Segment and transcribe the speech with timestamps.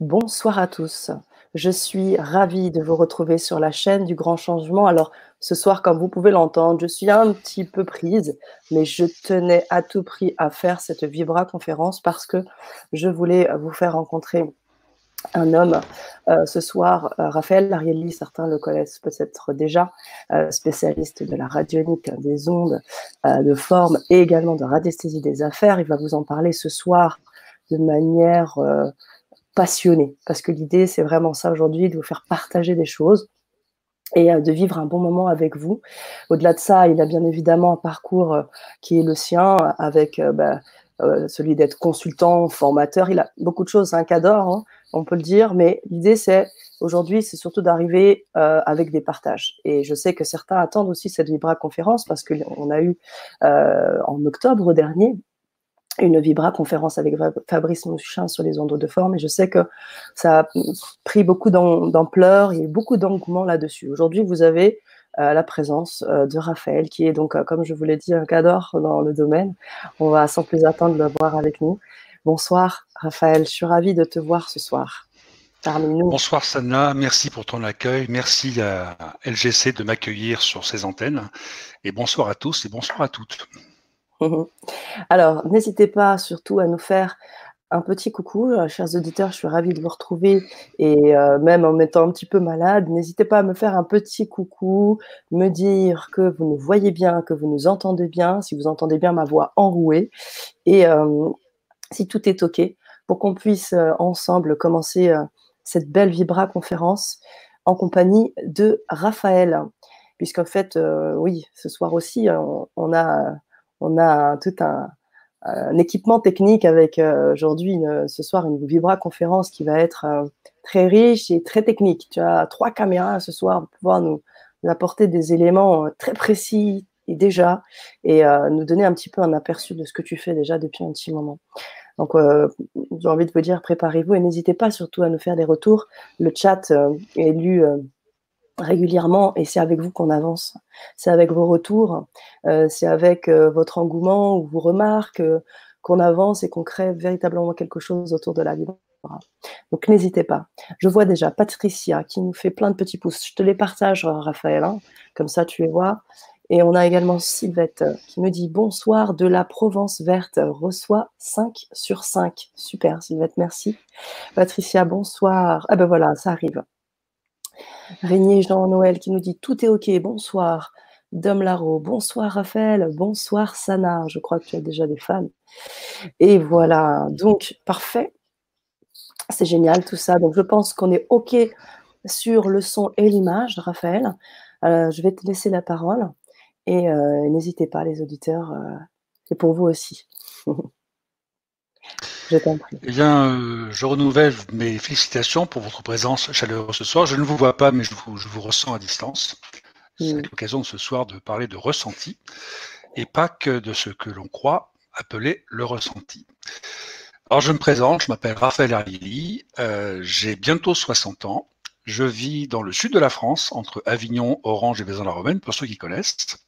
[0.00, 1.10] Bonsoir à tous.
[1.56, 4.86] Je suis ravie de vous retrouver sur la chaîne du Grand Changement.
[4.86, 8.38] Alors, ce soir, comme vous pouvez l'entendre, je suis un petit peu prise,
[8.70, 12.44] mais je tenais à tout prix à faire cette Vibra conférence parce que
[12.92, 14.44] je voulais vous faire rencontrer
[15.34, 15.80] un homme
[16.28, 19.90] euh, ce soir, euh, Raphaël Larielli, certains le connaissent peut-être déjà,
[20.32, 22.80] euh, spécialiste de la radionique, des ondes,
[23.24, 25.80] de forme et également de radiesthésie des affaires.
[25.80, 27.18] Il va vous en parler ce soir
[27.72, 28.60] de manière
[30.26, 33.28] parce que l'idée, c'est vraiment ça aujourd'hui, de vous faire partager des choses
[34.14, 35.82] et de vivre un bon moment avec vous.
[36.30, 38.44] Au-delà de ça, il a bien évidemment un parcours
[38.80, 40.60] qui est le sien, avec bah,
[41.28, 43.10] celui d'être consultant, formateur.
[43.10, 46.46] Il a beaucoup de choses, un cadre, hein, on peut le dire, mais l'idée, c'est
[46.80, 49.56] aujourd'hui, c'est surtout d'arriver euh, avec des partages.
[49.64, 52.96] Et je sais que certains attendent aussi cette Vibra conférence parce qu'on a eu
[53.44, 55.16] euh, en octobre dernier
[56.00, 57.14] une Vibra conférence avec
[57.48, 59.60] Fabrice Mouchin sur les ondes de forme et je sais que
[60.14, 60.48] ça a
[61.04, 63.88] pris beaucoup d'ampleur, il beaucoup d'engouement là-dessus.
[63.90, 64.80] Aujourd'hui, vous avez
[65.18, 68.70] euh, la présence de Raphaël qui est donc, comme je vous l'ai dit, un cadre
[68.74, 69.54] dans le domaine.
[70.00, 71.78] On va sans plus attendre le voir avec nous.
[72.24, 75.08] Bonsoir Raphaël, je suis ravie de te voir ce soir
[75.62, 76.10] parmi nous.
[76.10, 81.28] Bonsoir Sana, merci pour ton accueil, merci à LGC de m'accueillir sur ces antennes
[81.84, 83.48] et bonsoir à tous et bonsoir à toutes.
[85.10, 87.16] Alors, n'hésitez pas surtout à nous faire
[87.70, 90.42] un petit coucou, euh, chers auditeurs, je suis ravie de vous retrouver
[90.78, 93.84] et euh, même en étant un petit peu malade, n'hésitez pas à me faire un
[93.84, 94.98] petit coucou,
[95.30, 98.98] me dire que vous nous voyez bien, que vous nous entendez bien, si vous entendez
[98.98, 100.10] bien ma voix enrouée
[100.64, 101.28] et euh,
[101.92, 102.60] si tout est OK,
[103.06, 105.14] pour qu'on puisse ensemble commencer
[105.64, 107.20] cette belle Vibra conférence
[107.64, 109.62] en compagnie de Raphaël.
[110.18, 110.78] Puisqu'en fait,
[111.16, 112.28] oui, ce soir aussi,
[112.76, 113.32] on, a,
[113.80, 114.88] on a tout un,
[115.78, 117.00] équipement technique avec
[117.32, 120.04] aujourd'hui, ce soir, une Vibra conférence qui va être
[120.64, 122.08] très riche et très technique.
[122.10, 124.20] Tu as trois caméras ce soir pour pouvoir nous
[124.66, 127.62] apporter des éléments très précis, et déjà,
[128.02, 130.84] et nous donner un petit peu un aperçu de ce que tu fais déjà depuis
[130.84, 131.38] un petit moment.
[131.98, 132.48] Donc, euh,
[133.00, 135.88] j'ai envie de vous dire, préparez-vous et n'hésitez pas surtout à nous faire des retours.
[136.20, 137.76] Le chat euh, est lu euh,
[138.58, 140.56] régulièrement et c'est avec vous qu'on avance.
[140.96, 142.06] C'est avec vos retours,
[142.68, 145.22] c'est avec votre engouement ou vos remarques
[145.82, 148.66] qu'on avance et qu'on crée véritablement quelque chose autour de la vie.
[149.72, 150.46] Donc n'hésitez pas.
[150.78, 153.26] Je vois déjà Patricia qui nous fait plein de petits pouces.
[153.26, 154.80] Je te les partage, Raphaël, hein.
[155.14, 156.02] comme ça tu les vois.
[156.50, 161.66] Et on a également Sylvette qui me dit bonsoir de la Provence verte, reçoit 5
[161.72, 162.50] sur 5.
[162.54, 163.76] Super Sylvette, merci.
[164.34, 165.66] Patricia, bonsoir.
[165.68, 166.62] Ah ben voilà, ça arrive.
[168.02, 170.72] Régnier Jean-Noël qui nous dit tout est ok, bonsoir.
[171.12, 175.28] Dom Laro, bonsoir Raphaël, bonsoir Sana, je crois que tu as déjà des fans.
[176.20, 178.12] Et voilà, donc parfait.
[179.30, 180.18] C'est génial tout ça.
[180.18, 181.36] Donc je pense qu'on est ok
[182.04, 184.14] sur le son et l'image, Raphaël.
[184.64, 186.10] Euh, je vais te laisser la parole.
[186.66, 188.76] Et euh, n'hésitez pas, les auditeurs, euh,
[189.24, 190.06] c'est pour vous aussi.
[192.30, 192.78] je t'en prie.
[192.82, 197.06] Eh bien, euh, je renouvelle mes félicitations pour votre présence chaleureuse ce soir.
[197.06, 199.40] Je ne vous vois pas, mais je vous, ressens à distance.
[199.98, 200.22] C'est mm.
[200.22, 202.18] l'occasion ce soir de parler de ressenti
[202.96, 206.26] et pas que de ce que l'on croit appeler le ressenti.
[207.30, 209.44] Alors, je me présente, je m'appelle Raphaël Arlili,
[210.00, 211.50] j'ai bientôt 60 ans.
[211.84, 215.66] Je vis dans le sud de la France, entre Avignon, Orange et Vaison-la-Romaine, pour ceux
[215.66, 216.38] qui connaissent.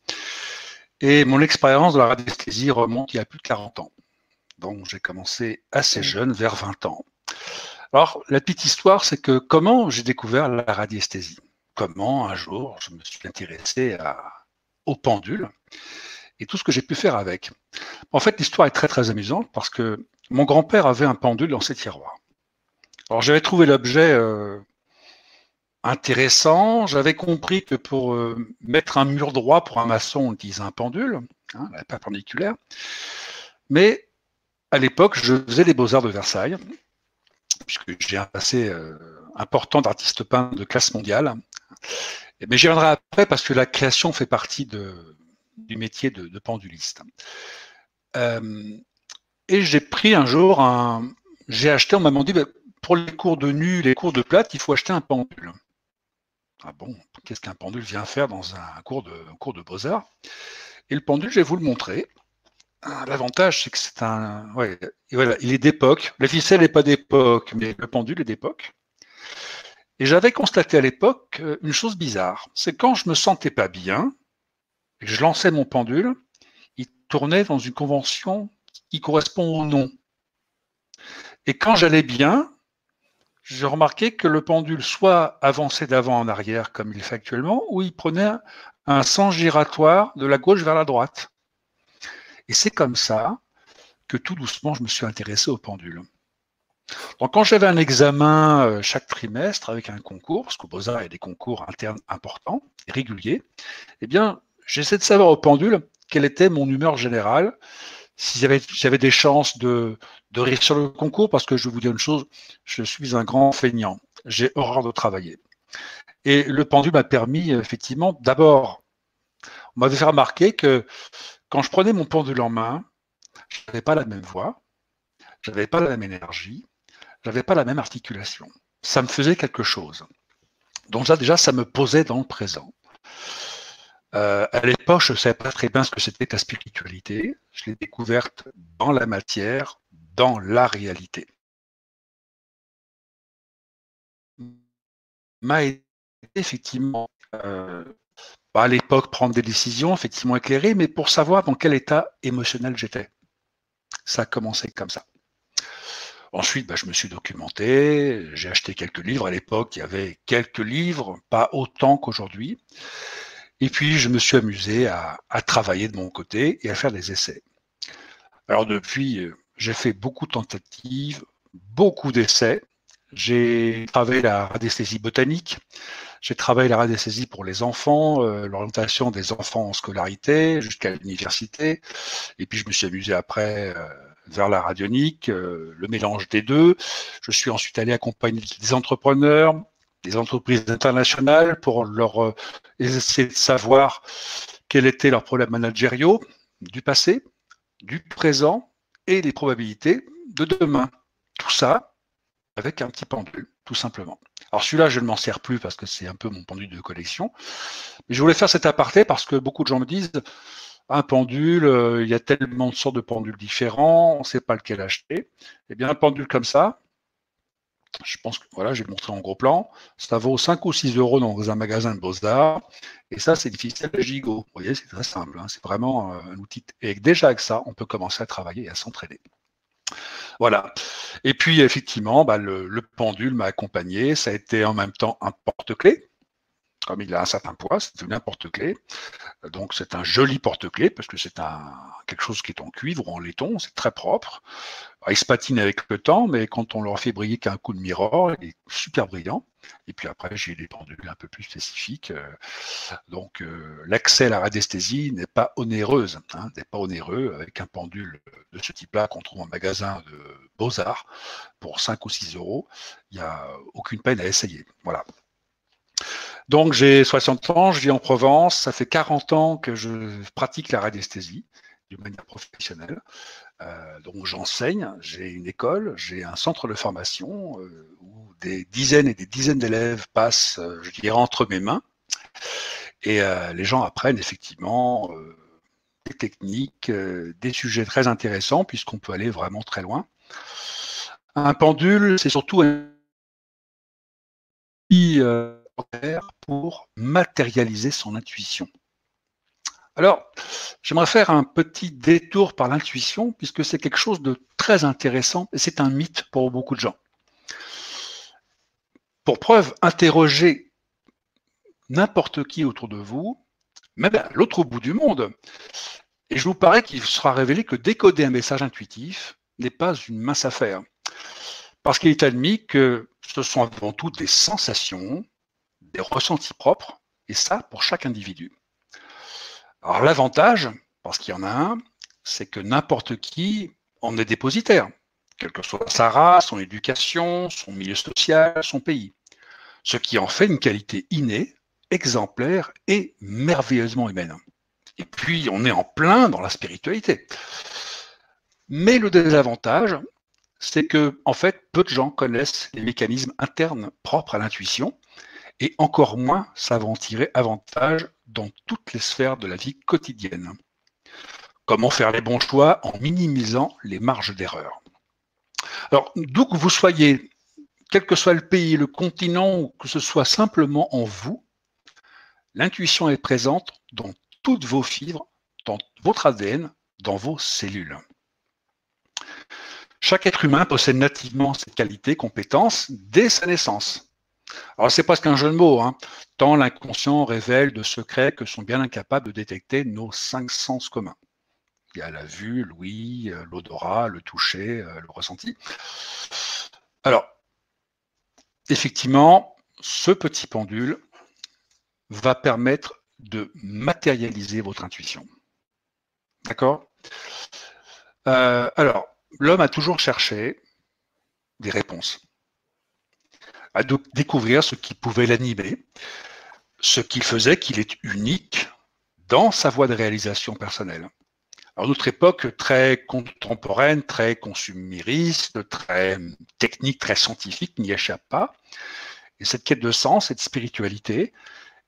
[1.00, 3.92] Et mon expérience de la radiesthésie remonte il y a plus de 40 ans.
[4.60, 7.04] Donc j'ai commencé assez jeune, vers 20 ans.
[7.92, 11.38] Alors, la petite histoire, c'est que comment j'ai découvert la radiesthésie?
[11.74, 14.44] Comment un jour je me suis intéressé à,
[14.84, 15.48] au pendule
[16.38, 17.50] et tout ce que j'ai pu faire avec?
[18.12, 21.60] En fait, l'histoire est très très amusante parce que mon grand-père avait un pendule dans
[21.60, 22.16] ses tiroirs.
[23.08, 24.60] Alors j'avais trouvé l'objet euh,
[25.82, 26.86] intéressant.
[26.86, 30.70] J'avais compris que pour euh, mettre un mur droit pour un maçon, on utilise un
[30.70, 31.20] pendule,
[31.54, 32.54] hein, la perpendiculaire.
[33.70, 34.09] Mais
[34.70, 36.56] à l'époque, je faisais les beaux-arts de Versailles,
[37.66, 38.96] puisque j'ai un passé euh,
[39.34, 41.34] important d'artiste peintre de classe mondiale.
[42.48, 47.02] Mais j'y reviendrai après parce que la création fait partie du métier de, penduliste.
[48.16, 48.76] Euh,
[49.48, 51.12] et j'ai pris un jour un.
[51.48, 52.44] J'ai acheté, on m'a dit, bah,
[52.80, 55.52] pour les cours de nu, les cours de plate, il faut acheter un pendule.
[56.62, 56.94] Ah bon,
[57.24, 60.08] qu'est-ce qu'un pendule vient faire dans un cours de, cours de beaux-arts?
[60.90, 62.06] Et le pendule, je vais vous le montrer.
[62.82, 64.52] Ah, l'avantage, c'est que c'est un.
[64.54, 64.78] Ouais,
[65.12, 66.14] voilà, il est d'époque.
[66.18, 68.72] La ficelle n'est pas d'époque, mais le pendule est d'époque.
[69.98, 72.48] Et j'avais constaté à l'époque euh, une chose bizarre.
[72.54, 74.14] C'est quand je me sentais pas bien,
[74.98, 76.14] que je lançais mon pendule,
[76.78, 78.48] il tournait dans une convention
[78.90, 79.90] qui correspond au nom.
[81.46, 82.50] Et quand j'allais bien,
[83.42, 87.82] j'ai remarqué que le pendule soit avançait d'avant en arrière comme il fait actuellement, ou
[87.82, 88.32] il prenait
[88.86, 91.30] un sens giratoire de la gauche vers la droite.
[92.50, 93.38] Et c'est comme ça
[94.08, 96.02] que tout doucement, je me suis intéressé au pendule.
[97.20, 101.04] Donc, quand j'avais un examen euh, chaque trimestre avec un concours, parce qu'au Beaux-Arts, il
[101.04, 103.44] y a des concours internes importants réguliers,
[104.00, 107.56] eh bien, j'essaie de savoir au pendule quelle était mon humeur générale,
[108.16, 109.96] si j'avais des chances de,
[110.32, 112.26] de rire sur le concours, parce que je vais vous dire une chose,
[112.64, 114.00] je suis un grand feignant.
[114.24, 115.38] J'ai horreur de travailler.
[116.24, 118.82] Et le pendule m'a permis, effectivement, d'abord,
[119.76, 120.84] on m'avait fait remarquer que
[121.50, 122.84] quand je prenais mon pendule en main,
[123.48, 124.62] je n'avais pas la même voix,
[125.42, 126.64] je n'avais pas la même énergie,
[127.22, 128.48] je n'avais pas la même articulation.
[128.82, 130.06] Ça me faisait quelque chose.
[130.88, 132.72] Donc ça, déjà, ça me posait dans le présent.
[134.14, 137.36] Euh, à l'époque, je ne savais pas très bien ce que c'était que la spiritualité.
[137.52, 138.48] Je l'ai découverte
[138.78, 141.26] dans la matière, dans la réalité.
[145.42, 145.84] M'a aidé
[146.34, 147.84] effectivement euh,
[148.54, 153.08] à l'époque prendre des décisions effectivement éclairées, mais pour savoir dans quel état émotionnel j'étais.
[154.04, 155.06] Ça a commencé comme ça.
[156.32, 159.26] Ensuite, bah, je me suis documenté, j'ai acheté quelques livres.
[159.26, 162.58] À l'époque, il y avait quelques livres, pas autant qu'aujourd'hui.
[163.60, 167.10] Et puis, je me suis amusé à, travailler de mon côté et à faire des
[167.12, 167.42] essais.
[168.48, 171.24] Alors depuis, euh, j'ai fait beaucoup de tentatives,
[171.54, 172.62] beaucoup d'essais.
[173.12, 175.58] J'ai travaillé la radiesthésie botanique,
[176.20, 181.80] j'ai travaillé la radiesthésie pour les enfants, euh, l'orientation des enfants en scolarité jusqu'à l'université.
[182.38, 183.88] Et puis je me suis amusé après euh,
[184.26, 186.76] vers la radionique, le mélange des deux.
[187.22, 189.60] Je suis ensuite allé accompagner des entrepreneurs,
[190.02, 192.34] des entreprises internationales pour leur euh,
[192.78, 194.02] essayer de savoir
[194.68, 196.20] quels étaient leurs problèmes managériaux
[196.60, 197.24] du passé,
[197.82, 198.72] du présent
[199.06, 200.90] et les probabilités de demain.
[201.38, 201.94] Tout ça
[202.56, 204.20] avec un petit pendule, tout simplement.
[204.52, 206.80] Alors celui-là, je ne m'en sers plus parce que c'est un peu mon pendule de
[206.80, 207.32] collection.
[208.08, 210.12] Mais je voulais faire cet aparté parce que beaucoup de gens me disent
[210.88, 214.40] un pendule, euh, il y a tellement de sortes de pendules différents, on ne sait
[214.40, 215.30] pas lequel acheter.
[215.70, 216.80] Eh bien, un pendule comme ça,
[218.04, 219.70] je pense que voilà, j'ai montré en gros plan.
[219.96, 222.62] Ça vaut 5 ou 6 euros dans un magasin de Beaux-Arts.
[223.10, 224.38] Et ça, c'est difficile à gigot.
[224.38, 225.38] Vous voyez, c'est très simple.
[225.38, 225.46] Hein.
[225.48, 226.64] C'est vraiment euh, un outil.
[226.82, 229.20] Et déjà avec ça, on peut commencer à travailler et à s'entraider.
[230.40, 230.74] Voilà.
[231.24, 234.14] Et puis, effectivement, bah, le, le, pendule m'a accompagné.
[234.16, 236.09] Ça a été en même temps un porte-clés
[236.86, 238.76] comme il a un certain poids, c'est devenu un porte-clés.
[239.52, 241.72] Donc c'est un joli porte-clés parce que c'est un,
[242.06, 244.42] quelque chose qui est en cuivre ou en laiton, c'est très propre.
[245.08, 247.80] il se patine avec le temps, mais quand on leur fait briller qu'un coup de
[247.80, 249.44] miroir, il est super brillant.
[249.86, 252.12] Et puis après, j'ai des pendules un peu plus spécifiques.
[253.08, 257.66] Donc euh, l'accès à la radiesthésie n'est pas onéreuse, hein, n'est pas onéreux avec un
[257.66, 258.20] pendule
[258.52, 260.18] de ce type-là qu'on trouve en magasin de
[260.58, 261.06] Beaux-Arts
[261.60, 262.68] pour 5 ou 6 euros.
[263.10, 264.64] Il n'y a aucune peine à essayer.
[264.84, 265.04] Voilà.
[266.50, 269.88] Donc j'ai 60 ans, je vis en Provence, ça fait 40 ans que je
[270.34, 271.44] pratique la radiesthésie
[271.92, 273.00] de manière professionnelle.
[273.62, 279.06] Euh, donc j'enseigne, j'ai une école, j'ai un centre de formation euh, où des dizaines
[279.06, 281.82] et des dizaines d'élèves passent, euh, je dirais, entre mes mains.
[283.04, 283.20] Et
[283.54, 285.10] les gens apprennent effectivement
[286.04, 290.06] des techniques, des sujets très intéressants puisqu'on peut aller vraiment très loin.
[291.34, 292.90] Un pendule, c'est surtout un
[296.40, 298.68] pour matérialiser son intuition.
[299.96, 300.24] Alors,
[300.82, 305.58] j'aimerais faire un petit détour par l'intuition, puisque c'est quelque chose de très intéressant et
[305.58, 306.96] c'est un mythe pour beaucoup de gens.
[309.24, 310.72] Pour preuve, interrogez
[311.88, 313.44] n'importe qui autour de vous,
[313.96, 315.32] même à l'autre bout du monde,
[316.30, 320.18] et je vous parais qu'il sera révélé que décoder un message intuitif n'est pas une
[320.20, 320.82] mince affaire.
[321.82, 325.24] Parce qu'il est admis que ce sont avant tout des sensations,
[325.92, 328.52] des ressentis propres, et ça pour chaque individu.
[329.82, 330.68] Alors l'avantage,
[331.02, 331.78] parce qu'il y en a un,
[332.22, 334.88] c'est que n'importe qui en est dépositaire,
[335.38, 339.14] quelle que soit sa race, son éducation, son milieu social, son pays.
[339.82, 341.54] Ce qui en fait une qualité innée,
[341.90, 344.36] exemplaire et merveilleusement humaine.
[344.98, 347.26] Et puis on est en plein dans la spiritualité.
[348.68, 349.98] Mais le désavantage,
[350.58, 354.96] c'est que en fait, peu de gens connaissent les mécanismes internes propres à l'intuition
[355.60, 360.52] et encore moins savent tirer avantage dans toutes les sphères de la vie quotidienne.
[361.66, 364.82] Comment faire les bons choix en minimisant les marges d'erreur?
[365.92, 367.30] Alors, d'où que vous soyez,
[367.90, 371.44] quel que soit le pays, le continent, ou que ce soit simplement en vous,
[372.54, 374.10] l'intuition est présente dans
[374.42, 375.28] toutes vos fibres,
[375.66, 377.98] dans votre ADN, dans vos cellules.
[380.00, 384.09] Chaque être humain possède nativement cette qualité, compétence, dès sa naissance.
[384.78, 385.96] Alors c'est presque un jeu de mots, hein,
[386.36, 391.16] tant l'inconscient révèle de secrets que sont bien incapables de détecter nos cinq sens communs.
[391.94, 395.56] Il y a la vue, l'ouïe, euh, l'odorat, le toucher, euh, le ressenti.
[397.02, 397.26] Alors,
[398.68, 400.98] effectivement, ce petit pendule
[402.10, 405.26] va permettre de matérialiser votre intuition.
[406.44, 406.86] D'accord?
[408.28, 409.06] Euh, Alors,
[409.38, 410.60] l'homme a toujours cherché
[411.58, 412.20] des réponses,
[413.74, 413.82] à
[414.14, 415.84] découvrir ce qui pouvait l'animer,
[416.80, 418.68] ce qui faisait qu'il est unique
[419.28, 421.08] dans sa voie de réalisation personnelle.
[421.76, 426.18] Alors, notre époque très contemporaine, très consumériste, très
[426.58, 428.54] technique, très scientifique n'y échappe pas.
[429.38, 431.32] Et cette quête de sens, cette spiritualité,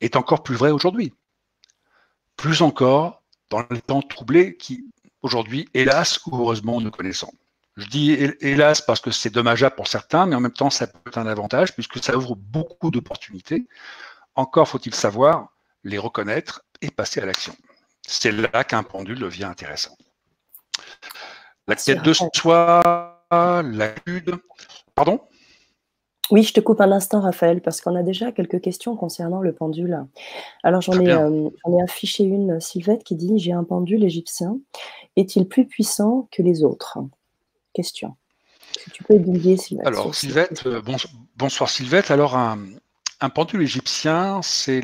[0.00, 1.12] est encore plus vraie aujourd'hui.
[2.36, 4.86] Plus encore dans les temps troublés qui,
[5.20, 7.32] aujourd'hui, hélas ou heureusement, nous connaissons.
[7.76, 10.98] Je dis hélas parce que c'est dommageable pour certains, mais en même temps, ça peut
[11.06, 13.66] être un avantage puisque ça ouvre beaucoup d'opportunités.
[14.34, 15.48] Encore faut-il savoir
[15.84, 17.54] les reconnaître et passer à l'action.
[18.02, 19.96] C'est là qu'un pendule devient intéressant.
[21.66, 23.94] La quête de soi, la
[24.94, 25.20] Pardon?
[26.30, 29.52] Oui, je te coupe un instant, Raphaël, parce qu'on a déjà quelques questions concernant le
[29.52, 30.06] pendule.
[30.62, 34.58] Alors, j'en ai, euh, ai, affiché une, Sylvette, qui dit J'ai un pendule égyptien.
[35.16, 36.98] Est-il plus puissant que les autres?
[37.74, 38.16] Question.
[38.78, 39.86] Si tu peux aiguiller, Sylvette.
[39.86, 40.82] Alors, Sylvette, euh,
[41.36, 42.10] bonsoir Sylvette.
[42.10, 42.58] Alors, un,
[43.34, 44.82] pendule égyptien, c'est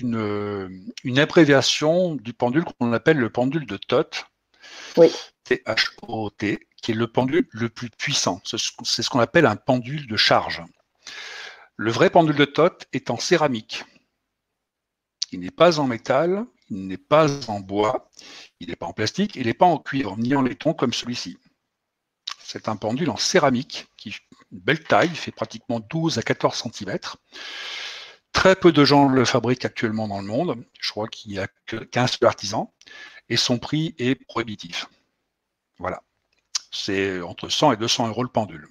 [0.00, 4.26] une, une abréviation du pendule qu'on appelle le pendule de Thoth.
[4.96, 5.12] Oui.
[5.44, 8.40] T-H-O-T qui est le pendule le plus puissant.
[8.44, 10.62] C'est ce qu'on appelle un pendule de charge.
[11.76, 13.84] Le vrai pendule de Thoth est en céramique.
[15.32, 18.10] Il n'est pas en métal, il n'est pas en bois,
[18.60, 21.38] il n'est pas en plastique, il n'est pas en cuivre, ni en laiton comme celui-ci.
[22.48, 24.14] C'est un pendule en céramique qui
[24.50, 26.98] une belle taille, fait pratiquement 12 à 14 cm.
[28.32, 30.64] Très peu de gens le fabriquent actuellement dans le monde.
[30.80, 32.68] Je crois qu'il n'y a que 15 artisans.
[33.28, 34.86] Et son prix est prohibitif.
[35.78, 36.02] Voilà
[36.70, 38.68] c'est entre 100 et 200 euros le pendule.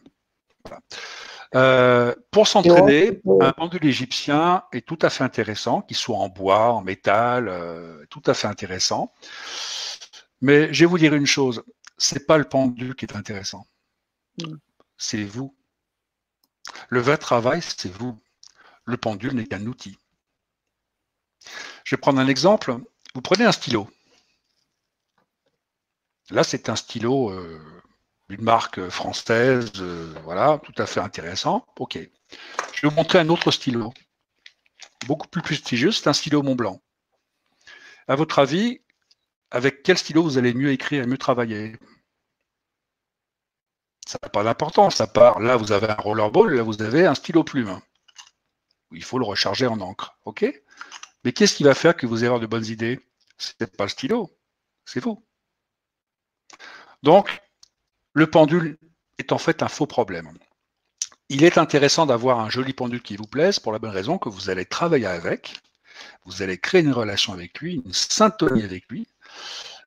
[1.55, 6.73] Euh, pour s'entraîner, un pendule égyptien est tout à fait intéressant, qu'il soit en bois,
[6.73, 9.13] en métal, euh, tout à fait intéressant.
[10.41, 11.63] Mais je vais vous dire une chose,
[11.97, 13.67] c'est pas le pendule qui est intéressant,
[14.41, 14.55] mm.
[14.97, 15.55] c'est vous.
[16.89, 18.19] Le vrai travail, c'est vous.
[18.85, 19.97] Le pendule n'est qu'un outil.
[21.83, 22.77] Je vais prendre un exemple.
[23.15, 23.89] Vous prenez un stylo.
[26.29, 27.77] Là, c'est un stylo euh,
[28.29, 31.65] une marque française, euh, voilà, tout à fait intéressant.
[31.79, 31.97] Ok.
[32.73, 33.93] Je vais vous montrer un autre stylo,
[35.05, 36.81] beaucoup plus prestigieux, c'est un stylo Mont Blanc.
[38.07, 38.81] À votre avis,
[39.51, 41.75] avec quel stylo vous allez mieux écrire et mieux travailler?
[44.05, 47.15] Ça n'a pas d'importance, à part là vous avez un rollerball, là vous avez un
[47.15, 47.81] stylo plume.
[48.91, 50.17] Il faut le recharger en encre.
[51.23, 52.99] Mais qu'est-ce qui va faire que vous ayez de bonnes idées?
[53.37, 54.31] Ce n'est pas le stylo,
[54.85, 55.25] c'est vous.
[57.03, 57.41] Donc,
[58.13, 58.77] le pendule
[59.17, 60.31] est en fait un faux problème.
[61.29, 64.29] Il est intéressant d'avoir un joli pendule qui vous plaise pour la bonne raison que
[64.29, 65.61] vous allez travailler avec,
[66.25, 69.07] vous allez créer une relation avec lui, une syntonie avec lui.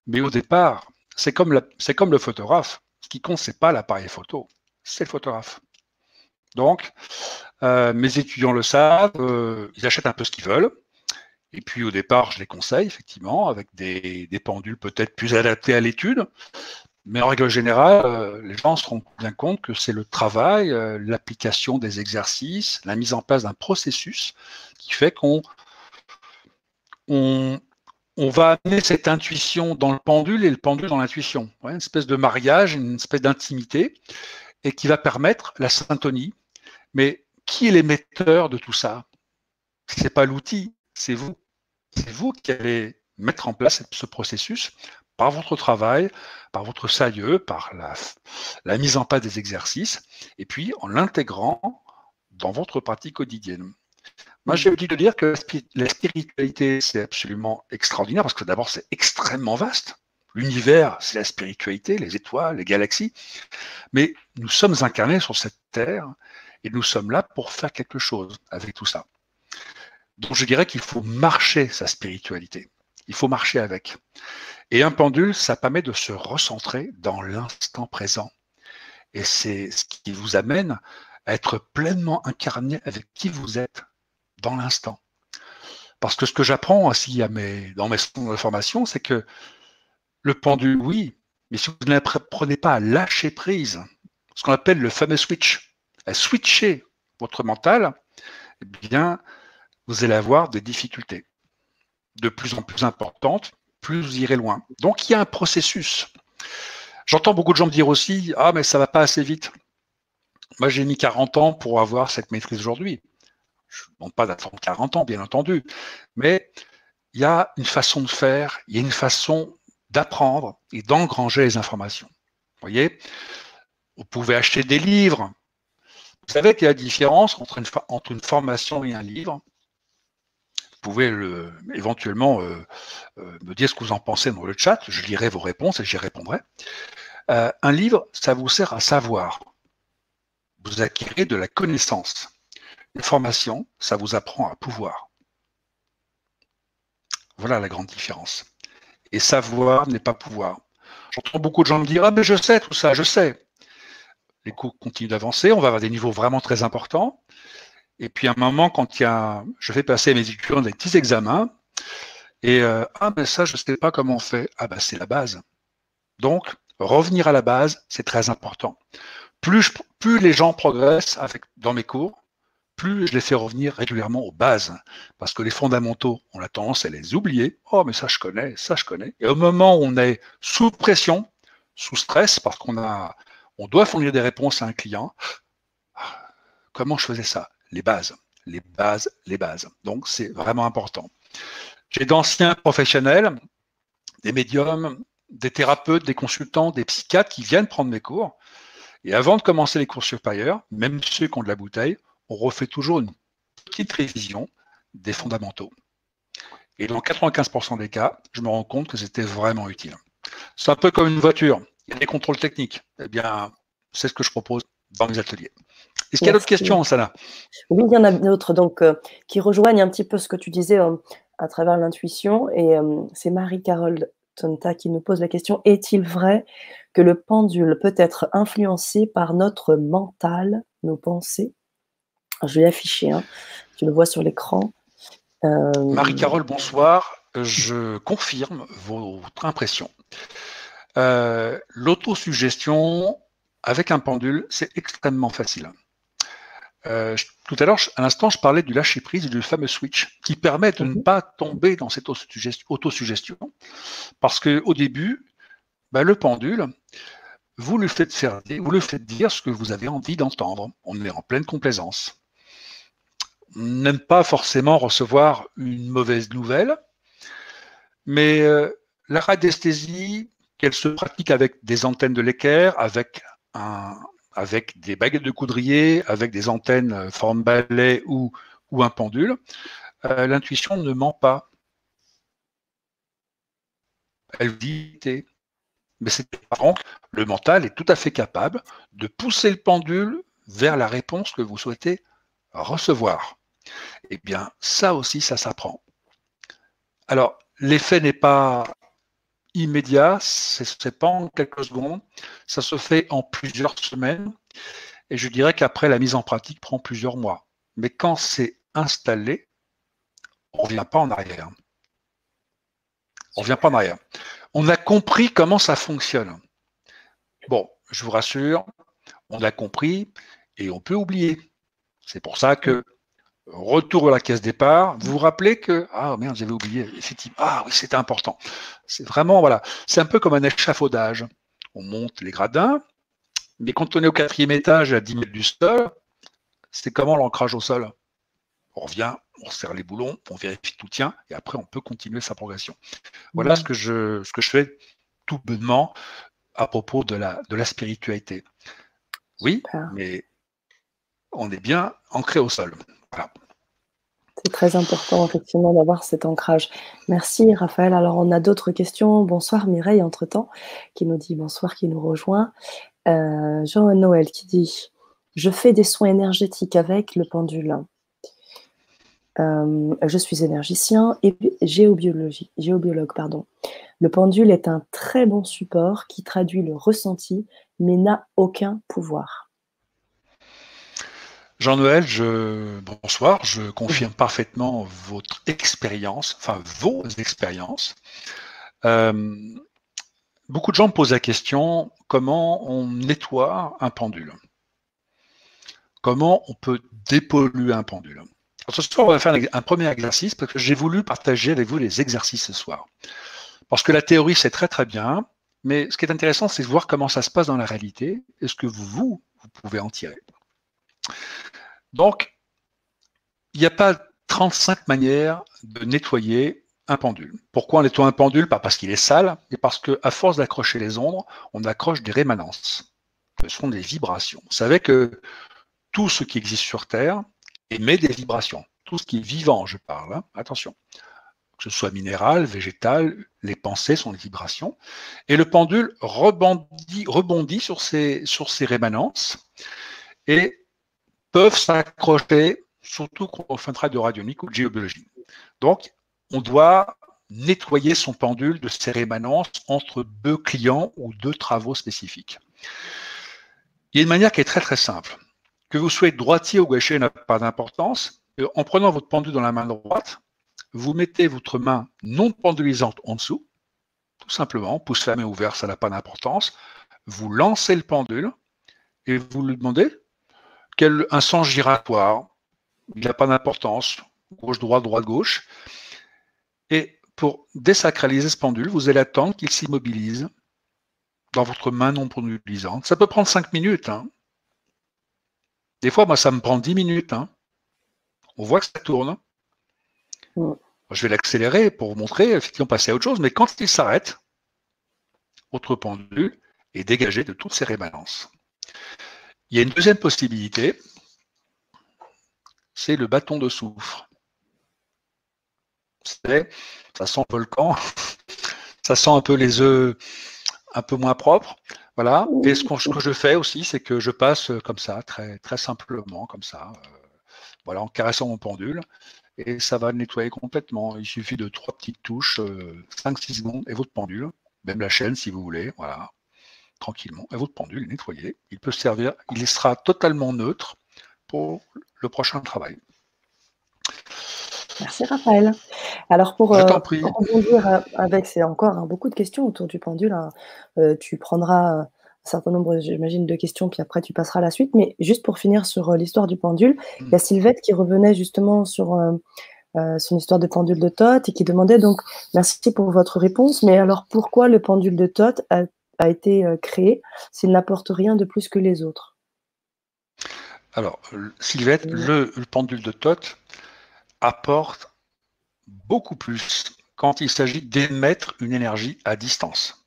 [0.06, 2.82] Mais au départ, c'est comme, le photographe.
[3.02, 4.48] Ce qui compte, ce n'est pas l'appareil photo,
[4.82, 5.60] c'est le photographe.
[6.56, 6.92] Donc,
[7.62, 10.70] euh, mes étudiants le savent, euh, ils achètent un peu ce qu'ils veulent.
[11.52, 15.80] Et puis au départ, je les conseille, effectivement, avec des pendules peut-être plus adaptés à
[15.80, 16.26] l'étude.
[17.06, 20.70] Mais en règle générale, euh, les gens se rendent bien compte que c'est le travail,
[21.00, 24.34] l'application des exercices, la mise en place d'un processus
[24.78, 25.42] qui fait qu'on
[27.08, 27.60] on,
[28.28, 31.50] va amener cette intuition dans le pendule et le pendule dans l'intuition.
[31.62, 33.94] une espèce de mariage, une espèce d'intimité,
[34.64, 36.34] et qui va permettre la syntonie.
[36.92, 39.06] Mais qui est l'émetteur de tout ça?
[39.86, 41.36] Ce n'est pas l'outil, c'est vous.
[41.96, 44.72] C'est vous qui allez mettre en place ce processus
[45.16, 46.10] par votre travail,
[46.52, 50.02] par votre sérieux, par la, mise en place des exercices,
[50.38, 51.82] et puis en l'intégrant
[52.30, 53.72] dans votre pratique quotidienne.
[54.46, 55.34] Moi, j'ai envie de dire que
[55.74, 59.96] la spiritualité, c'est absolument extraordinaire, parce que d'abord, c'est extrêmement vaste.
[60.34, 63.12] L'univers, c'est la spiritualité, les étoiles, les galaxies.
[63.92, 66.08] Mais nous sommes incarnés sur cette terre,
[66.64, 69.06] et nous sommes là pour faire quelque chose avec tout ça.
[70.18, 72.70] Donc je dirais qu'il faut marcher sa spiritualité.
[73.08, 73.96] Il faut marcher avec.
[74.70, 78.30] Et un pendule, ça permet de se recentrer dans l'instant présent.
[79.14, 80.78] Et c'est ce qui vous amène
[81.26, 83.82] à être pleinement incarné avec qui vous êtes
[84.40, 85.00] dans l'instant.
[86.00, 87.98] Parce que ce que j'apprends aussi à mes, dans mes
[88.36, 89.24] formations, c'est que
[90.22, 91.16] le pendule, oui,
[91.50, 93.82] Mais si vous n'apprenez pas à lâcher prise,
[94.34, 95.74] ce qu'on appelle le fameux switch,
[96.06, 96.84] à switcher
[97.18, 97.92] votre mental,
[98.62, 99.20] eh bien,
[99.86, 101.26] vous allez avoir des difficultés
[102.20, 104.62] de plus en plus importantes, plus vous irez loin.
[104.80, 106.06] Donc, il y a un processus.
[107.06, 109.52] J'entends beaucoup de gens me dire aussi Ah, mais ça ne va pas assez vite.
[110.58, 113.02] Moi, j'ai mis 40 ans pour avoir cette maîtrise aujourd'hui.
[113.70, 115.64] Je ne demande pas d'attendre 40 ans, bien entendu.
[116.16, 116.50] Mais
[117.14, 119.56] il y a une façon de faire, il y a une façon
[119.90, 122.08] d'apprendre et d'engranger les informations.
[122.08, 122.98] Vous voyez
[123.96, 125.32] Vous pouvez acheter des livres.
[126.26, 129.40] Vous savez qu'il y a la différence entre une, formation et un livre.
[130.72, 132.56] Vous pouvez le, éventuellement euh,
[133.18, 134.80] euh, me dire ce que vous en pensez dans le chat.
[134.88, 136.38] Je lirai vos réponses et j'y répondrai.
[137.30, 139.40] Euh, un livre, ça vous sert à savoir.
[140.64, 142.28] Vous acquérez de la connaissance.
[142.94, 145.10] Une formation, ça vous apprend à pouvoir.
[147.36, 148.44] Voilà la grande différence.
[149.12, 150.60] Et savoir n'est pas pouvoir.
[151.12, 153.46] J'entends beaucoup de gens me dire Ah, mais je sais tout ça, je sais.
[154.44, 157.22] Les cours continuent d'avancer, on va avoir des niveaux vraiment très importants.
[157.98, 161.50] Et puis à un moment, quand je fais passer mes étudiants des petits examens,
[162.42, 164.50] et euh, ah ben ça, je ne sais pas comment on fait.
[164.58, 165.40] Ah ben c'est la base.
[166.18, 168.78] Donc, revenir à la base, c'est très important.
[169.40, 169.72] Plus,
[170.20, 171.18] les gens progressent
[171.56, 172.22] dans mes cours,
[172.80, 174.74] plus je les fais revenir régulièrement aux bases.
[175.18, 177.58] Parce que les fondamentaux, on a tendance à les oublier.
[177.72, 179.14] Oh, mais ça, je connais, ça, je connais.
[179.20, 181.28] Et au moment où on est sous pression,
[181.74, 183.14] sous stress, parce qu'on a,
[183.58, 185.14] on doit fournir des réponses à un client,
[186.72, 187.50] comment je faisais ça?
[187.70, 189.68] Les bases, les bases, les bases.
[189.84, 191.10] Donc, c'est vraiment important.
[191.90, 193.38] J'ai d'anciens professionnels,
[194.24, 198.38] des médiums, des thérapeutes, des consultants, des psychiatres qui viennent prendre mes cours.
[199.04, 201.98] Et avant de commencer les cours supérieurs, même ceux qui ont de la bouteille,
[202.30, 203.10] on refait toujours une
[203.66, 204.48] petite révision
[204.94, 205.70] des fondamentaux.
[206.78, 209.94] Et dans 95% des cas, je me rends compte que c'était vraiment utile.
[210.56, 211.60] C'est un peu comme une voiture.
[211.86, 212.80] Il y a des contrôles techniques.
[213.02, 213.52] Eh bien,
[213.92, 214.62] c'est ce que je propose
[214.98, 215.50] dans mes ateliers.
[216.12, 217.12] Est-ce qu'il y a d'autres questions, Sana?
[217.68, 218.94] Oui, il y en a d'autres donc, euh,
[219.28, 220.96] qui rejoignent un petit peu ce que tu disais euh,
[221.38, 222.48] à travers l'intuition.
[222.50, 226.44] Et euh, c'est Marie-Carole Tonta qui nous pose la question est-il vrai
[226.92, 231.54] que le pendule peut être influencé par notre mental, nos pensées?
[232.46, 233.24] Je vais afficher, hein.
[233.76, 234.72] tu le vois sur l'écran.
[235.44, 237.16] Euh, Marie-Carole, bonsoir.
[237.34, 239.90] Je confirme votre impression.
[240.98, 243.16] Euh, l'autosuggestion
[243.62, 245.70] avec un pendule, c'est extrêmement facile.
[246.86, 247.14] Euh,
[247.46, 250.72] tout à l'heure, à l'instant, je parlais du lâcher-prise et du fameux switch qui permet
[250.72, 251.02] de ne mhm.
[251.02, 253.36] pas tomber dans cette autosuggestion.
[254.20, 255.26] Parce qu'au début,
[255.92, 256.66] bah, le pendule,
[257.58, 260.70] vous lui faites faire, vous lui faites dire ce que vous avez envie d'entendre.
[260.84, 262.19] On est en pleine complaisance
[263.56, 266.76] n'aime pas forcément recevoir une mauvaise nouvelle,
[268.06, 268.70] mais euh,
[269.08, 273.22] la radiesthésie, qu'elle se pratique avec des antennes de l'équerre, avec,
[274.76, 278.32] des baguettes de coudrier, avec des antennes euh, forme balai ou,
[278.72, 279.36] un pendule,
[280.04, 281.50] euh, l'intuition ne ment pas.
[284.38, 285.00] Elle dit,
[286.00, 286.28] mais c'est
[287.12, 291.42] le mental est tout à fait capable de pousser le pendule vers la réponse que
[291.42, 292.02] vous souhaitez
[292.52, 293.39] recevoir.
[294.10, 295.82] Eh bien, ça aussi, ça s'apprend.
[297.08, 298.64] Alors, l'effet n'est pas
[299.54, 302.00] immédiat, ce n'est pas en quelques secondes,
[302.46, 304.32] ça se fait en plusieurs semaines,
[305.10, 307.48] et je dirais qu'après, la mise en pratique prend plusieurs mois.
[307.76, 309.48] Mais quand c'est installé,
[310.52, 311.50] on ne revient pas en arrière.
[313.36, 313.98] On ne revient pas en arrière.
[314.54, 316.40] On a compris comment ça fonctionne.
[317.48, 318.66] Bon, je vous rassure,
[319.28, 320.12] on a compris
[320.56, 321.52] et on peut oublier.
[322.06, 322.84] C'est pour ça que
[323.52, 327.62] retour à la caisse départ, vous vous rappelez que ah merde j'avais oublié effectivement ah
[327.66, 328.38] oui c'était important.
[328.86, 331.26] C'est vraiment voilà c'est un peu comme un échafaudage.
[331.74, 332.82] On monte les gradins,
[333.60, 335.90] mais quand on est au quatrième étage à 10 mètres du sol,
[336.72, 337.90] c'est comment l'ancrage au sol?
[338.74, 342.20] On revient, on serre les boulons, on vérifie tout tient et après on peut continuer
[342.20, 342.74] sa progression.
[343.34, 344.78] Voilà ce que je ce que je fais
[345.26, 345.94] tout bonnement
[346.54, 348.44] à propos de la de la spiritualité.
[349.40, 349.62] Oui,
[349.94, 350.24] mais
[351.32, 352.74] on est bien ancré au sol.
[354.44, 356.70] C'est très important, effectivement, d'avoir cet ancrage.
[357.08, 357.92] Merci, Raphaël.
[357.92, 359.22] Alors, on a d'autres questions.
[359.24, 360.48] Bonsoir, Mireille, entre-temps,
[360.94, 362.52] qui nous dit bonsoir, qui nous rejoint.
[363.06, 364.90] Euh, Jean-Noël qui dit
[365.36, 367.84] Je fais des soins énergétiques avec le pendule.
[369.38, 373.12] Euh, je suis énergicien et géobiologie, géobiologue.
[373.14, 373.44] Pardon.
[374.00, 377.46] Le pendule est un très bon support qui traduit le ressenti,
[377.78, 379.49] mais n'a aucun pouvoir.
[381.60, 382.80] Jean-Noël, je...
[382.80, 383.44] bonsoir.
[383.44, 387.94] Je confirme parfaitement votre expérience, enfin vos expériences.
[388.86, 389.36] Euh,
[390.48, 394.32] beaucoup de gens me posent la question comment on nettoie un pendule?
[396.00, 398.22] Comment on peut dépolluer un pendule?
[398.70, 401.76] Ce soir, on va faire un premier exercice parce que j'ai voulu partager avec vous
[401.76, 402.86] les exercices ce soir.
[403.68, 405.26] Parce que la théorie, c'est très très bien,
[405.62, 408.22] mais ce qui est intéressant, c'est de voir comment ça se passe dans la réalité
[408.40, 410.16] et ce que vous, vous pouvez en tirer.
[411.92, 412.34] Donc,
[413.54, 417.34] il n'y a pas 35 manières de nettoyer un pendule.
[417.52, 418.48] Pourquoi on nettoie un pendule?
[418.48, 422.12] Pas parce qu'il est sale, mais parce qu'à force d'accrocher les ombres, on accroche des
[422.12, 422.94] rémanences.
[423.42, 424.40] Ce sont des vibrations.
[424.44, 425.20] Vous savez que
[425.92, 427.22] tout ce qui existe sur Terre
[427.70, 428.64] émet des vibrations.
[428.84, 430.14] Tout ce qui est vivant, je parle.
[430.14, 430.24] Hein.
[430.34, 430.74] Attention.
[431.56, 434.76] Que ce soit minéral, végétal, les pensées sont des vibrations.
[435.28, 439.50] Et le pendule rebondit, sur, ces, sur ces rémanences
[440.26, 440.59] et
[441.32, 445.08] peuvent s'accrocher, surtout quand on fait un travail de radionique ou de géobiologie.
[445.60, 445.92] Donc,
[446.32, 446.96] on doit
[447.30, 452.38] nettoyer son pendule de ces rémanences entre deux clients ou deux travaux spécifiques.
[453.92, 455.16] Il y a une manière qui est très très simple.
[455.68, 458.22] Que vous soyez droitier ou gaucher n'a pas d'importance.
[458.54, 460.20] En prenant votre pendule dans la main droite,
[460.72, 463.46] vous mettez votre main non pendulisante en dessous,
[464.18, 466.56] tout simplement, pouce fermé ou ouvert, ça n'a pas d'importance.
[467.06, 468.30] Vous lancez le pendule
[469.06, 469.90] et vous lui demandez
[470.80, 472.26] quel, un sens giratoire,
[472.94, 473.98] il n'a pas d'importance,
[474.32, 475.46] gauche-droite, droite-gauche.
[476.70, 480.30] Et pour désacraliser ce pendule, vous allez attendre qu'il s'immobilise
[481.34, 482.86] dans votre main non pendulisante.
[482.86, 483.90] Ça peut prendre 5 minutes.
[483.90, 484.08] Hein.
[485.82, 487.12] Des fois, moi, ça me prend 10 minutes.
[487.12, 487.28] Hein.
[488.38, 489.18] On voit que ça tourne.
[490.34, 494.18] Je vais l'accélérer pour vous montrer, effectivement, passer à autre chose, mais quand il s'arrête,
[495.52, 496.40] votre pendule
[496.72, 498.30] est dégagé de toutes ses rémanences.
[499.50, 500.78] Il y a une deuxième possibilité,
[502.74, 504.08] c'est le bâton de soufre.
[506.04, 507.74] Ça sent le volcan,
[508.86, 509.96] ça sent un peu les œufs
[510.74, 511.56] un peu moins propres.
[511.96, 512.28] Voilà.
[512.44, 516.42] Et ce, que je fais aussi, c'est que je passe comme ça, très, simplement, comme
[516.42, 516.88] ça, euh,
[517.64, 518.80] voilà, en caressant mon pendule.
[519.36, 520.96] Et ça va le nettoyer complètement.
[520.96, 524.30] Il suffit de trois petites touches, 5-6 euh, secondes, et votre pendule,
[524.64, 526.10] même la chaîne si vous voulez, voilà,
[526.80, 527.26] tranquillement.
[527.32, 528.36] Et votre pendule est nettoyé.
[528.50, 530.76] Il peut servir, il sera totalement neutre
[531.28, 531.60] pour
[532.00, 532.76] le prochain travail.
[534.80, 535.52] Merci Raphaël.
[536.08, 540.12] Alors pour, euh, rebondir euh, avec, c'est encore hein, beaucoup de questions autour du pendule.
[540.12, 540.30] Hein.
[540.78, 541.88] Euh, tu prendras un
[542.24, 544.74] certain nombre, j'imagine, de questions, puis après tu passeras à la suite.
[544.74, 547.18] Mais juste pour finir sur l'histoire du pendule, il y a.
[547.18, 548.98] Sylvette qui revenait justement sur
[549.98, 552.00] son histoire de pendule de Thoth et qui demandait donc
[552.34, 553.62] merci pour votre réponse.
[553.62, 555.64] Mais alors pourquoi le pendule de Thoth a,
[556.08, 559.16] été créé s'il n'apporte rien de plus que les autres
[560.72, 561.00] Alors
[561.38, 563.36] Sylvette, le, le pendule de Thoth
[564.20, 564.90] apporte
[565.66, 569.86] beaucoup plus quand il s'agit d'émettre une énergie à distance.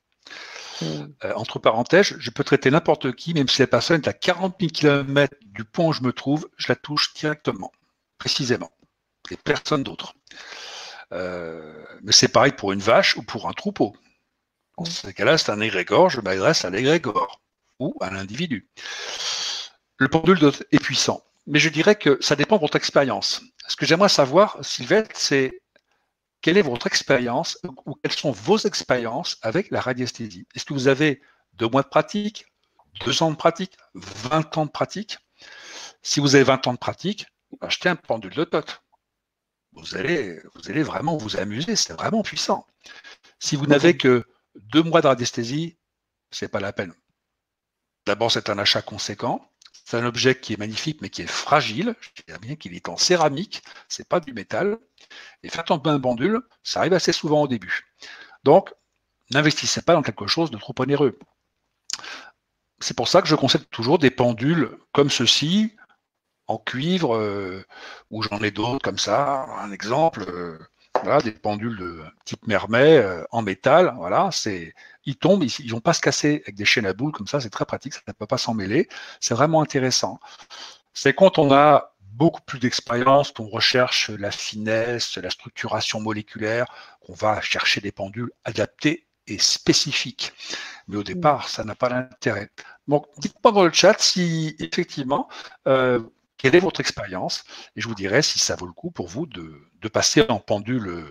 [0.82, 4.56] Euh, entre parenthèses, je peux traiter n'importe qui, même si la personne est à 40
[4.60, 7.72] 000 km du point où je me trouve, je la touche directement,
[8.18, 8.72] précisément,
[9.30, 10.16] et personne d'autre.
[11.12, 13.96] Euh, mais c'est pareil pour une vache ou pour un troupeau.
[14.78, 17.42] Dans ce cas-là, c'est un égrégore, je m'adresse à l'égrégore
[17.80, 18.70] ou à l'individu.
[19.98, 23.86] Le pendule est puissant, mais je dirais que ça dépend de votre expérience ce que
[23.86, 25.62] j'aimerais savoir, Sylvette, c'est
[26.42, 30.46] quelle est votre expérience ou quelles sont vos expériences avec la radiesthésie?
[30.56, 31.22] Est-ce que vous avez
[31.54, 32.46] deux mois de pratique,
[33.06, 35.18] deux ans de pratique, 20 ans de pratique?
[36.02, 37.26] Si vous avez 20 ans de pratique,
[37.62, 38.66] achetez un pendule de tot.
[39.72, 42.68] Vous allez, vous allez vraiment vous amuser, c'est vraiment puissant.
[43.40, 45.78] Si vous n'avez que deux mois de radiesthésie,
[46.32, 46.94] ce n'est pas la peine.
[48.06, 49.50] D'abord, c'est un achat conséquent.
[49.86, 51.96] C'est un objet qui est magnifique, mais qui est fragile.
[52.28, 54.78] Je bien qu'il est en céramique, c'est pas du métal.
[55.44, 57.86] Et faire tomber un pendule, ça arrive assez souvent au début.
[58.44, 58.74] Donc,
[59.32, 61.18] n'investissez pas dans quelque chose de trop onéreux.
[62.80, 65.76] C'est pour ça que je conseille toujours des pendules comme ceci,
[66.48, 67.66] en cuivre, euh,
[68.10, 69.46] ou j'en ai d'autres comme ça.
[69.60, 70.60] Un exemple, euh,
[71.04, 73.94] voilà, des pendules de type mermet euh, en métal.
[73.98, 74.74] Voilà, c'est
[75.06, 77.40] ils tombent, ils, ne vont pas se casser avec des chaînes à boules comme ça,
[77.40, 78.88] c'est très pratique, ça ne peut pas s'en mêler.
[79.20, 80.20] C'est vraiment intéressant.
[80.94, 86.66] C'est quand on a beaucoup plus d'expérience, qu'on recherche la finesse, la structuration moléculaire,
[87.02, 90.32] qu'on va chercher des pendules adaptés et spécifiques.
[90.88, 92.50] Mais au départ, ça n'a pas d'intérêt.
[92.88, 95.28] Donc, dites-moi dans le chat si effectivement
[95.68, 96.00] euh,
[96.38, 97.44] quelle est votre expérience
[97.76, 101.06] Et je vous dirai si ça vaut le coup pour vous de, passer en pendule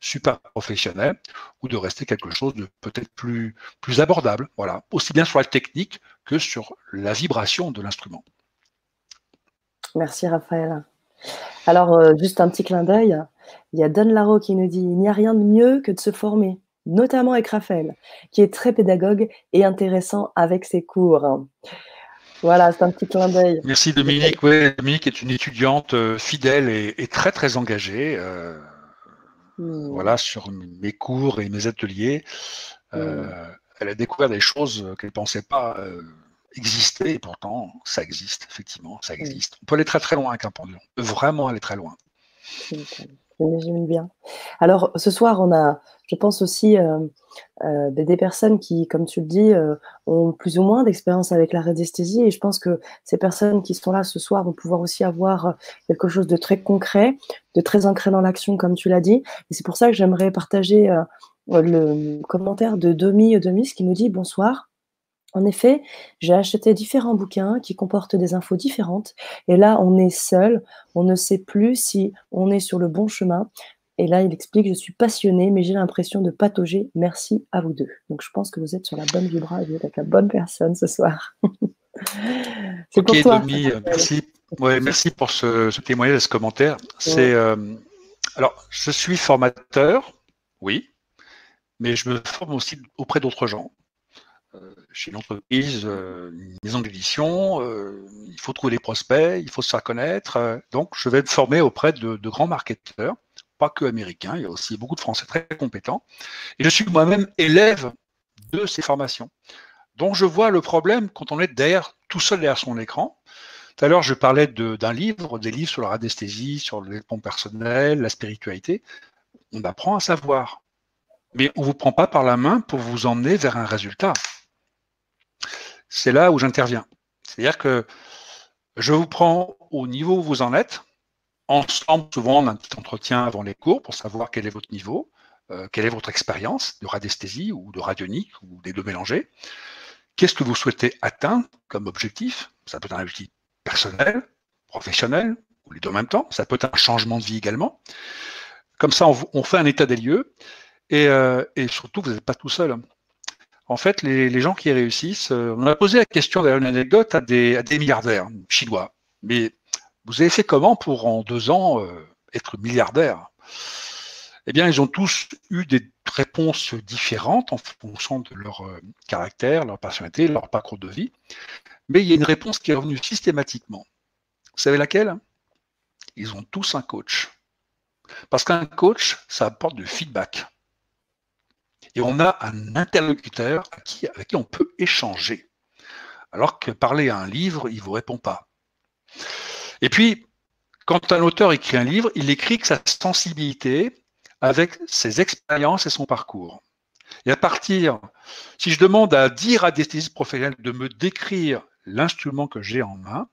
[0.00, 1.18] super professionnel
[1.62, 4.48] ou de rester quelque chose de peut-être plus, plus abordable.
[4.56, 8.24] Voilà, aussi bien sur la technique que sur la vibration de l'instrument.
[9.94, 10.84] Merci Raphaël.
[11.66, 13.16] Alors, euh, juste un petit clin d'œil.
[13.72, 15.92] Il y a Don Laro qui nous dit Il n'y a rien de mieux que
[15.92, 16.58] de se former.
[16.84, 17.94] notamment avec Raphaël,
[18.32, 21.46] qui est très pédagogue et intéressant avec ses cours.
[22.42, 23.60] Voilà, c'est un petit clin d'œil.
[23.64, 24.42] Merci Dominique.
[24.42, 28.16] Oui, Dominique est une étudiante euh, fidèle et, très très engagée.
[28.18, 28.58] Euh,
[29.58, 29.88] hmm.
[29.90, 32.24] Voilà, sur mes cours et mes ateliers.
[32.94, 33.56] Euh, hmm.
[33.80, 35.76] Elle a découvert des choses qu'elle ne pensait pas
[36.54, 39.20] exister, et pourtant ça existe, effectivement, ça hmm.
[39.20, 39.58] existe.
[39.62, 40.76] On peut aller très très loin avec un pendule.
[40.76, 41.96] On peut vraiment aller très loin.
[43.86, 44.08] Bien.
[44.60, 46.98] Alors, ce soir, on a, je pense aussi, euh,
[47.64, 49.74] euh, des personnes qui, comme tu le dis, euh,
[50.06, 52.22] ont plus ou moins d'expérience avec la radiesthésie.
[52.22, 55.56] Et je pense que ces personnes qui sont là ce soir vont pouvoir aussi avoir
[55.86, 57.18] quelque chose de très concret,
[57.54, 59.22] de très ancré dans l'action, comme tu l'as dit.
[59.50, 60.94] Et c'est pour ça que j'aimerais partager
[61.48, 64.71] le commentaire de Domi Domis qui nous dit Bonsoir.
[65.32, 65.82] En effet,
[66.20, 69.14] j'ai acheté différents bouquins qui comportent des infos différentes.
[69.48, 70.62] Et là, on est seul.
[70.94, 73.50] On ne sait plus si on est sur le bon chemin.
[73.98, 76.90] Et là, il explique, je suis passionné, mais j'ai l'impression de patauger.
[76.94, 77.88] Merci à vous deux.
[78.10, 80.28] Donc, je pense que vous êtes sur la bonne vibra vous êtes avec la bonne
[80.28, 81.36] personne ce soir.
[82.90, 83.42] C'est pour toi.
[83.84, 84.22] merci.
[84.60, 86.76] merci pour ce, témoignage et ce commentaire.
[86.98, 87.56] C'est euh,
[88.36, 90.14] alors, je suis formateur,
[90.60, 90.90] oui,
[91.80, 93.72] mais je me forme aussi auprès d'autres gens.
[94.54, 99.50] Euh, chez une entreprise, euh, une maison d'édition, euh, il faut trouver des prospects, il
[99.50, 100.60] faut se faire connaître.
[100.70, 103.16] donc, je vais me former auprès de, grands marketeurs,
[103.58, 106.04] pas que américains, il y a aussi beaucoup de Français très compétents.
[106.58, 107.92] Et je suis moi-même élève
[108.52, 109.30] de ces formations.
[109.96, 113.18] Donc, je vois le problème quand on est derrière, tout seul derrière son écran.
[113.76, 117.18] Tout à l'heure, je parlais d'un livre, des livres sur la radiesthésie, sur le développement
[117.18, 118.82] personnel, la spiritualité.
[119.52, 120.62] On apprend à savoir.
[121.34, 124.12] Mais on ne vous prend pas par la main pour vous emmener vers un résultat
[125.88, 126.86] c'est là où j'interviens.
[127.22, 127.86] C'est-à-dire que
[128.76, 130.82] je vous prends au niveau où vous en êtes.
[131.48, 134.72] Ensemble, souvent, on a un petit entretien avant les cours pour savoir quel est votre
[134.72, 135.10] niveau,
[135.50, 139.30] euh, quelle est votre expérience de radiesthésie ou de radionique ou des deux mélangés.
[140.16, 142.50] Qu'est-ce que vous souhaitez atteindre comme objectif?
[142.66, 143.28] Ça peut être un objectif
[143.64, 144.22] personnel,
[144.68, 146.26] professionnel, ou les deux en même temps.
[146.30, 147.80] Ça peut être un changement de vie également.
[148.78, 150.34] Comme ça, on, fait un état des lieux.
[150.92, 152.76] Euh, et surtout, vous n'êtes pas tout seul
[153.72, 157.14] en fait, les, gens qui réussissent, euh, on a posé la question, d'ailleurs, une anecdote,
[157.14, 158.94] à des, milliardaires chinois.
[159.22, 159.54] Mais
[160.04, 163.28] vous avez fait comment pour, en deux ans, euh, être milliardaire?
[164.46, 169.64] Eh bien, ils ont tous eu des réponses différentes en fonction de leur euh, caractère,
[169.64, 171.10] leur personnalité, leur parcours de vie.
[171.88, 173.86] Mais il y a une réponse qui est revenue systématiquement.
[174.52, 175.16] Vous savez laquelle?
[176.16, 177.30] Ils ont tous un coach.
[178.28, 180.44] Parce qu'un coach, ça apporte du feedback
[181.94, 183.68] et on a un interlocuteur
[184.14, 185.50] avec qui on peut échanger.
[186.32, 188.48] Alors que parler à un livre, il ne vous répond pas.
[189.82, 190.26] Et puis,
[190.86, 194.04] quand un auteur écrit un livre, il écrit que sa sensibilité
[194.40, 196.62] avec ses expériences et son parcours.
[197.26, 198.00] Et à partir,
[198.58, 202.82] si je demande à dire à des stylistes professionnels de me décrire l'instrument que j'ai
[202.82, 203.28] en main,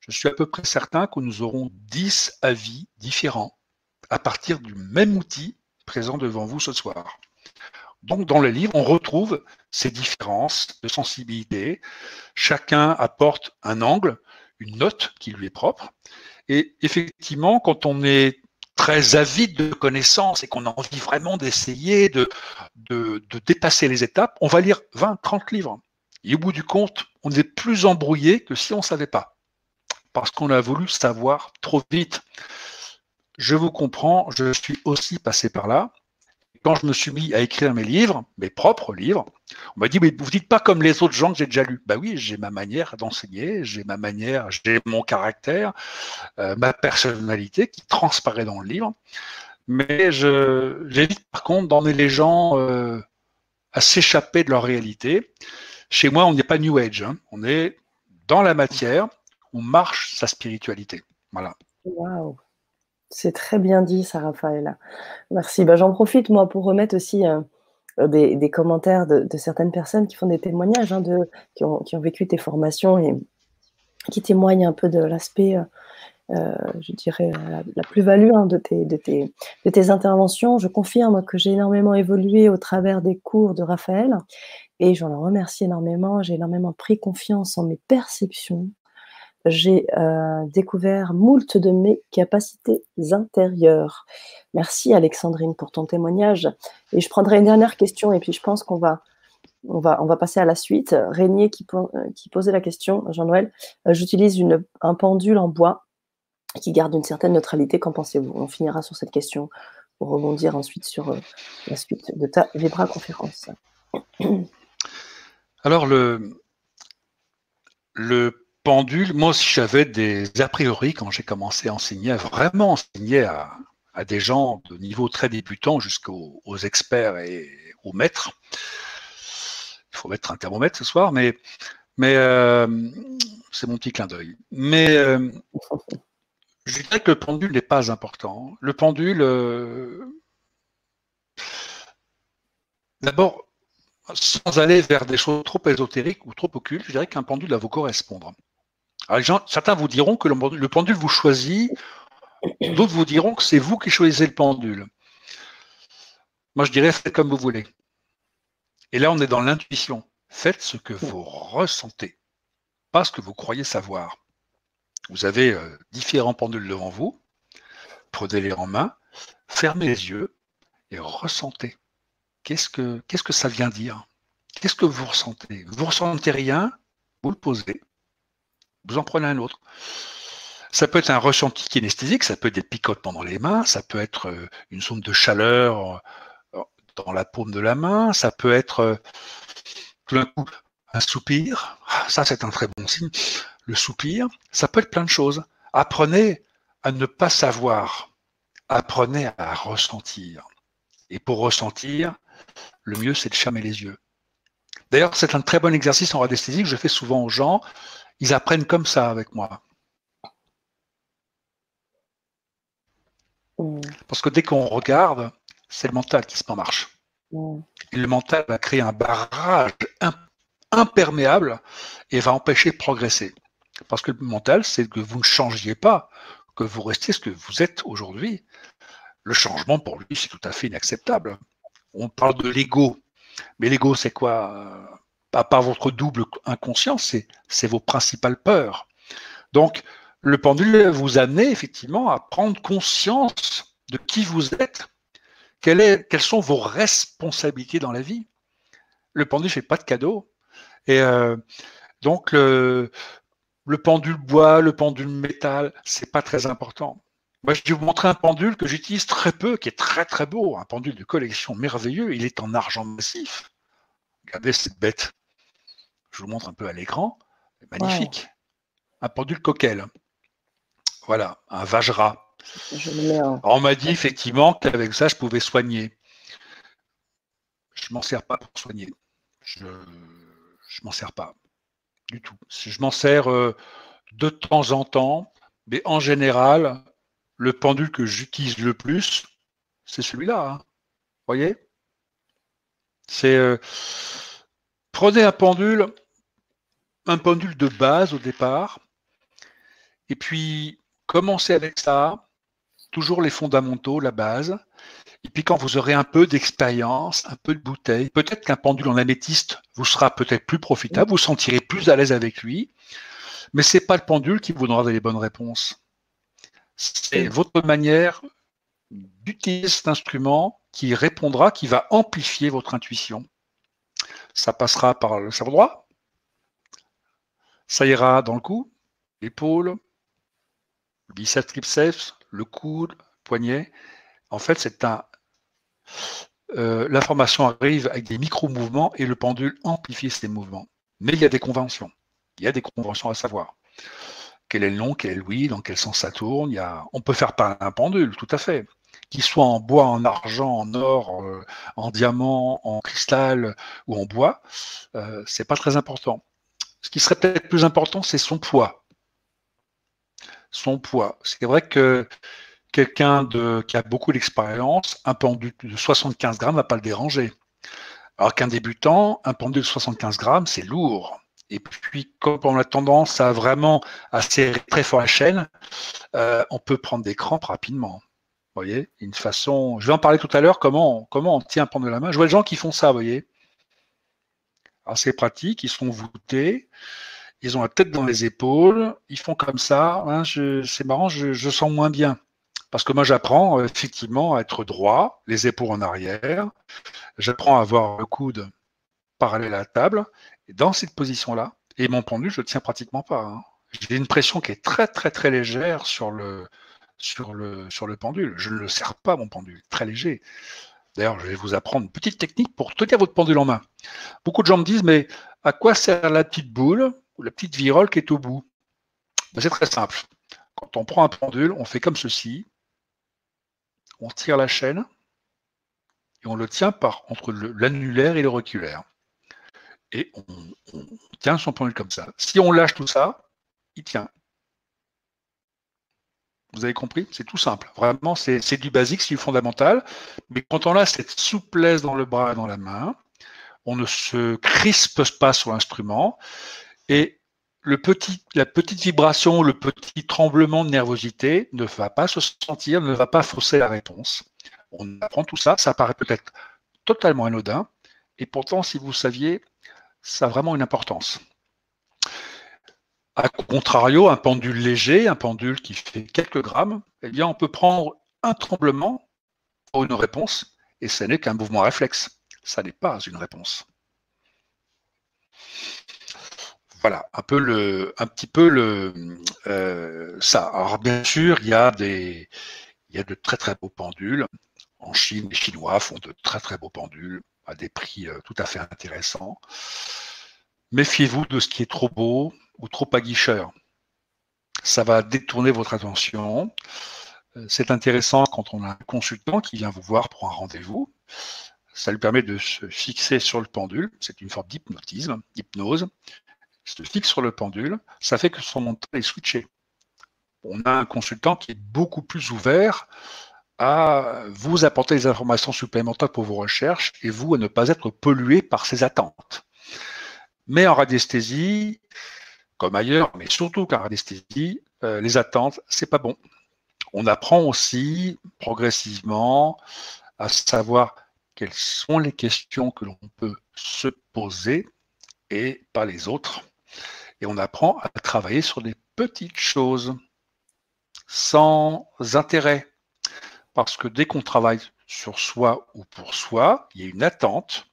[0.00, 3.58] je suis à peu près certain que nous aurons 10 avis différents
[4.08, 7.18] à partir du même outil présent devant vous ce soir.
[8.06, 9.42] Donc, dans le livre, on retrouve
[9.72, 11.80] ces différences de sensibilité.
[12.36, 14.18] Chacun apporte un angle,
[14.60, 15.92] une note qui lui est propre.
[16.48, 18.40] Et effectivement, quand on est
[18.76, 22.28] très avide de connaissances et qu'on a envie vraiment d'essayer de,
[22.76, 25.80] de, dépasser les étapes, on va lire 20, 30 livres.
[26.22, 29.36] Et au bout du compte, on est plus embrouillé que si on ne savait pas.
[30.12, 32.20] Parce qu'on a voulu savoir trop vite.
[33.36, 35.92] Je vous comprends, je suis aussi passé par là
[36.66, 39.24] quand je me suis mis à écrire mes livres, mes propres livres,
[39.76, 41.80] on m'a dit, mais vous dites pas comme les autres gens que j'ai déjà lus.
[41.86, 45.74] Bah oui, j'ai ma manière d'enseigner, j'ai ma manière, j'ai mon caractère,
[46.40, 48.94] euh, ma personnalité qui transparaît dans le livre.
[49.68, 53.00] Mais j'évite par contre d'emmener les gens euh,
[53.72, 55.32] à s'échapper de leur réalité.
[55.88, 57.16] Chez moi, on n'est pas New Age, hein.
[57.30, 57.76] on est
[58.26, 59.06] dans la matière,
[59.52, 61.04] on marche sa spiritualité.
[61.30, 61.54] Voilà.
[61.84, 62.36] Wow.
[63.10, 64.76] C'est très bien dit, ça, Raphaël.
[65.30, 65.64] Merci.
[65.64, 67.40] Bah, j'en profite, moi, pour remettre aussi euh,
[68.00, 71.18] euh, des, commentaires de, certaines personnes qui font des témoignages, hein, de,
[71.54, 73.14] qui, ont, vécu tes formations et
[74.10, 75.56] qui témoignent un peu de l'aspect,
[76.30, 77.30] euh, je dirais,
[77.76, 79.32] la, plus-value hein, de, tes, de, tes,
[79.64, 80.58] de tes interventions.
[80.58, 84.16] Je confirme que j'ai énormément évolué au travers des cours de Raphaël
[84.80, 86.22] et j'en remercie énormément.
[86.22, 88.68] J'ai énormément pris confiance en mes perceptions,
[89.46, 92.82] j'ai euh, découvert moult de mes capacités
[93.12, 94.06] intérieures.
[94.54, 96.48] Merci Alexandrine pour ton témoignage.
[96.92, 99.02] Et je prendrai une dernière question et puis je pense qu'on va,
[99.68, 100.96] on va, on va passer à la suite.
[101.10, 101.86] Régnier qui, euh,
[102.32, 103.52] posait la question, Jean-Noël,
[103.86, 104.42] euh, j'utilise
[104.80, 105.86] un pendule en bois
[106.60, 107.78] qui garde une certaine neutralité.
[107.78, 108.32] Qu'en pensez-vous?
[108.34, 109.50] On finira sur cette question
[109.98, 111.16] pour rebondir ensuite sur
[111.68, 113.48] la suite de ta Vibra conférence.
[115.62, 116.40] Alors, le,
[117.94, 122.72] le pendule, moi aussi j'avais des a priori quand j'ai commencé à enseigner, à vraiment
[122.72, 127.48] enseigner à, des gens de niveau très débutant jusqu'aux experts et
[127.84, 128.32] aux maîtres.
[129.92, 131.36] Il faut mettre un thermomètre ce soir, mais,
[132.02, 132.90] euh,
[133.52, 134.36] c'est mon petit clin d'œil.
[134.50, 135.30] Mais euh,
[136.64, 138.56] je dirais que le pendule n'est pas important.
[138.60, 140.04] Le pendule, euh,
[143.00, 143.46] d'abord,
[144.12, 147.58] sans aller vers des choses trop ésotériques ou trop occultes, je dirais qu'un pendule va
[147.58, 148.34] vous correspondre.
[149.46, 151.70] Certains vous diront que le pendule vous choisit,
[152.60, 154.86] d'autres vous diront que c'est vous qui choisissez le pendule.
[156.54, 157.66] Moi, je dirais faites comme vous voulez.
[158.92, 160.02] Et là, on est dans l'intuition.
[160.28, 162.18] Faites ce que vous ressentez,
[162.92, 164.18] pas ce que vous croyez savoir.
[165.08, 167.20] Vous avez euh, différents pendules devant vous,
[168.10, 168.96] prenez-les en main,
[169.48, 170.36] fermez les yeux
[170.90, 171.76] et ressentez.
[172.42, 174.08] Qu'est-ce que, que ça vient dire?
[174.60, 175.64] Qu'est-ce que vous ressentez?
[175.64, 176.72] Vous ne ressentez rien,
[177.22, 177.80] vous le posez,
[178.86, 179.60] vous en prenez un autre.
[180.72, 183.82] Ça peut être un ressenti kinesthésique, ça peut être des picotements dans les mains, ça
[183.82, 186.02] peut être euh, une zone de chaleur
[186.54, 186.62] euh,
[186.96, 188.96] dans la paume de la main, ça peut être euh,
[190.06, 190.44] tout d'un coup
[190.92, 191.78] un soupir.
[192.08, 193.10] Ça, c'est un très bon signe.
[193.64, 195.44] Le soupir, ça peut être plein de choses.
[195.72, 196.44] Apprenez
[196.82, 198.10] à ne pas savoir.
[198.68, 200.46] Apprenez à ressentir.
[201.10, 202.14] Et pour ressentir,
[202.82, 203.96] le mieux, c'est de fermer les yeux.
[204.90, 207.60] D'ailleurs, c'est un très bon exercice en radiesthésie que je fais souvent aux gens.
[208.20, 209.62] Ils apprennent comme ça avec moi.
[213.58, 213.80] Mm.
[214.08, 215.30] Parce que dès qu'on regarde,
[215.68, 216.98] c'est le mental qui se met en marche.
[217.32, 217.60] Mm.
[217.92, 219.72] Et le mental va créer un barrage
[220.72, 221.60] imperméable
[222.10, 223.34] et va empêcher de progresser.
[223.88, 226.08] Parce que le mental, c'est que vous ne changiez pas,
[226.56, 228.44] que vous restiez ce que vous êtes aujourd'hui.
[229.22, 231.38] Le changement, pour lui, c'est tout à fait inacceptable
[231.96, 232.98] on parle de l'ego.
[233.58, 235.02] Mais l'ego, c'est quoi
[235.36, 238.88] À part votre double inconscient, c'est vos principales peurs.
[239.52, 239.82] Donc,
[240.22, 244.86] le pendule vous amener effectivement à prendre conscience de qui vous êtes,
[245.60, 248.26] quelles sont vos responsabilités dans la vie.
[249.12, 250.32] Le pendule ne fait pas de cadeau.
[250.86, 251.36] Et euh,
[252.00, 252.90] donc, le,
[253.66, 257.04] le pendule bois, le pendule métal, c'est pas très important.
[257.42, 260.24] Moi, je vais vous montrer un pendule que j'utilise très peu, qui est très très
[260.24, 262.14] beau, un pendule de collection merveilleux.
[262.14, 263.50] Il est en argent massif.
[264.24, 265.12] Regardez cette bête.
[266.10, 267.18] Je vous montre un peu à l'écran.
[267.70, 268.26] Magnifique.
[269.00, 269.86] Un pendule coquel.
[271.06, 272.34] Voilà, un Vajra.
[273.42, 275.96] on m'a dit effectivement qu'avec ça, je pouvais soigner.
[277.74, 278.88] Je m'en sers pas pour soigner.
[279.40, 281.34] Je ne m'en sers pas
[282.10, 282.36] du tout.
[282.48, 283.56] Je m'en sers euh,
[284.12, 285.32] de temps en temps,
[285.66, 286.82] mais en général,
[287.36, 289.24] le pendule que j'utilise le plus,
[289.84, 290.50] c'est celui-là.
[290.50, 290.58] Hein.
[290.58, 291.56] Vous voyez?
[293.08, 293.58] C'est euh,
[294.96, 295.92] prenez un pendule,
[297.04, 298.80] un pendule de base au départ,
[300.08, 302.30] et puis commencez avec ça,
[302.92, 304.58] toujours les fondamentaux, la base.
[305.22, 308.88] Et puis quand vous aurez un peu d'expérience, un peu de bouteille, peut-être qu'un pendule
[308.88, 312.72] en améthyste vous sera peut-être plus profitable, vous sentirez plus à l'aise avec lui,
[313.52, 315.84] mais ce n'est pas le pendule qui vous donnera les bonnes réponses.
[316.76, 318.22] C'est votre manière
[318.90, 323.26] d'utiliser cet instrument qui répondra, qui va amplifier votre intuition.
[324.36, 325.88] Ça passera par le cerveau droit,
[327.66, 328.70] ça ira dans le cou,
[329.22, 329.76] l'épaule,
[331.08, 333.72] le biceps, triceps, le coude, le poignet.
[334.30, 335.02] En fait, c'est un.
[336.54, 340.68] Euh, l'information arrive avec des micro-mouvements et le pendule amplifie ces mouvements.
[341.00, 341.90] Mais il y a des conventions.
[342.38, 343.56] Il y a des conventions à savoir
[344.48, 346.56] quel est le nom, quel est le oui, dans quel sens ça tourne.
[346.92, 348.66] On peut faire pas un pendule, tout à fait.
[349.10, 351.44] Qu'il soit en bois, en argent, en or, euh,
[351.76, 353.54] en diamant, en cristal
[353.86, 354.42] ou en bois,
[354.96, 356.24] euh, c'est pas très important.
[356.82, 358.84] Ce qui serait peut-être plus important, c'est son poids.
[360.50, 361.18] Son poids.
[361.22, 362.08] C'est vrai que
[362.72, 363.28] quelqu'un
[363.66, 367.32] qui a beaucoup d'expérience, un pendule de 75 grammes ne va pas le déranger.
[368.18, 371.20] Alors qu'un débutant, un pendule de 75 grammes, c'est lourd.
[371.50, 375.48] Et puis, quand on a tendance à vraiment à serrer très fort la chaîne,
[376.14, 378.02] euh, on peut prendre des crampes rapidement.
[378.56, 379.78] Vous voyez, une façon.
[379.80, 380.58] Je vais en parler tout à l'heure.
[380.58, 382.10] Comment, comment on tient à prendre la main.
[382.10, 382.86] Je vois des gens qui font ça.
[382.86, 383.28] Vous voyez.
[384.94, 385.62] c'est pratique.
[385.62, 386.70] Ils sont voûtés.
[387.42, 388.96] Ils ont la tête dans les épaules.
[389.10, 390.04] Ils font comme ça.
[390.06, 391.10] Hein, c'est marrant.
[391.10, 392.18] Je, je, sens moins bien.
[392.70, 396.48] Parce que moi, j'apprends euh, effectivement à être droit, les épaules en arrière.
[397.18, 398.50] J'apprends à avoir le coude
[399.18, 400.06] parallèle à la table
[400.48, 403.22] dans cette position-là, et mon pendule, je ne tiens pratiquement pas.
[403.22, 403.42] Hein.
[403.80, 406.46] J'ai une pression qui est très très très légère sur le,
[406.98, 408.34] sur le, le pendule.
[408.36, 410.22] Je ne le serre pas, mon pendule, très léger.
[410.96, 413.60] D'ailleurs, je vais vous apprendre une petite technique pour tenir votre pendule en main.
[414.24, 415.08] Beaucoup de gens me disent, mais
[415.44, 418.48] à quoi sert la petite boule ou la petite virole qui est au bout?
[419.34, 420.02] Ben, C'est très simple.
[420.54, 422.46] Quand on prend un pendule, on fait comme ceci.
[424.00, 424.84] On tire la chaîne
[426.24, 428.84] et on le tient par entre l'annulaire et l'auriculaire.
[429.92, 430.24] Et on,
[430.72, 430.86] on
[431.20, 432.08] tient son pendule comme ça.
[432.16, 433.28] Si on lâche tout ça,
[433.76, 434.08] il tient.
[436.56, 437.06] Vous avez compris?
[437.12, 437.70] C'est tout simple.
[437.76, 439.84] Vraiment, c'est du basique, c'est du fondamental.
[440.30, 442.96] Mais quand on a cette souplesse dans le bras et dans la main,
[443.66, 446.18] on ne se crispe pas sur l'instrument.
[446.88, 447.20] Et
[447.64, 453.06] la petite vibration, le petit tremblement de nervosité ne va pas se sentir, ne va
[453.06, 454.24] pas fausser la réponse.
[454.72, 456.32] On apprend tout ça, ça paraît peut-être
[456.84, 457.68] totalement anodin,
[458.18, 459.42] et pourtant, si vous saviez,
[460.00, 461.20] ça a vraiment une importance.
[463.16, 467.50] A contrario, un pendule léger, un pendule qui fait quelques grammes, eh bien, on peut
[467.50, 469.08] prendre un tremblement
[469.72, 472.20] pour une réponse, et ce n'est qu'un mouvement réflexe.
[472.42, 473.66] Ça n'est pas une réponse.
[476.82, 480.46] Voilà, un, peu un petit peu le, euh, ça.
[480.48, 482.28] Alors bien sûr, il y, a des,
[482.90, 484.26] il y a de très très beaux pendules.
[484.78, 488.34] En Chine, les Chinois font de très très beaux pendules à des prix euh, tout
[488.38, 489.40] à fait intéressants.
[490.70, 493.52] Méfiez-vous de ce qui est trop beau, ou trop aguicheur.
[494.62, 496.52] Ça va détourner votre attention.
[497.36, 500.92] Euh, c'est intéressant quand on a un consultant qui vient vous voir pour un rendez-vous.
[501.74, 503.90] Ça lui permet de se fixer sur le pendule.
[504.00, 505.88] C'est une forme d'hypnotisme, d'hypnose.
[506.64, 507.78] Se fixe sur le pendule.
[508.00, 509.46] Ça fait que son mental est switché.
[510.42, 512.88] On a un consultant qui est beaucoup plus ouvert
[513.58, 517.90] à vous apporter des informations supplémentaires pour vos recherches et vous à ne pas être
[517.90, 519.46] pollué par ses attentes.
[520.46, 521.80] Mais en radiesthésie,
[522.58, 526.16] comme ailleurs, mais surtout qu'en anesthésie, euh, les attentes, c'est pas bon.
[526.92, 529.58] On apprend aussi progressivement
[530.18, 530.94] à savoir
[531.34, 534.68] quelles sont les questions que l'on peut se poser
[535.30, 536.42] et pas les autres.
[537.20, 539.94] Et on apprend à travailler sur des petites choses
[541.06, 542.66] sans intérêt.
[543.54, 547.66] Parce que dès qu'on travaille sur soi ou pour soi, il y a une attente.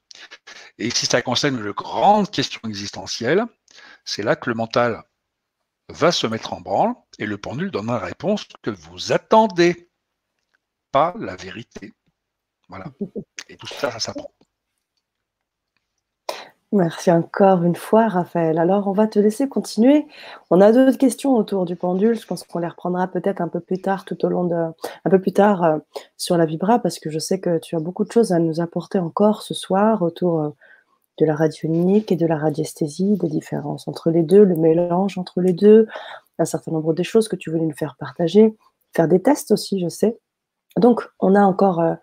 [0.78, 3.46] Et si ça concerne de grandes questions existentielles,
[4.06, 5.04] c'est là que le mental
[5.90, 9.90] va se mettre en branle et le pendule donne la réponse que vous attendez,
[10.92, 11.94] pas la vérité.
[12.70, 12.86] Voilà.
[13.50, 14.32] Et tout ça, ça s'apprend.
[16.74, 18.58] Merci encore une fois, Raphaël.
[18.58, 20.08] Alors, on va te laisser continuer.
[20.50, 22.20] On a d'autres questions autour du pendule.
[22.20, 25.10] Je pense qu'on les reprendra peut-être un peu plus tard, tout au long de, un
[25.12, 25.78] peu plus tard euh,
[26.18, 28.60] sur la vibra, parce que je sais que tu as beaucoup de choses à nous
[28.60, 30.50] apporter encore ce soir autour euh,
[31.20, 35.42] de la radionique et de la radiesthésie, des différences entre les deux, le mélange entre
[35.42, 35.88] les deux,
[36.40, 38.56] un certain nombre de choses que tu voulais nous faire partager,
[38.94, 40.18] faire des tests aussi, je sais.
[40.78, 41.94] Donc, on a encore euh,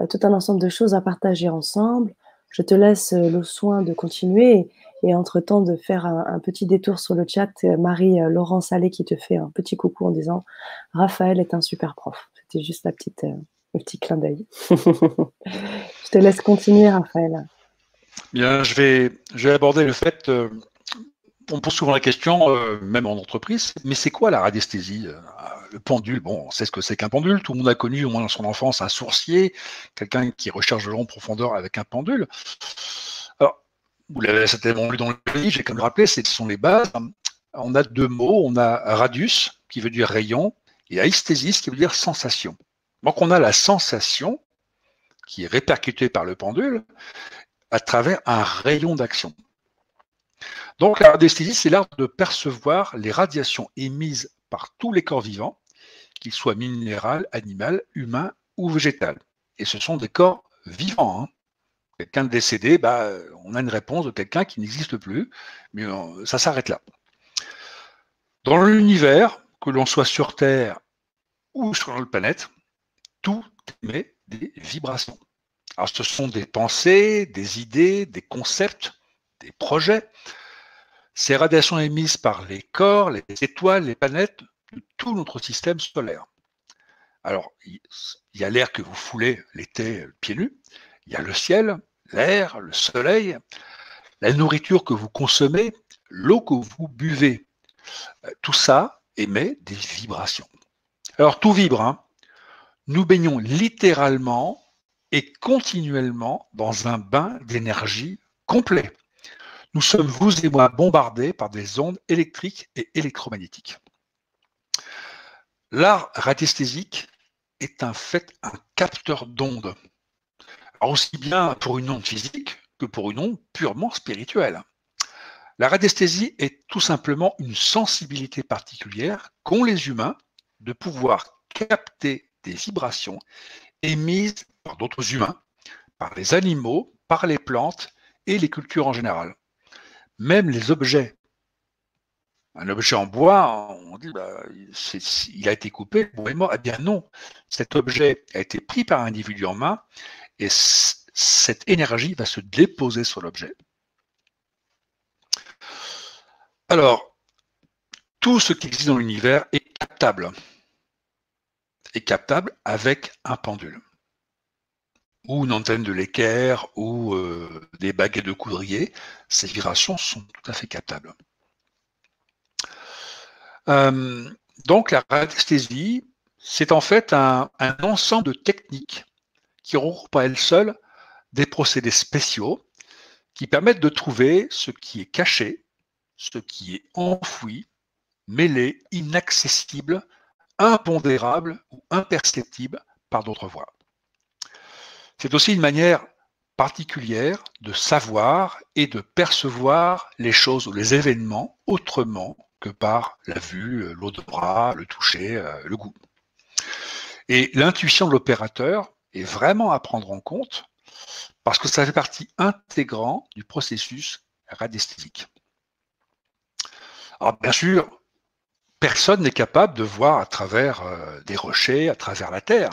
[0.00, 2.12] euh, tout un ensemble de choses à partager ensemble.
[2.50, 4.68] Je te laisse euh, le soin de continuer
[5.02, 7.50] et, entre-temps de faire un, petit détour sur le chat.
[7.62, 10.44] Marie-Laurence Allais qui te fait un petit coucou en disant
[10.92, 12.28] Raphaël est un super prof.
[12.34, 14.46] C'était juste la petite, le petit clin d'œil.
[14.70, 17.46] je te laisse continuer, Raphaël.
[18.32, 20.28] Bien, je vais, aborder le fait.
[20.28, 20.48] Euh,
[21.50, 25.18] on pose souvent la question, euh, même en entreprise, mais c'est quoi la radiesthésie euh,
[25.72, 27.42] Le pendule, bon, on sait ce que c'est qu'un pendule.
[27.42, 29.54] Tout le monde a connu, au moins dans son enfance, un sourcier,
[29.94, 32.26] quelqu'un qui recherche de longue profondeur avec un pendule.
[33.38, 33.62] Alors,
[34.10, 36.92] vous l'avez certainement lu dans le livre, j'ai comme rappelé, ce sont les bases.
[37.54, 40.52] On a deux mots, on a radius, qui veut dire rayon,
[40.90, 42.56] et aesthésis, qui veut dire sensation.
[43.02, 44.40] Donc on a la sensation
[45.26, 46.84] qui est répercutée par le pendule,
[47.76, 49.34] à travers un rayon d'action.
[50.78, 55.60] Donc la radiesthésie, c'est l'art de percevoir les radiations émises par tous les corps vivants,
[56.18, 59.18] qu'ils soient minéral, animal, humain ou végétal.
[59.58, 61.24] Et ce sont des corps vivants.
[61.24, 61.28] Hein.
[61.98, 63.10] Quelqu'un décédé, bah,
[63.44, 65.28] on a une réponse de quelqu'un qui n'existe plus,
[65.74, 66.80] mais euh, ça s'arrête là.
[68.44, 70.80] Dans l'univers, que l'on soit sur Terre
[71.52, 72.48] ou sur la planète,
[73.20, 73.44] tout
[73.82, 75.18] émet des vibrations.
[75.76, 78.92] Alors, ce sont des pensées, des idées, des concepts,
[79.40, 80.08] des projets.
[81.14, 84.40] Ces radiations émises par les corps, les étoiles, les planètes
[84.72, 86.26] de tout notre système solaire.
[87.24, 87.80] Alors, il
[88.34, 90.56] y a l'air que vous foulez l'été pieds nus,
[91.06, 91.78] il y a le ciel,
[92.12, 93.36] l'air, le soleil,
[94.20, 95.72] la nourriture que vous consommez,
[96.08, 97.46] l'eau que vous buvez.
[98.24, 100.48] Euh, tout ça émet des vibrations.
[101.18, 101.80] Alors, tout vibre.
[101.80, 102.02] Hein.
[102.86, 104.62] Nous baignons littéralement
[105.12, 108.92] et continuellement dans un bain d'énergie complet.
[109.74, 113.78] Nous sommes, vous et moi, bombardés par des ondes électriques et électromagnétiques.
[115.70, 117.08] l'art radiesthésique
[117.60, 119.74] est un fait un capteur d'ondes.
[120.80, 124.62] Aussi bien pour une onde physique que pour une onde purement spirituelle.
[125.58, 130.16] La radiesthésie est tout simplement une sensibilité particulière qu'ont les humains
[130.60, 133.18] de pouvoir capter des vibrations
[133.82, 135.40] émises par d'autres humains,
[135.98, 137.94] par les animaux, par les plantes
[138.26, 139.34] et les cultures en général.
[140.18, 141.16] Même les objets.
[142.54, 144.42] Un objet en bois, on dit bah,
[145.34, 146.52] il a été coupé, bon est mort.
[146.54, 147.08] Eh bien non,
[147.50, 149.82] cet objet a été pris par un individu en main
[150.38, 153.54] et cette énergie va se déposer sur l'objet.
[156.68, 157.16] Alors,
[158.20, 160.32] tout ce qui existe dans l'univers est captable.
[161.96, 163.80] Est captable avec un pendule.
[165.28, 168.92] Ou une antenne de l'équerre, ou euh, des baguettes de coudrier.
[169.30, 171.14] Ces vibrations sont tout à fait captables.
[173.70, 174.30] Euh,
[174.66, 179.06] donc la radiesthésie, c'est en fait un, un, ensemble de techniques
[179.62, 180.76] qui regroupent à elles seules
[181.32, 182.62] des procédés spéciaux
[183.32, 185.64] qui permettent de trouver ce qui est caché,
[186.18, 187.66] ce qui est enfoui,
[188.28, 190.06] mêlé, inaccessible,
[190.58, 192.80] impondérable ou imperceptible
[193.10, 193.72] par d'autres voies.
[195.18, 196.04] C'est aussi une manière
[196.56, 203.38] particulière de savoir et de percevoir les choses ou les événements autrement que par la
[203.38, 205.94] vue, l'odorat, le toucher, euh, le goût.
[207.28, 210.64] Et l'intuition de l'opérateur est vraiment à prendre en compte
[211.44, 215.26] parce que ça fait partie intégrante du processus radiesthésique.
[217.20, 218.00] Alors bien sûr,
[218.80, 222.70] personne n'est capable de voir à travers euh, des rochers, à travers la terre.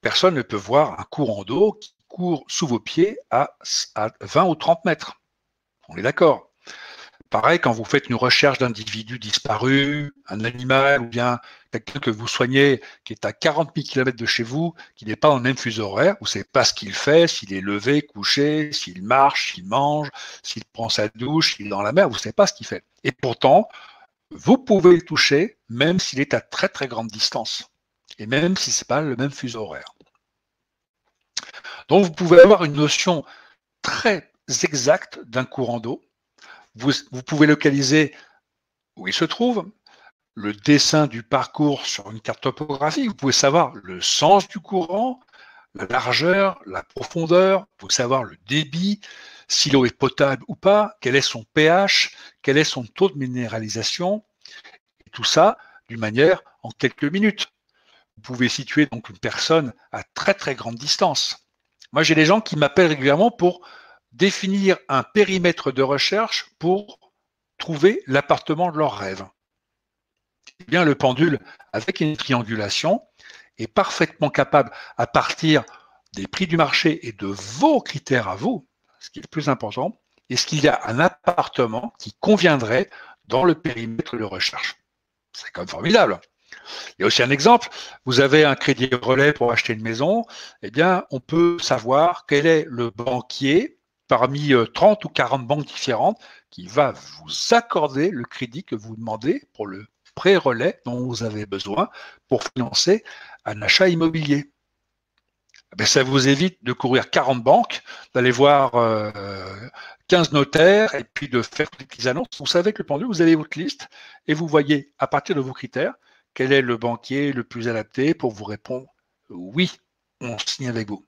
[0.00, 3.56] Personne ne peut voir un courant d'eau qui court sous vos pieds à,
[4.20, 5.20] 20 ou 30 mètres.
[5.88, 6.50] On est d'accord.
[7.30, 11.40] Pareil, quand vous faites une recherche d'individus disparus, un animal ou bien
[11.72, 15.16] quelqu'un que vous soignez qui est à 40 000 km de chez vous, qui n'est
[15.16, 17.60] pas dans le même fuseau horaire, vous ne savez pas ce qu'il fait, s'il est
[17.60, 20.08] levé, couché, s'il marche, s'il mange,
[20.42, 22.66] s'il prend sa douche, s'il est dans la mer, vous ne savez pas ce qu'il
[22.66, 22.84] fait.
[23.02, 23.68] Et pourtant,
[24.36, 27.70] vous pouvez le toucher même s'il est à très très grande distance.
[28.18, 29.94] Et même si ce n'est pas le même fuseau horaire.
[31.88, 33.24] Donc vous pouvez avoir une notion
[33.82, 34.32] très
[34.62, 36.02] exacte d'un courant d'eau.
[36.74, 38.14] Vous, vous, pouvez localiser
[38.96, 39.70] où il se trouve,
[40.34, 45.20] le dessin du parcours sur une carte topographique, vous pouvez savoir le sens du courant,
[45.74, 49.00] la largeur, la profondeur, vous pouvez savoir le débit,
[49.48, 53.18] si l'eau est potable ou pas, quel est son pH, quel est son taux de
[53.18, 54.24] minéralisation,
[55.06, 57.48] et tout ça d'une manière en quelques minutes.
[58.16, 61.46] Vous pouvez situer donc une personne à très très grande distance.
[61.92, 63.66] Moi, j'ai des gens qui m'appellent régulièrement pour
[64.12, 67.12] définir un périmètre de recherche pour
[67.58, 69.24] trouver l'appartement de leur rêve.
[70.60, 71.38] Eh bien, le pendule,
[71.72, 73.02] avec une triangulation,
[73.58, 75.64] est parfaitement capable, à partir
[76.14, 78.65] des prix du marché et de vos critères à vous,
[79.06, 80.00] ce qui est le plus important,
[80.30, 82.90] est-ce qu'il y a un appartement qui conviendrait
[83.26, 84.74] dans le périmètre de recherche?
[85.32, 86.20] C'est quand même formidable.
[86.98, 87.68] Il y a aussi un exemple,
[88.04, 90.24] vous avez un crédit relais pour acheter une maison,
[90.62, 93.78] eh bien, on peut savoir quel est le banquier
[94.08, 98.96] parmi 30 euh, ou 40 banques différentes qui va vous accorder le crédit que vous
[98.96, 99.86] demandez pour le
[100.16, 101.90] pré-relais dont vous avez besoin
[102.26, 103.04] pour financer
[103.44, 104.50] un achat immobilier.
[105.78, 107.82] Eh ça vous évite de courir 40 banques,
[108.14, 108.72] d'aller voir
[110.08, 112.28] 15 euh, notaires et puis de faire des petites annonces.
[112.38, 113.88] Vous savez que le pendule, vous avez votre liste
[114.26, 115.94] et vous voyez à partir de vos critères
[116.34, 118.86] quel est le banquier le plus adapté pour vous répondre
[119.28, 119.72] oui,
[120.20, 121.04] on signe avec vous.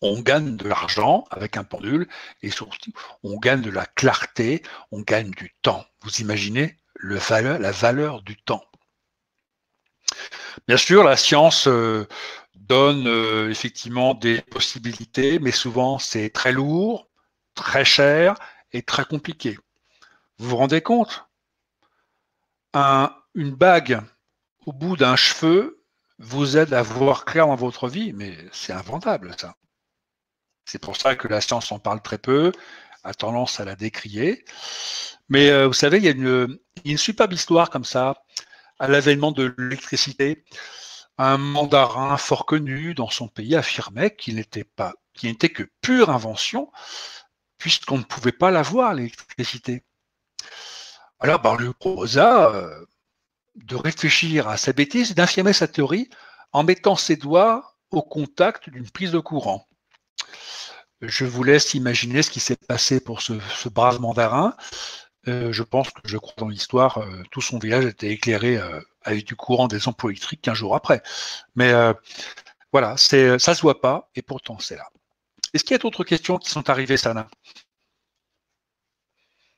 [0.00, 2.08] On gagne de l'argent avec un pendule
[2.42, 5.84] et surtout on gagne de la clarté, on gagne du temps.
[6.02, 8.64] Vous imaginez le valeur, la valeur du temps.
[10.66, 12.06] Bien sûr, la science euh,
[12.54, 17.08] donne euh, effectivement des possibilités, mais souvent c'est très lourd,
[17.54, 18.34] très cher
[18.72, 19.58] et très compliqué.
[20.38, 21.26] Vous vous rendez compte?
[23.34, 24.00] Une bague
[24.66, 25.82] au bout d'un cheveu
[26.18, 29.56] vous aide à voir clair dans votre vie, mais c'est inventable ça.
[30.64, 32.52] C'est pour ça que la science en parle très peu,
[33.04, 34.44] a tendance à la décrier.
[35.28, 38.22] Mais euh, vous savez, il y, a une, une superbe histoire comme ça,
[38.78, 40.44] à l'avènement de l'électricité.
[41.24, 46.10] Un mandarin fort connu dans son pays affirmait qu'il n'était pas, qu'il n'était que pure
[46.10, 46.72] invention,
[47.58, 49.84] puisqu'on ne pouvait pas l'avoir, l'électricité.
[51.20, 52.86] Alors, ben, on lui proposa euh,
[53.54, 56.10] de réfléchir à sa bêtise et d'infirmer sa théorie
[56.50, 59.68] en mettant ses doigts au contact d'une prise de courant.
[61.02, 64.56] Je vous laisse imaginer ce qui s'est passé pour ce brave mandarin.
[65.26, 68.58] Je pense que je crois dans l'histoire, tout son village était éclairé
[69.02, 71.02] avec du courant des ampoules électriques qu'un jour après.
[71.54, 71.72] Mais
[72.72, 74.88] voilà, c'est, ça se voit pas, et pourtant c'est là.
[75.54, 77.28] Est-ce qu'il y a d'autres questions qui sont arrivées, Sana?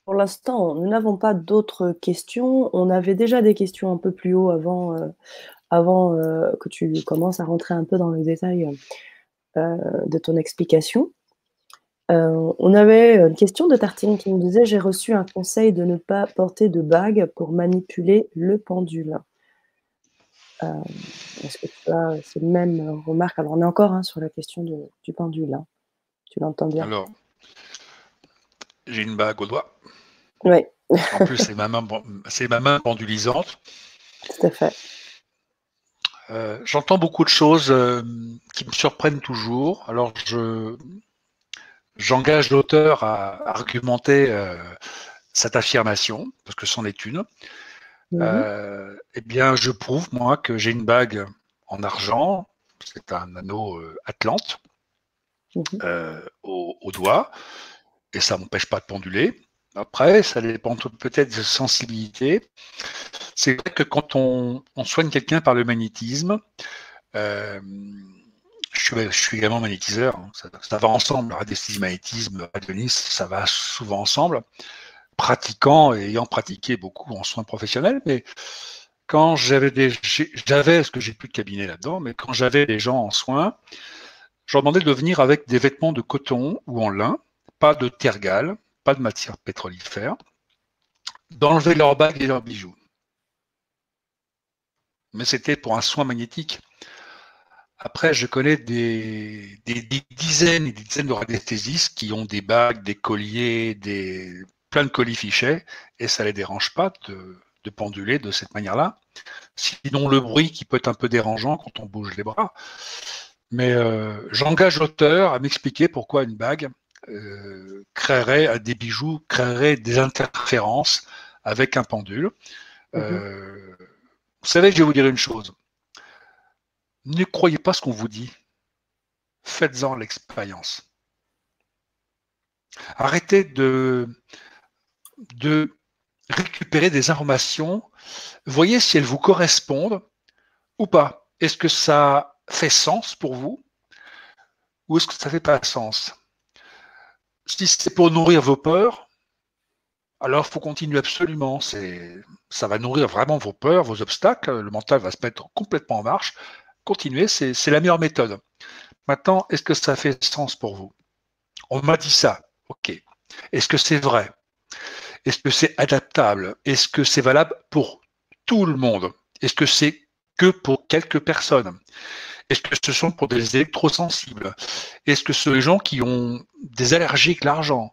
[0.04, 2.68] Pour l'instant, nous n'avons pas d'autres questions.
[2.74, 4.96] On avait déjà des questions un peu plus haut avant,
[5.70, 6.14] avant
[6.60, 8.68] que tu commences à rentrer un peu dans le détail
[9.56, 11.12] de ton explication.
[12.10, 15.84] Euh, on avait une question de Tartine qui nous disait J'ai reçu un conseil de
[15.84, 19.18] ne pas porter de bague pour manipuler le pendule.
[20.62, 20.68] Euh,
[21.42, 23.38] est-ce que tu as ces mêmes remarques?
[23.38, 25.54] Alors, on est encore hein, sur la question du pendule.
[25.54, 25.66] Hein.
[26.30, 26.84] Tu l'entends bien?
[26.84, 27.08] Alors,
[28.86, 29.74] j'ai une bague au doigt.
[30.44, 30.58] Oui.
[30.90, 31.86] en plus, c'est ma, main,
[32.50, 33.58] ma main pendulisante.
[34.26, 34.76] Tout à fait.
[36.30, 37.74] Euh, j'entends beaucoup de choses
[38.54, 39.84] qui me surprennent toujours.
[39.88, 40.76] Alors, je,
[41.96, 44.56] j'engage l'auteur à argumenter euh,
[45.32, 47.24] cette affirmation, parce que c'en est une.
[48.12, 48.22] Mhm.
[48.22, 51.26] Euh, eh bien, je prouve, moi, que j'ai une bague
[51.66, 52.48] en argent,
[52.84, 54.60] c'est un anneau euh, Atlante,
[55.54, 56.20] mhm.
[56.42, 57.30] au, doigt,
[58.12, 59.40] et ça m'empêche pas de penduler.
[59.76, 62.48] Après, ça dépend peut-être de sensibilité.
[63.34, 66.38] C'est vrai que quand on, on soigne quelqu'un par le magnétisme,
[68.96, 70.16] je suis, également magnétiseur.
[70.16, 70.30] Hein.
[70.62, 71.32] Ça, va ensemble.
[71.32, 74.42] Radiesthésie, magnétisme, radionisme, ça va souvent ensemble.
[75.16, 78.24] Pratiquant et ayant pratiqué beaucoup en soins professionnels, mais
[79.06, 79.92] quand j'avais des,
[80.46, 83.56] j'avais, ce que j'ai plus de cabinet là-dedans, mais quand j'avais des gens en soins,
[84.46, 87.18] je leur demandais de venir avec des vêtements de coton ou en lin,
[87.58, 90.16] pas de tergale, pas de matière pétrolifère,
[91.30, 92.74] d'enlever leurs bagues et leurs bijoux.
[95.12, 96.60] Mais c'était pour un soin magnétique.
[97.84, 99.60] Après, je connais des,
[100.10, 104.88] dizaines et des dizaines de radiesthésistes qui ont des bagues, des colliers, des, plein de
[104.88, 105.66] colis fichets,
[105.98, 107.38] et ça ne les dérange pas de,
[107.76, 108.98] penduler de cette manière-là.
[109.54, 112.54] Sinon, le bruit qui peut être un peu dérangeant quand on bouge les bras.
[113.50, 116.70] Mais euh, j'engage l'auteur à m'expliquer pourquoi une bague
[117.08, 121.06] euh, créerait des bijoux, créerait des interférences
[121.42, 122.30] avec un pendule.
[122.94, 123.12] Mm-hmm.
[123.12, 123.76] Euh,
[124.42, 125.52] vous savez, je vais vous dire une chose.
[127.04, 128.32] Ne croyez pas ce qu'on vous dit.
[129.42, 130.90] Faites-en l'expérience.
[132.96, 134.08] Arrêtez de,
[136.30, 137.82] récupérer des informations.
[138.46, 140.02] Voyez si elles vous correspondent
[140.78, 141.28] ou pas.
[141.40, 143.64] Est-ce que ça fait sens pour vous
[144.88, 146.14] ou est-ce que ça ne fait pas sens?
[147.46, 149.08] Si c'est pour nourrir vos peurs,
[150.20, 151.60] alors il faut continuer absolument.
[151.60, 154.60] Ça va nourrir vraiment vos peurs, vos obstacles.
[154.60, 156.34] Le mental va se mettre complètement en marche
[156.84, 158.38] continuer, c'est la meilleure méthode.
[159.08, 160.92] Maintenant, est-ce que ça fait sens pour vous?
[161.70, 162.40] On m'a dit ça.
[162.68, 162.92] OK.
[163.52, 164.30] Est-ce que c'est vrai?
[165.24, 166.56] Est-ce que c'est adaptable?
[166.64, 168.00] Est-ce que c'est valable pour
[168.46, 169.12] tout le monde?
[169.40, 170.00] Est-ce que c'est
[170.36, 171.78] que pour quelques personnes?
[172.50, 174.54] Est-ce que ce sont pour des électrosensibles?
[175.06, 177.92] Est-ce que ce sont les gens qui ont des allergies avec l'argent?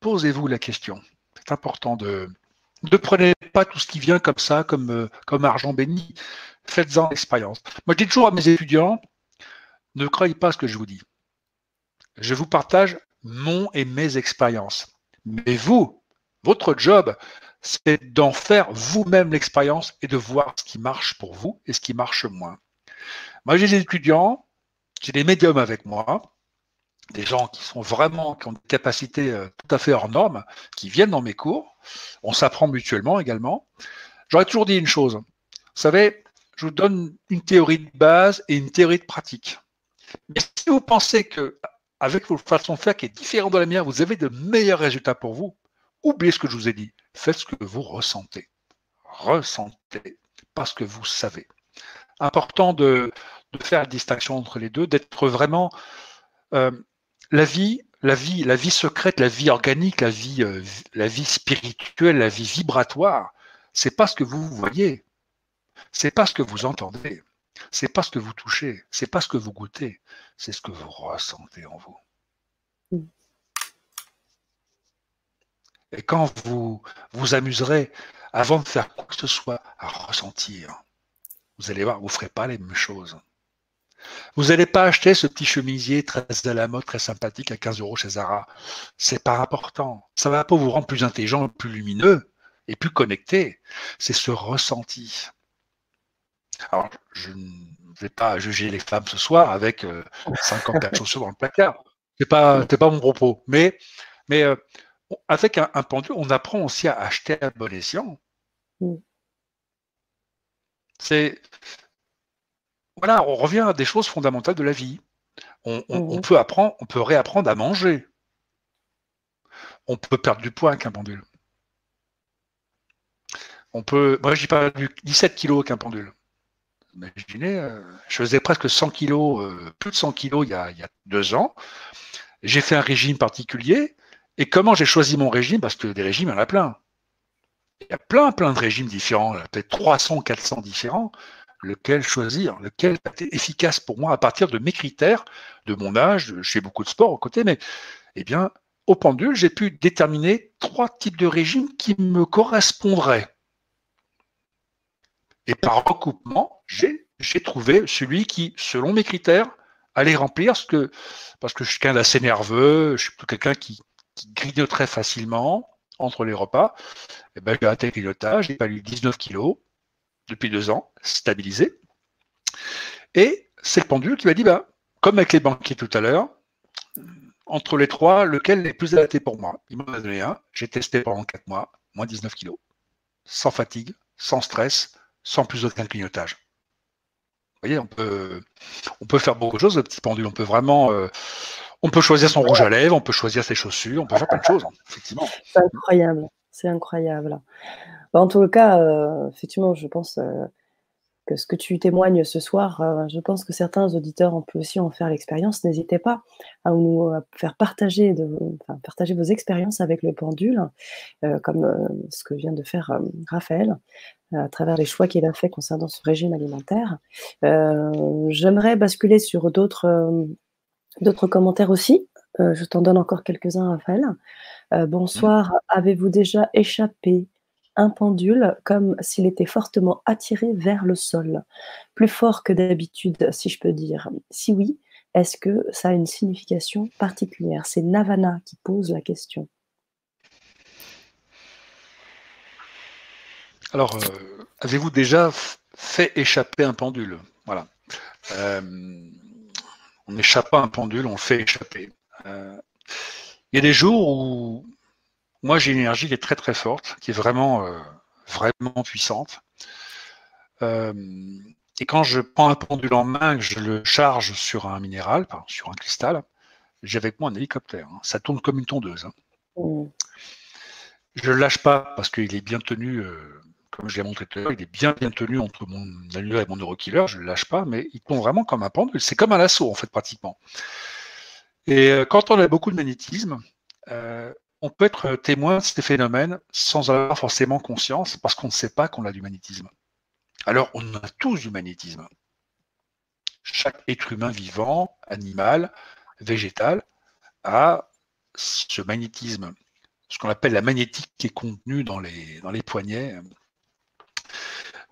[0.00, 1.00] Posez-vous la question.
[1.36, 2.28] C'est important de
[2.84, 6.14] ne prenez pas tout ce qui vient comme ça, comme, euh, comme argent béni
[6.68, 7.62] faites-en l'expérience.
[7.86, 9.00] Moi, je dis toujours à mes étudiants,
[9.94, 11.00] ne croyez pas ce que je vous dis.
[12.16, 14.86] Je vous partage mon et mes expériences.
[15.24, 16.02] Mais vous,
[16.44, 17.16] votre job,
[17.60, 21.80] c'est d'en faire vous-même l'expérience et de voir ce qui marche pour vous et ce
[21.80, 22.58] qui marche moins.
[23.44, 24.46] Moi, j'ai des étudiants,
[25.02, 26.22] j'ai des médiums avec moi,
[27.14, 30.44] des gens qui sont vraiment, qui ont des capacités euh, tout à fait hors normes,
[30.76, 31.76] qui viennent dans mes cours.
[32.22, 33.66] On s'apprend mutuellement également.
[34.28, 35.14] J'aurais toujours dit une chose.
[35.14, 36.22] Vous savez,
[36.58, 39.60] je vous donne une théorie de base et une théorie de pratique.
[40.28, 41.60] Mais si vous pensez que
[42.00, 44.80] avec votre façon de faire qui est différente de la mienne, vous avez de meilleurs
[44.80, 45.56] résultats pour vous,
[46.02, 46.90] oubliez ce que je vous ai dit.
[47.14, 48.48] Faites ce que vous ressentez.
[49.04, 50.18] Ressentez,
[50.54, 51.46] parce que vous savez.
[52.18, 53.12] Important de,
[53.62, 55.70] faire la distinction entre les deux, d'être vraiment
[56.54, 56.72] euh,
[57.30, 60.62] la vie, la vie, la vie secrète, la vie organique, la vie, euh,
[60.94, 63.32] la vie spirituelle, la vie vibratoire.
[63.72, 65.04] C'est pas ce que vous voyez,
[65.92, 67.22] c'est pas ce que vous entendez,
[67.70, 70.00] c'est pas ce que vous touchez, c'est pas ce que vous goûtez,
[70.36, 71.96] c'est ce que vous ressentez en vous.
[72.92, 73.06] Mm.
[75.92, 77.90] Et quand vous vous amuserez,
[78.32, 80.82] avant de faire quoi que ce soit, à ressentir,
[81.58, 83.18] vous allez voir, vous ne ferez pas les mêmes choses.
[84.36, 87.80] Vous n'allez pas acheter ce petit chemisier très à la mode, très sympathique à 15
[87.80, 88.46] euros chez Zara.
[88.96, 90.08] C'est pas important.
[90.14, 92.32] Ça ne va pas vous rendre plus intelligent, plus lumineux
[92.68, 93.60] et plus connecté.
[93.98, 95.26] C'est ce ressenti.
[96.70, 97.50] Alors, je ne
[98.00, 99.86] vais pas juger les femmes ce soir avec
[100.42, 101.82] 54 euh, chaussures dans le placard.
[102.18, 103.42] C'est pas, pas mon propos.
[103.46, 103.78] Mais,
[104.28, 104.56] mais euh,
[105.28, 108.20] avec un, pendule, on apprend aussi à acheter à bon escient.
[111.00, 111.40] C'est
[112.96, 115.00] voilà, on revient à des choses fondamentales de la vie.
[115.64, 116.20] On, mm-hmm.
[116.20, 118.06] peut apprendre, on peut réapprendre à manger.
[119.86, 121.22] On peut perdre du poids avec un pendule.
[123.72, 126.12] On peut, moi j'ai perdu 17 kilos avec un pendule.
[126.98, 130.72] Imaginez, euh, je faisais presque 100 kilos, euh, plus de 100 kilos il y a,
[131.06, 131.54] deux ans.
[132.42, 133.96] J'ai fait un régime particulier.
[134.36, 135.60] Et comment j'ai choisi mon régime?
[135.60, 136.76] Parce que des régimes, il y en a plein.
[137.80, 141.12] Il y a plein, plein de régimes différents, peut-être 300, 400 différents.
[141.62, 142.58] Lequel choisir?
[142.60, 145.24] Lequel est efficace pour moi à partir de mes critères,
[145.66, 146.34] de mon âge?
[146.40, 147.58] Je fais beaucoup de sport au côté, mais
[148.16, 148.50] eh bien,
[148.86, 153.36] au pendule, j'ai pu déterminer trois types de régimes qui me correspondraient.
[155.46, 159.48] Et par recoupement, j'ai trouvé celui qui, selon mes critères,
[159.94, 160.90] allait remplir ce que,
[161.40, 163.80] parce que je suis quelqu'un d'assez nerveux, je suis quelqu'un qui,
[164.14, 166.74] qui grignote très facilement entre les repas.
[166.78, 169.56] Et eh ben, j'ai arrêté le grignotage, j'ai eu 19 kilos
[170.28, 171.80] depuis deux ans, stabilisé.
[173.14, 174.68] Et c'est le pendule qui m'a dit, bah,
[175.00, 176.28] comme avec les banquiers tout à l'heure,
[177.46, 179.62] entre les trois, lequel est plus adapté pour moi?
[179.70, 182.58] Il m'en a donné un, j'ai testé pendant quatre mois, moins 19 kilos,
[183.24, 184.92] sans fatigue, sans stress,
[185.22, 186.36] sans plus aucun clignotage.
[187.62, 188.40] Vous voyez, on peut,
[189.00, 190.26] on peut faire beaucoup de choses, le petit pendule.
[190.26, 190.92] On peut vraiment.
[190.92, 191.08] Euh,
[191.82, 194.28] on peut choisir son rouge à lèvres, on peut choisir ses chaussures, on peut faire
[194.28, 195.26] plein de choses, hein, effectivement.
[195.44, 197.40] C'est incroyable, c'est incroyable.
[198.12, 200.46] Bah, en tout cas, euh, effectivement, je pense euh,
[201.28, 204.80] que ce que tu témoignes ce soir, je pense que certains auditeurs ont pu aussi
[204.80, 205.62] en faire l'expérience.
[205.62, 206.22] N'hésitez pas
[206.64, 208.26] à nous faire partager, de,
[208.82, 210.62] partager vos expériences avec le pendule,
[211.42, 212.98] comme ce que vient de faire
[213.28, 213.76] Raphaël
[214.34, 216.98] à travers les choix qu'il a fait concernant son régime alimentaire.
[217.44, 220.24] Euh, j'aimerais basculer sur d'autres euh,
[221.00, 222.08] d'autres commentaires aussi.
[222.40, 224.04] Euh, je t'en donne encore quelques-uns, Raphaël.
[224.88, 225.54] bonsoir.
[225.68, 227.26] Avez-vous déjà échappé
[227.78, 231.44] un pendule comme s'il était fortement attiré vers le sol,
[231.94, 234.78] plus fort que d'habitude, si je peux dire Si oui,
[235.14, 237.64] est-ce que ça a une signification particulière?
[237.64, 239.48] C'est Navana qui pose la question.
[243.72, 245.30] Alors, euh, avez-vous déjà
[245.76, 247.18] fait échapper un pendule?
[247.46, 247.68] Voilà.
[248.32, 248.60] Euh,
[250.06, 251.90] on n'échappe pas un pendule, on le fait échapper.
[252.26, 252.56] Euh,
[253.52, 254.66] il y a des jours où
[255.42, 257.66] moi j'ai une énergie qui est très très forte, qui est vraiment
[258.26, 259.40] vraiment puissante.
[260.62, 265.26] et quand je prends un pendule en main, que je le charge sur un minéral,
[265.46, 266.22] sur un cristal,
[266.82, 267.88] j'ai avec moi un hélicoptère.
[267.88, 268.00] Hein.
[268.02, 269.04] Ça tourne comme une tondeuse.
[269.04, 269.12] Hein.
[269.56, 269.86] Mmh.
[271.14, 273.04] Je ne le lâche pas parce qu'il est bien tenu
[273.78, 275.84] comme je l'ai montré tout à l'heure, il est bien bien tenu entre mon
[276.16, 278.70] annulaire et mon neurokiller, je ne le lâche pas, mais il tombe vraiment comme un
[278.70, 279.00] pendule.
[279.00, 280.36] C'est comme un lasso, en fait, pratiquement.
[281.68, 283.38] Et euh, quand on a beaucoup de magnétisme,
[283.88, 288.52] euh, on peut être témoin de ces phénomènes sans avoir forcément conscience, parce qu'on ne
[288.52, 289.68] sait pas qu'on a du magnétisme.
[290.46, 292.06] Alors, on a tous du magnétisme.
[293.42, 295.72] Chaque être humain vivant, animal,
[296.20, 296.82] végétal,
[297.44, 297.88] a
[298.34, 299.54] ce magnétisme,
[300.08, 303.20] ce qu'on appelle la magnétique qui est contenue dans les, dans les poignets,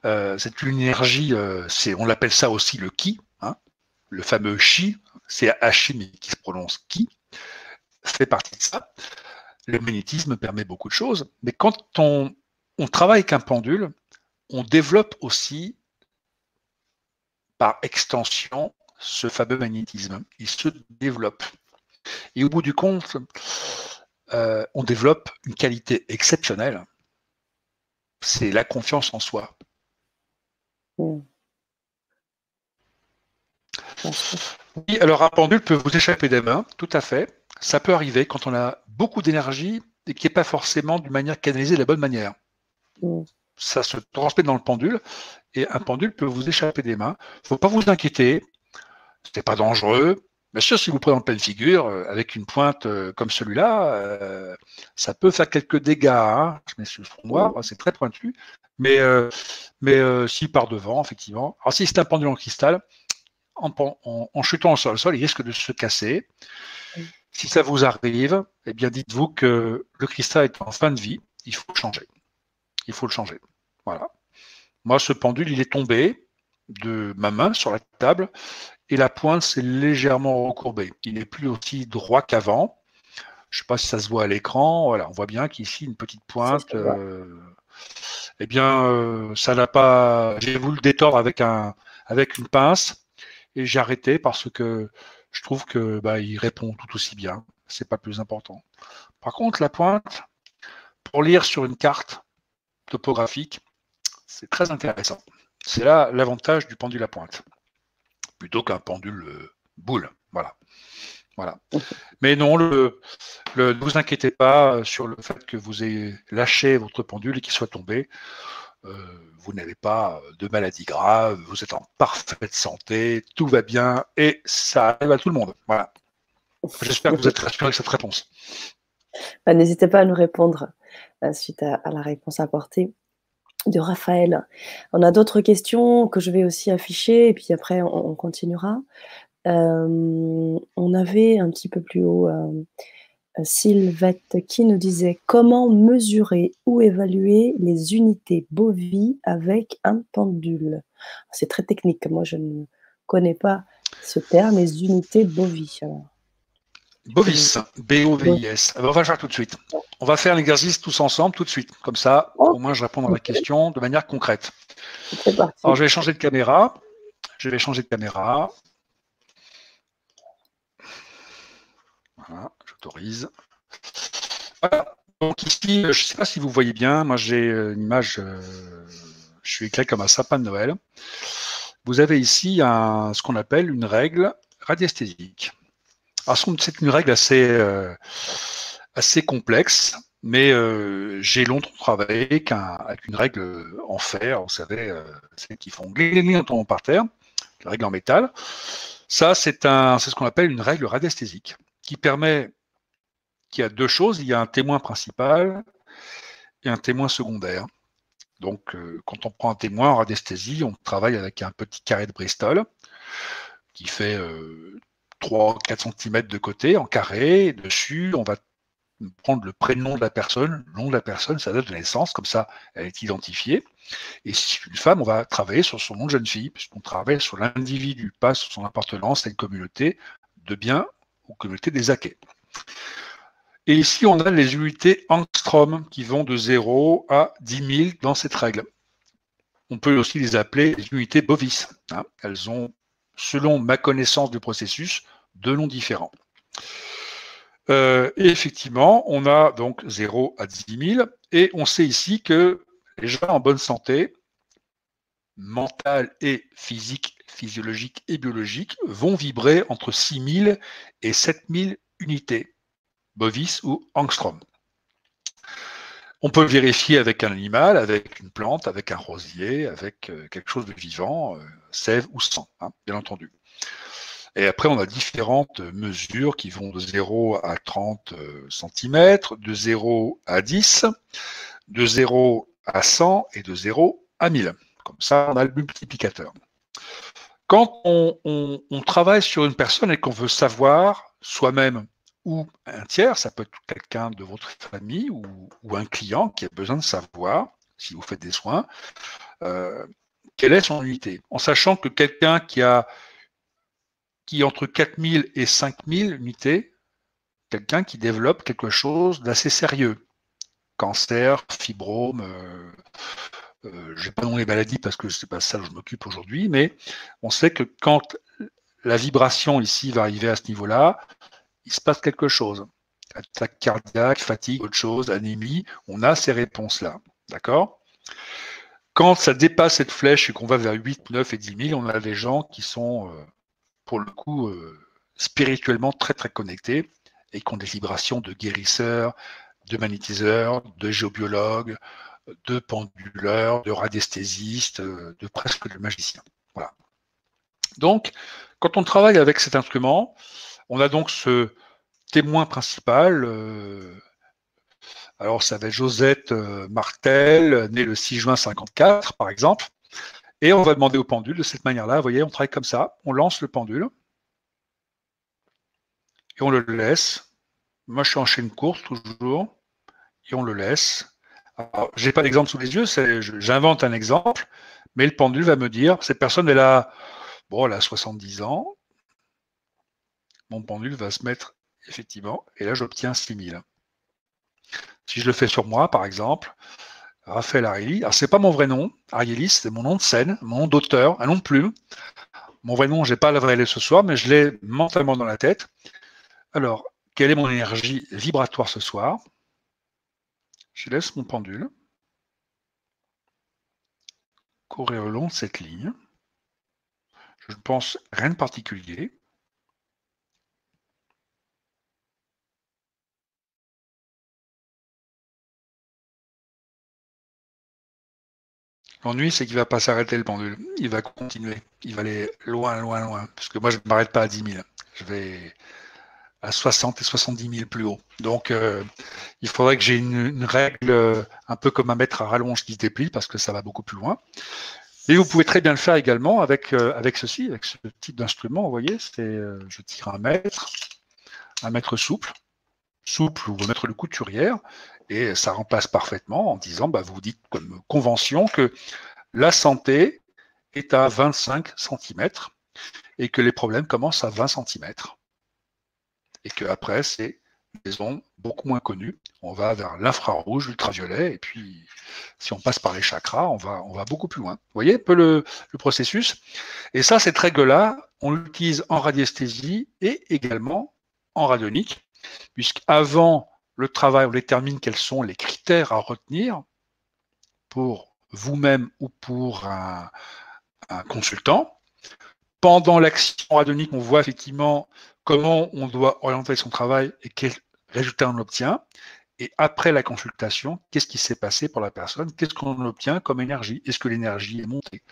[0.04, 1.66] euh, c'est énergie, euh,
[1.98, 3.56] on l'appelle ça aussi le ki, hein.
[4.08, 4.96] le fameux chi,
[5.26, 7.08] c'est H mais qui se prononce ki,
[8.04, 8.92] fait partie de ça.
[9.66, 12.34] Le magnétisme permet beaucoup de choses, mais quand on,
[12.92, 13.92] travaille avec un pendule,
[14.50, 15.76] on développe aussi
[17.58, 20.24] par extension ce fameux magnétisme.
[20.38, 21.42] Il se développe.
[22.34, 23.16] Et au bout du compte,
[24.32, 26.84] euh, on développe une qualité exceptionnelle.
[28.20, 29.56] C'est la confiance en soi.
[34.88, 37.35] Oui, alors un pendule peut vous échapper des mains, tout à fait.
[37.60, 41.40] Ça peut arriver quand on a beaucoup d'énergie et qui n'est pas forcément d'une manière
[41.40, 42.34] canalisée de la bonne manière.
[43.56, 45.00] Ça se transmet dans le pendule
[45.54, 47.16] et un pendule peut vous échapper des mains.
[47.20, 48.44] Il ne faut pas vous inquiéter,
[49.24, 50.26] ce n'est pas dangereux.
[50.52, 53.92] Bien sûr, si vous prenez en pleine figure, euh, avec une pointe euh, comme celui-là,
[53.92, 54.56] euh,
[54.94, 56.06] ça peut faire quelques dégâts.
[56.06, 56.60] Hein.
[56.66, 58.34] Je mets sur le front noir, c'est très pointu.
[58.78, 58.98] Mais,
[59.80, 61.56] mais s'il part devant, effectivement.
[61.62, 62.82] Alors, si c'est un pendule en cristal,
[63.54, 66.28] en, chutant sur le sol, il risque de se casser.
[67.36, 71.20] Si ça vous arrive, eh bien, dites-vous que le cristal est en fin de vie.
[71.44, 72.08] Il faut le changer.
[72.86, 73.38] Il faut le changer.
[73.84, 74.08] Voilà.
[74.84, 76.26] Moi, ce pendule, il est tombé
[76.70, 78.30] de ma main sur la table
[78.88, 80.94] et la pointe s'est légèrement recourbée.
[81.04, 82.78] Il n'est plus aussi droit qu'avant.
[83.50, 84.86] Je ne sais pas si ça se voit à l'écran.
[84.86, 86.74] Voilà, on voit bien qu'ici, une petite pointe.
[86.74, 87.38] Euh,
[88.40, 90.36] eh bien, euh, ça n'a pas.
[90.40, 91.74] J'ai voulu le détordre avec, un,
[92.06, 93.06] avec une pince
[93.56, 94.88] et j'ai arrêté parce que
[95.36, 97.44] je trouve que bah, il répond tout aussi bien.
[97.68, 98.62] C'est pas plus important.
[99.20, 100.22] Par contre, la pointe,
[101.04, 102.22] pour lire sur une carte
[102.86, 103.60] topographique,
[104.26, 105.18] c'est très intéressant.
[105.64, 107.42] C'est là l'avantage du pendule à pointe,
[108.38, 110.10] plutôt qu'un pendule euh, boule.
[110.32, 110.56] Voilà.
[111.36, 111.58] Voilà.
[112.22, 112.98] Mais non, le,
[113.56, 117.52] ne vous inquiétez pas sur le fait que vous ayez lâché votre pendule et qu'il
[117.52, 118.08] soit tombé.
[118.84, 118.92] Euh,
[119.38, 124.40] vous n'avez pas de maladie grave, vous êtes en parfaite santé, tout va bien et
[124.44, 125.54] ça arrive à tout le monde.
[126.82, 128.28] J'espère que vous êtes rassuré avec cette réponse.
[129.44, 130.72] Bah, n'hésitez pas à nous répondre
[131.24, 132.92] euh, suite à, la réponse apportée
[133.66, 134.46] de Raphaël.
[134.92, 138.80] On a d'autres questions que je vais aussi afficher et puis après on, continuera.
[139.46, 142.28] Euh, on avait un petit peu plus haut
[143.44, 150.82] Sylvette qui nous disait comment mesurer ou évaluer les unités bovies avec un pendule.
[151.32, 152.64] C'est très technique, moi je ne
[153.06, 153.64] connais pas
[154.02, 155.80] ce terme, les unités bovies.
[157.06, 158.74] Bovis, B-O-V-I-S.
[158.76, 159.56] On va faire tout de suite.
[160.00, 161.70] On va faire l'exercice tous ensemble tout de suite.
[161.82, 164.50] Comme ça, oh, au moins je réponds à la question de manière concrète.
[165.62, 166.74] Alors je vais changer de caméra.
[167.38, 168.50] Je vais changer de caméra.
[172.16, 172.50] Voilà,
[174.62, 174.96] Voilà.
[175.20, 178.18] Donc ici, je ne sais pas si vous voyez bien, moi j'ai euh, une image,
[178.18, 178.38] euh,
[179.42, 180.74] je suis éclairé comme un sapin de Noël.
[181.86, 185.52] Vous avez ici ce qu'on appelle une règle radiesthésique.
[186.26, 187.94] Alors c'est une règle assez, euh,
[188.94, 190.52] assez complexe, mais
[191.22, 192.50] j'ai longtemps travaillé avec,
[193.08, 194.92] une règle en fer, vous savez,
[195.36, 197.04] celles qui font gling en par terre,
[197.64, 198.32] la règle en métal.
[199.06, 202.50] Ça, c'est ce qu'on appelle une règle radiesthésique qui permet
[203.56, 204.20] qu'il y a deux choses.
[204.20, 205.64] Il y a un témoin principal
[206.62, 207.66] et un témoin secondaire.
[208.40, 212.06] Donc, euh, quand on prend un témoin en radiesthésie, on travaille avec un petit carré
[212.06, 212.64] de Bristol
[213.72, 214.18] qui fait
[215.20, 217.54] 3-4 euh, cm de côté en carré.
[217.54, 218.36] dessus, on va
[219.22, 222.12] prendre le prénom de la personne, le nom de la personne, sa date de naissance,
[222.12, 223.64] comme ça, elle est identifiée.
[224.26, 226.80] Et si c'est une femme, on va travailler sur son nom de jeune fille, puisqu'on
[226.80, 229.98] travaille sur l'individu, pas sur son appartenance à une communauté
[230.44, 230.86] de biens
[231.28, 232.18] ou communauté des Aquets.
[233.68, 238.14] Et ici, on a les unités angstrom qui vont de 0 à 10 000 dans
[238.14, 238.64] cette règle.
[239.70, 241.68] On peut aussi les appeler les unités bovis.
[241.90, 242.04] Hein.
[242.22, 242.72] Elles ont,
[243.16, 245.02] selon ma connaissance du processus,
[245.34, 246.12] deux noms différents.
[247.68, 252.64] Euh, et effectivement, on a donc 0 à 10 000, et on sait ici que
[252.98, 254.12] les gens en bonne santé,
[255.36, 260.56] mentale et physique, physiologique et biologique, vont vibrer entre 6 000
[261.02, 262.55] et 7 000 unités.
[263.16, 264.38] Bovis ou angstrom.
[266.22, 270.50] On peut vérifier avec un animal, avec une plante, avec un rosier, avec euh, quelque
[270.50, 271.40] chose de vivant, euh,
[271.70, 273.32] sève ou sang, hein, bien entendu.
[274.34, 279.54] Et après, on a différentes mesures qui vont de 0 à 30 euh, cm, de
[279.54, 280.86] 0 à 10,
[281.68, 284.54] de 0 à 100 et de 0 à 1000.
[284.84, 286.32] Comme ça, on a le multiplicateur.
[287.46, 291.86] Quand on travaille sur une personne et qu'on veut savoir soi-même
[292.26, 296.48] ou un tiers, ça peut être quelqu'un de votre famille ou, un client qui a
[296.52, 297.48] besoin de savoir,
[297.78, 298.66] si vous faites des soins,
[299.42, 299.86] euh,
[300.36, 301.22] quelle est son unité.
[301.30, 302.86] En sachant que quelqu'un qui a
[304.26, 306.74] qui entre 4000 et 5000 unités,
[307.48, 310.04] quelqu'un qui développe quelque chose d'assez sérieux.
[310.76, 312.72] Cancer, fibrome, euh,
[313.66, 315.70] euh, je n'ai pas nom les maladies parce que ce n'est pas ça que je
[315.70, 316.76] m'occupe aujourd'hui, mais
[317.22, 318.16] on sait que quand
[318.84, 320.98] la vibration ici va arriver à ce niveau-là,
[321.66, 322.66] il se passe quelque chose.
[323.14, 327.00] Attaque cardiaque, fatigue, autre chose, anémie, on a ces réponses-là.
[327.28, 327.80] D'accord?
[328.94, 331.86] Quand ça dépasse cette flèche et qu'on va vers 8, 9 et 10 000, on
[331.88, 333.24] a des gens qui sont, euh,
[333.84, 334.78] pour le coup, euh,
[335.16, 336.90] spirituellement très très connectés
[337.32, 339.14] et qui ont des vibrations de guérisseurs,
[339.68, 341.76] de magnétiseurs, de géobiologues,
[342.46, 346.22] de penduleurs, de radiesthésistes, euh, de presque de magiciens.
[346.54, 346.72] Voilà.
[347.78, 348.12] Donc,
[348.60, 350.14] quand on travaille avec cet instrument,
[350.68, 351.50] on a donc ce
[352.12, 353.24] témoin principal.
[353.24, 353.94] Euh,
[355.18, 359.66] alors, ça va être Josette euh, Martel, née le 6 juin 54, par exemple.
[360.42, 361.96] Et on va demander au pendule de cette manière-là.
[361.96, 362.98] Vous voyez, on travaille comme ça.
[363.04, 363.88] On lance le pendule.
[366.38, 367.32] Et on le laisse.
[367.86, 369.56] Moi, je suis en chaîne courte toujours.
[370.30, 371.06] Et on le laisse.
[371.96, 372.84] Je n'ai pas d'exemple sous les yeux.
[373.40, 374.46] J'invente un exemple.
[374.94, 376.90] Mais le pendule va me dire, cette personne, elle a,
[377.50, 378.75] bon, elle a 70 ans
[380.50, 381.54] mon pendule va se mettre
[381.88, 383.62] effectivement, et là j'obtiens 6000.
[385.06, 386.54] Si je le fais sur moi, par exemple,
[387.22, 390.60] Raphaël Ariely, alors c'est pas mon vrai nom, Arielis, c'est mon nom de scène, mon
[390.60, 391.72] nom d'auteur, un nom de plume.
[392.62, 395.36] Mon vrai nom, j'ai pas la vraie ce soir, mais je l'ai mentalement dans la
[395.36, 395.68] tête.
[396.52, 396.84] Alors,
[397.14, 399.18] quelle est mon énergie vibratoire ce soir?
[400.74, 401.70] Je laisse mon pendule
[404.68, 405.92] courir le long de cette ligne.
[407.38, 409.15] Je ne pense rien de particulier.
[419.06, 420.58] L'ennui, c'est qu'il ne va pas s'arrêter le pendule.
[420.78, 421.62] Il va continuer.
[421.84, 423.28] Il va aller loin, loin, loin.
[423.36, 424.64] Parce que moi, je ne m'arrête pas à 10 000.
[424.94, 425.54] Je vais
[426.42, 428.00] à 60 et 70 000 plus haut.
[428.18, 428.82] Donc, euh,
[429.42, 432.72] il faudrait que j'ai une, règle euh, un peu comme un mètre à rallonge qui
[432.72, 434.18] se déplie parce que ça va beaucoup plus loin.
[435.08, 438.16] Et vous pouvez très bien le faire également avec, euh, avec ceci, avec ce type
[438.16, 438.64] d'instrument.
[438.64, 439.38] Vous voyez, c'est
[439.68, 440.68] je tire un mètre,
[441.62, 442.32] un mètre souple,
[443.04, 444.58] souple ou un mètre de couturière,
[445.08, 448.72] et ça remplace parfaitement en disant, bah, vous dites comme convention que
[449.32, 450.22] la santé
[450.74, 452.28] est à 25 cm
[453.18, 454.92] et que les problèmes commencent à 20 cm
[456.46, 457.40] et qu'après, c'est
[457.84, 459.18] des ondes beaucoup moins connues.
[459.42, 461.84] On va vers l'infrarouge, l'ultraviolet, et puis
[462.38, 464.52] si on passe par les chakras, on va, beaucoup plus loin.
[464.54, 465.44] Vous voyez un peu le,
[465.76, 466.40] processus?
[466.94, 470.94] Et ça, cette règle-là, on l'utilise en radiesthésie et également
[471.34, 472.06] en radionique,
[472.54, 476.62] puisqu'avant le travail, on détermine quels sont les critères à retenir
[477.68, 480.10] pour vous-même ou pour un,
[481.08, 481.78] consultant.
[482.60, 484.88] Pendant l'action radionique, on voit effectivement
[485.24, 487.54] comment on doit orienter son travail et quels
[487.88, 488.80] résultats on obtient.
[489.38, 492.32] Et après la consultation, qu'est-ce qui s'est passé pour la personne?
[492.32, 493.82] Qu'est-ce qu'on obtient comme énergie?
[493.84, 495.02] Est-ce que l'énergie est montée?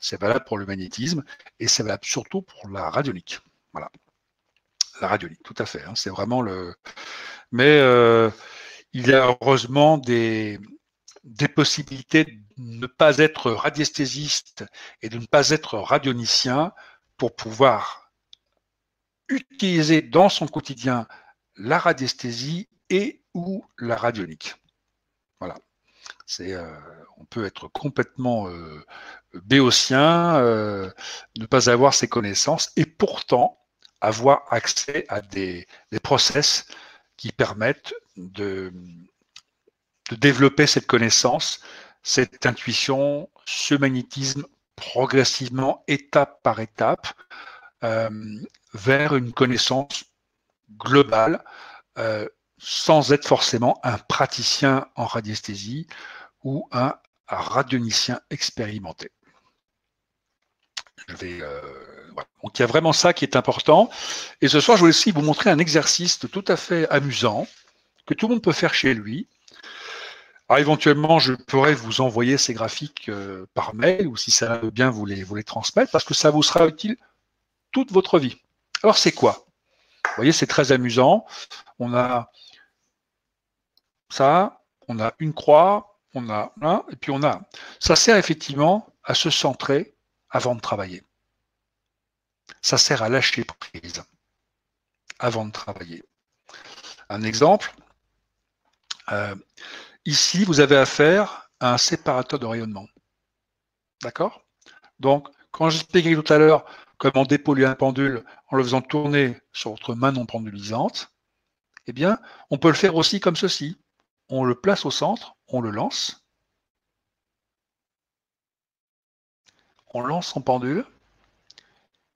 [0.00, 1.22] C'est valable pour le magnétisme
[1.60, 3.40] et c'est valable surtout pour la radionique.
[3.72, 3.90] Voilà.
[5.00, 5.84] La radionique, tout à fait.
[5.84, 5.94] Hein.
[5.94, 6.74] c'est vraiment le.
[7.50, 8.30] Mais euh,
[8.92, 10.58] il y a heureusement des,
[11.24, 14.64] des possibilités de ne pas être radiesthésiste
[15.02, 16.72] et de ne pas être radionicien
[17.16, 18.12] pour pouvoir
[19.28, 21.06] utiliser dans son quotidien
[21.56, 24.54] la radiesthésie et ou la radionique.
[25.40, 25.56] Voilà.
[26.40, 26.80] Euh,
[27.16, 28.84] on peut être complètement euh,
[29.34, 33.58] béotien, ne pas avoir ces connaissances et pourtant
[34.00, 36.66] avoir accès à des, des process
[37.18, 38.72] qui permettent de,
[40.12, 41.60] développer cette connaissance,
[42.02, 44.46] cette intuition, ce magnétisme
[44.76, 47.08] progressivement, étape par étape,
[47.84, 48.08] euh,
[48.72, 50.04] vers une connaissance
[50.78, 51.44] globale
[51.98, 52.26] euh,
[52.58, 55.86] sans être forcément un praticien en radiesthésie
[56.42, 56.94] ou un
[57.26, 59.10] radionicien expérimenté.
[61.08, 61.97] Je vais, euh,
[62.42, 63.90] Donc il y a vraiment ça qui est important.
[64.40, 67.46] Et ce soir, je voulais aussi vous montrer un exercice tout à fait amusant
[68.06, 69.28] que tout le monde peut faire chez lui.
[70.56, 73.10] Éventuellement, je pourrais vous envoyer ces graphiques
[73.52, 76.42] par mail ou si ça veut bien vous vous les transmettre parce que ça vous
[76.42, 76.96] sera utile
[77.70, 78.40] toute votre vie.
[78.82, 79.44] Alors c'est quoi?
[80.06, 81.26] Vous voyez, c'est très amusant.
[81.78, 82.30] On a
[84.10, 87.42] ça, on a une croix, on a un, et puis on a.
[87.78, 89.94] Ça sert effectivement à se centrer
[90.30, 91.02] avant de travailler.
[92.62, 94.02] Ça sert à lâcher prise
[95.18, 96.04] avant de travailler.
[97.08, 97.74] Un exemple,
[99.12, 99.34] euh,
[100.04, 102.86] ici, vous avez affaire à un séparateur de rayonnement.
[104.02, 104.44] D'accord?
[105.00, 106.64] Donc, quand j'expliquais tout à l'heure
[106.98, 111.12] comment dépolluer un pendule en le faisant tourner sur votre main non pendulisante,
[111.86, 112.18] eh bien,
[112.50, 113.78] on peut le faire aussi comme ceci.
[114.28, 116.26] On le place au centre, on le lance.
[119.94, 120.84] On lance son pendule